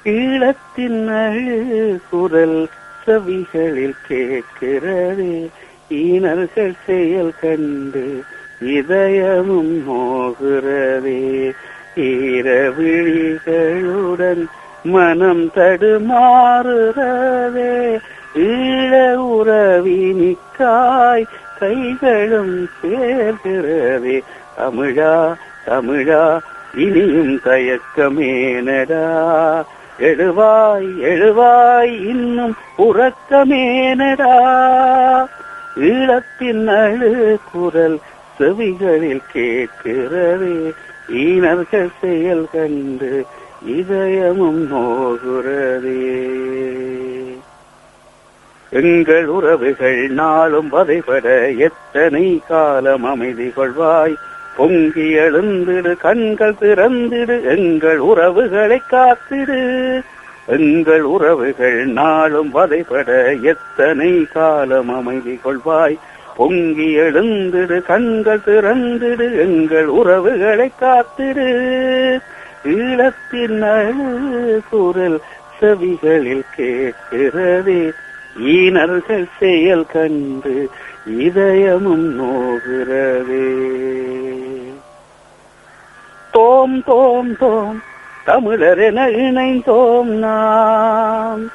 ஈழத்தின் 0.05 1.09
அழு 1.09 1.99
குரல் 2.11 2.69
செவிகளில் 3.07 3.97
கேட்கிறதே. 4.09 5.49
ஈனர்கள் 5.91 6.75
செயல் 6.87 7.33
கண்டு 7.41 8.23
இதயமும் 8.61 9.89
நோகிறதே. 9.89 11.53
ஈரவிழிகளுடன் 11.97 14.45
மனம் 14.85 15.45
தடுமாறுறதே. 15.45 18.01
ஈழ 18.35 19.17
உறவினிக்காய் 19.17 21.27
கைகளும் 21.59 22.69
சேர்கிறதே 22.83 24.23
தமிழா 24.59 25.35
தமிழா 25.67 26.39
இனியும் 26.75 27.41
தயக்கமேனடா. 27.45 29.05
எழுவாய் 30.01 30.89
எழுவாய் 31.03 32.07
இன்னும் 32.07 32.55
உறக்கமேனடா. 32.79 34.35
ஈழத்தின் 35.77 36.67
அழு 36.67 37.39
குரல் 37.53 37.99
செவிகளில் 38.39 39.23
கேட்கிறதே. 39.35 40.73
ஈனர்கள் 41.13 41.89
செயல் 42.01 42.47
கண்டு 42.53 43.27
இதயமும் 43.67 44.67
நோகுறதே 44.73 46.35
எங்கள் 48.83 49.27
உறவுகள் 49.27 50.09
நாளும் 50.09 50.73
வதைபட 50.73 51.57
எத்தனை 51.57 52.43
காலம் 52.49 53.05
அமைதி 53.05 53.53
கொள்வாய்? 53.57 54.15
பொங்கி 54.57 55.15
எழுந்திடு 55.15 55.97
கண்கள் 55.97 56.55
திறந்திடு 56.61 57.57
எங்கள் 57.57 57.99
உறவுகளை 57.99 58.83
காத்திடு. 58.89 60.03
எங்கள் 60.47 61.01
உறவுகள் 61.01 61.87
நாளும் 61.87 62.55
வதைபட 62.55 63.41
எத்தனை 63.43 64.27
காலம் 64.33 64.89
அமைதி 64.89 65.41
கொள்வாய்? 65.45 65.99
பொங்கி 66.37 66.97
எழுந்திடு 66.97 67.83
கண்கள் 67.83 68.41
திறந்திடு 68.47 69.39
எங்கள் 69.39 69.87
உறவுகளை 69.87 70.71
காத்திடு. 70.79 72.21
ஈழத்தின் 72.65 73.93
குரல் 74.71 75.21
செவிகளில் 75.61 76.45
கேட்கிறதே. 76.57 77.93
ஈனர்கள் 78.41 79.27
செயல் 79.39 79.87
கண்டு 79.87 80.71
இதயமும் 81.07 82.21
நோகிறதே. 82.21 83.55
தோம் 86.33 86.83
தோம் 86.87 87.37
தோம் 87.37 87.83
தமிழரென 88.27 89.09
இணைந்தோம் 89.09 90.03
நாம். 90.03 91.51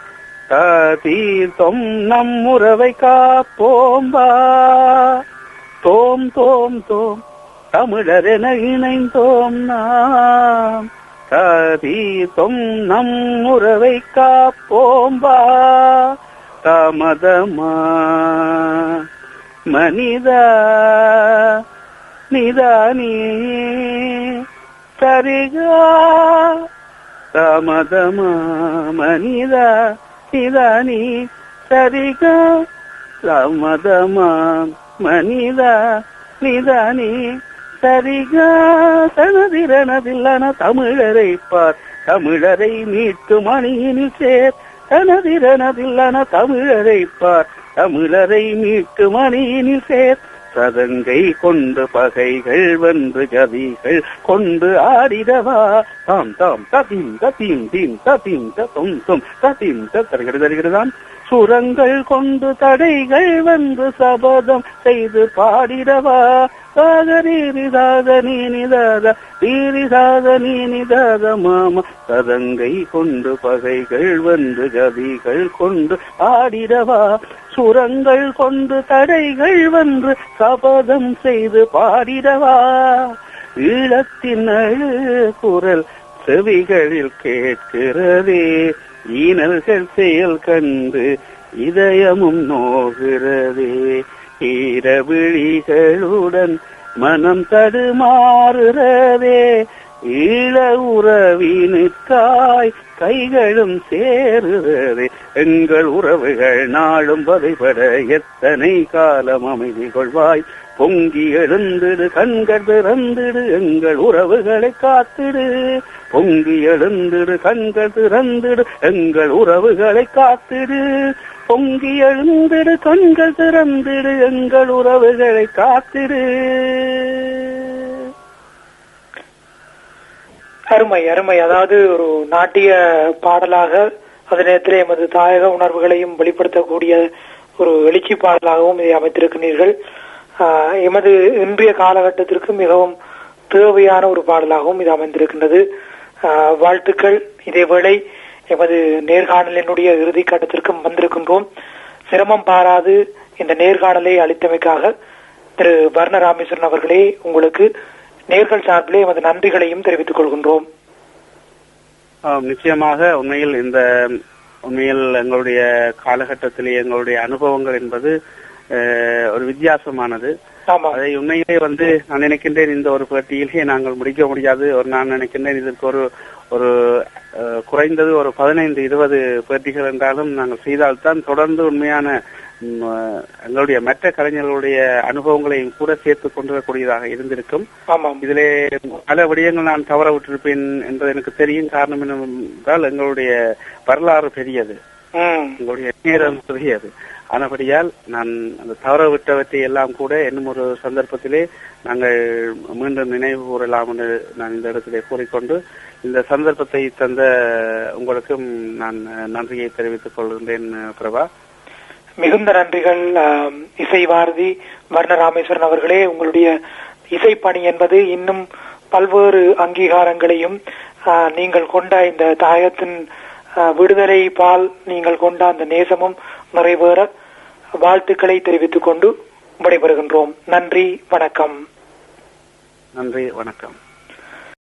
தீர்த்தம் 1.03 1.81
நம் 1.81 2.45
உறவை 2.45 2.95
காப்போம் 3.01 4.09
வா. 4.11 5.23
தோம் 5.81 6.31
தோம் 6.35 6.83
தோம் 6.87 7.23
தமிழரென 7.73 8.51
இணைந்தோம் 8.53 9.49
நாம். 9.49 10.89
தீர்த்தம் 11.79 12.59
நம் 12.61 13.43
உறவை 13.45 14.01
காப்போம் 14.15 15.17
வா. 15.19 16.17
தாமதமா 16.63 17.71
மனிதா 19.65 20.41
நிதானி 22.31 23.13
சரிகா 24.99 25.79
தாமதமா 27.33 28.31
மனிதா 28.93 29.67
நிதானி 30.33 31.01
சரிகா 31.69 32.35
தாமதமா 33.23 34.29
மனிதா 34.99 35.73
நிதானி 36.41 37.11
சரிகா 37.81 38.49
தனதிரணதில்லன 39.15 40.51
தமிழரை 40.59 41.29
பார். 41.49 41.77
தமிழரை 42.05 42.73
மீட்கும் 42.85 43.47
அணியினில் 43.47 44.17
சேர். 44.17 44.55
தனதிரணதில்லன 44.91 46.23
தமிழரை 46.31 46.99
பார். 47.19 47.47
தமிழரை 47.75 48.43
மீட்டு 48.55 49.05
மணியினில் 49.11 49.85
சேர். 49.87 50.21
சதங்கை 50.55 51.33
கொண்டு 51.41 51.83
பகைகள் 51.91 52.77
வென்று 52.77 53.27
கதிகள் 53.31 53.99
கொண்டு 54.21 54.69
ஆடிடவா. 54.79 55.59
தாம் 56.05 56.35
தாம் 56.37 56.67
ததீம் 56.71 57.13
ததீம் 57.21 57.69
தீம் 57.69 57.95
ததீம் 58.05 58.49
தம் 58.55 59.01
தும் 59.07 59.23
ததீம் 59.41 60.05
தருகிறது 60.09 60.41
தருகிறதாம் 60.43 60.91
சுரங்கள் 61.27 62.03
கொண்டு 62.03 62.49
தடைகள் 62.59 63.41
வென்று 63.41 63.91
சபதம் 63.99 64.65
செய்து 64.83 65.31
பாடிடவா. 65.35 66.19
சாகரீரிதாத 66.75 68.09
நீனிதாத 68.21 69.05
ரீரிதாத 69.41 70.35
நீனிதாத 70.39 71.33
மாமா 71.37 71.81
கதங்கை 72.07 72.73
கொண்டு 72.91 73.33
பகைகள் 73.41 74.13
வந்து 74.21 74.67
கதிகள் 74.69 75.45
கொண்டு 75.57 75.97
ஆடிடவா 76.29 77.01
சுரங்கள் 77.53 78.27
கொண்டு 78.33 78.77
தடைகள் 78.87 79.61
வந்து 79.69 80.11
சபதம் 80.37 81.11
செய்து 81.23 81.63
பாடிடவா 81.73 82.55
ஈழத்தின் 83.67 84.47
அழு 84.55 84.91
குரல் 85.41 85.85
செவிகளில் 86.25 87.13
கேட்கிறதே 87.23 88.45
ஈனல்கள் 89.19 89.87
செயல் 89.95 90.39
கண்டு 90.39 91.05
இதயமும் 91.61 92.41
நோகிறதே 92.49 93.71
ஈரவிழிகளுடன் 94.41 96.57
மனம் 96.95 97.41
தடுமாறுறதே 97.41 99.65
ஈழ 100.07 100.75
உறவினுக்காய் 100.95 102.71
கைகளும் 102.99 103.83
சேருகிறது 103.91 105.09
எங்கள் 105.33 105.83
உறவுகள் 105.83 106.67
நாளும் 106.67 107.27
வதைபட 107.27 108.07
எத்தனை 108.07 108.87
காலம் 108.91 109.45
அமைதி 109.45 109.85
கொள்வாய். 109.85 110.43
பொங்கி 110.77 111.35
எழுந்திடு 111.35 112.13
கண்கள் 112.13 112.61
திறந்திடு 112.67 113.51
எங்கள் 113.51 113.95
உறவுகளை 113.95 114.73
காத்திடு. 114.81 115.81
பொங்கி 116.11 116.67
எழுந்திடு 116.67 117.41
கண்கள் 117.41 117.89
திறந்திடு 117.89 118.63
எங்கள் 118.79 119.29
உறவுகளை 119.29 120.07
காத்திடு. 120.13 121.13
பொங்கி 121.51 122.03
எழுந்திரு 122.03 122.79
கண்கள் 122.79 123.31
திறந்திடு 123.31 124.25
எங்கள் 124.25 124.67
உறவுகளை 124.67 125.45
காத்திரு. 125.45 126.21
அருமை 130.63 131.09
அருமை. 131.09 131.39
அதாவது 131.39 131.93
ஒரு 131.93 132.25
நாட்டிய 132.29 132.71
பாடலாக 133.21 133.91
அதே 134.25 134.43
நேரத்தில் 134.43 134.77
எமது 134.77 135.07
தாயக 135.11 135.41
உணர்வுகளையும் 135.41 136.15
வெளிப்படுத்தக்கூடிய 136.19 137.11
ஒரு 137.57 137.83
எழுச்சி 137.85 138.15
பாடலாகவும் 138.15 138.79
இதை 138.79 138.95
அமைத்திருக்கிறீர்கள். 138.95 139.73
ஆஹ், 140.39 140.83
எமது 140.83 141.33
இன்றைய 141.33 141.73
காலகட்டத்திற்கு 141.73 142.53
மிகவும் 142.53 142.97
தேவையான 143.47 144.09
ஒரு 144.09 144.23
பாடலாகவும் 144.27 144.81
இது 144.81 144.91
அமைந்திருக்கின்றது. 144.95 145.65
ஆஹ், 146.23 146.57
வாழ்த்துக்கள். 146.57 147.29
இதேவேளை 147.45 148.05
எமது 148.55 148.77
நேர்காணலினுடைய 149.11 149.89
இறுதி 150.01 150.23
கட்டத்திற்கும் 150.31 150.83
வந்திருக்கின்றோம். 150.85 151.45
சிரமம் 152.09 152.47
பாராது 152.49 152.95
இந்த 153.41 153.53
நேர்காணலை 153.63 154.13
அளித்தமைக்காக 154.23 154.93
திரு 155.57 155.73
வர்ண 155.97 156.17
ராமேஸ்வரன் 156.25 156.69
அவர்களே 156.69 157.01
உங்களுக்கு 157.27 157.65
நேர்கள் 158.31 158.67
சார்பிலே 158.67 158.99
எமது 159.05 159.21
நன்றிகளையும் 159.27 159.85
தெரிவித்துக் 159.87 160.19
கொள்கின்றோம். 160.19 160.65
நிச்சயமாக 162.49 162.99
உண்மையில் 163.19 163.53
இந்த 163.63 163.79
உண்மையில் 164.67 165.03
எங்களுடைய 165.21 165.61
காலகட்டத்திலே 166.05 166.73
எங்களுடைய 166.81 167.17
அனுபவங்கள் 167.27 167.79
என்பது 167.81 168.11
ஒரு 169.33 169.43
வித்தியாசமானது. 169.51 170.29
அதை 170.89 171.09
உண்மையிலே 171.19 171.55
வந்து 171.65 171.87
நான் 172.09 172.23
நினைக்கின்றேன் 172.25 172.75
இந்த 172.75 172.87
ஒரு 172.95 173.05
பேட்டியிலே 173.11 173.63
நாங்கள் 173.71 173.97
முடிக்க 174.01 174.27
முடியாது. 174.31 174.65
ஒரு 174.79 174.87
நான் 174.93 175.13
நினைக்கின்றேன் 175.15 175.59
இதற்கு 175.61 175.85
ஒரு 175.91 176.03
ஒரு 176.55 176.69
குறைந்தது 177.65 178.15
ஒரு 178.15 178.33
பதினைந்து 178.33 178.83
இருபது 178.83 179.43
பேட்டிகள் 179.49 179.91
என்றாலும் 179.91 180.31
நாங்கள் 180.33 180.63
செய்தால்தான் 180.63 181.23
தொடர்ந்து 181.23 181.65
உண்மையான 181.65 182.21
எங்களுடைய 183.45 183.81
மற்ற 183.81 184.09
கலைஞர்களுடைய 184.09 184.99
அனுபவங்களையும் 184.99 185.73
கூட 185.77 185.95
சேர்த்துக் 185.95 186.35
கொண்டு 186.35 186.53
வரக்கூடியதாக 186.53 187.03
இருந்திருக்கும் 187.03 187.67
இதிலே 188.19 188.67
பல 189.05 189.27
விடயங்கள் 189.27 189.69
நான் 189.69 189.87
தவற 189.87 190.09
விட்டிருப்பேன் 190.11 190.65
என்பது 190.87 191.11
எனக்கு 191.11 191.31
தெரியும். 191.37 191.69
காரணம் 191.69 192.01
என்னவென்றால் 192.01 192.83
எங்களுடைய 192.83 193.55
வரலாறு 193.85 194.29
பெரியது. 194.29 194.77
எங்களுடைய 195.13 195.91
நேரம் 196.01 196.41
பெரியது. 196.47 196.91
ஆனபடியால் 197.35 197.89
நான் 198.13 198.31
அந்த 198.61 198.73
தவற 198.83 199.01
விட்டவற்றை 199.13 199.59
எல்லாம் 199.67 199.91
கூட 199.99 200.13
இன்னும் 200.27 200.49
ஒரு 200.51 200.63
சந்தர்ப்பத்திலே 200.83 201.41
நாங்கள் 201.87 202.17
மீண்டும் 202.79 203.13
நினைவு 203.15 203.41
கூறலாம் 203.49 203.91
என்று 203.93 204.07
நான் 204.39 204.55
இந்த 204.55 204.71
இடத்திலே 204.71 205.01
கூறிக்கொண்டு 205.09 205.55
இந்த 206.07 206.19
சந்தர்ப்பத்தை 206.31 206.81
தந்த 207.01 207.21
உங்களுக்கும் 207.99 208.45
நான் 208.81 208.99
நன்றியை 209.35 209.69
தெரிவித்துக் 209.77 210.15
கொள்கின்றேன் 210.15 210.67
பிரபா. 210.99 211.23
மிகுந்த 212.21 212.51
நன்றிகள் 212.59 213.03
இசை 213.83 214.01
பாரதி 214.11 214.49
வர்ணராமேஸ்வரன் 214.95 215.67
அவர்களே. 215.69 215.99
உங்களுடைய 216.11 216.47
இசைப்பணி 217.17 217.61
என்பது 217.71 217.97
இன்னும் 218.15 218.43
பல்வேறு 218.93 219.43
அங்கீகாரங்களையும் 219.65 220.57
நீங்கள் 221.37 221.73
கொண்ட 221.75 221.93
இந்த 222.11 222.25
தாயத்தின் 222.43 222.97
விடுதலை 223.77 224.21
பால் 224.39 224.65
நீங்கள் 224.91 225.23
கொண்ட 225.23 225.41
அந்த 225.51 225.63
நேசமும் 225.73 226.15
நிறைவேற 226.57 226.99
வாழ்த்துக்களை 227.71 228.41
தெரிவித்துக் 228.41 228.83
கொண்டு 228.83 229.25
விடைபெறுகின்றோம். 229.63 230.33
நன்றி 230.45 231.03
வணக்கம். 231.09 231.67
நன்றி 232.93 233.31
வணக்கம். 233.31 233.75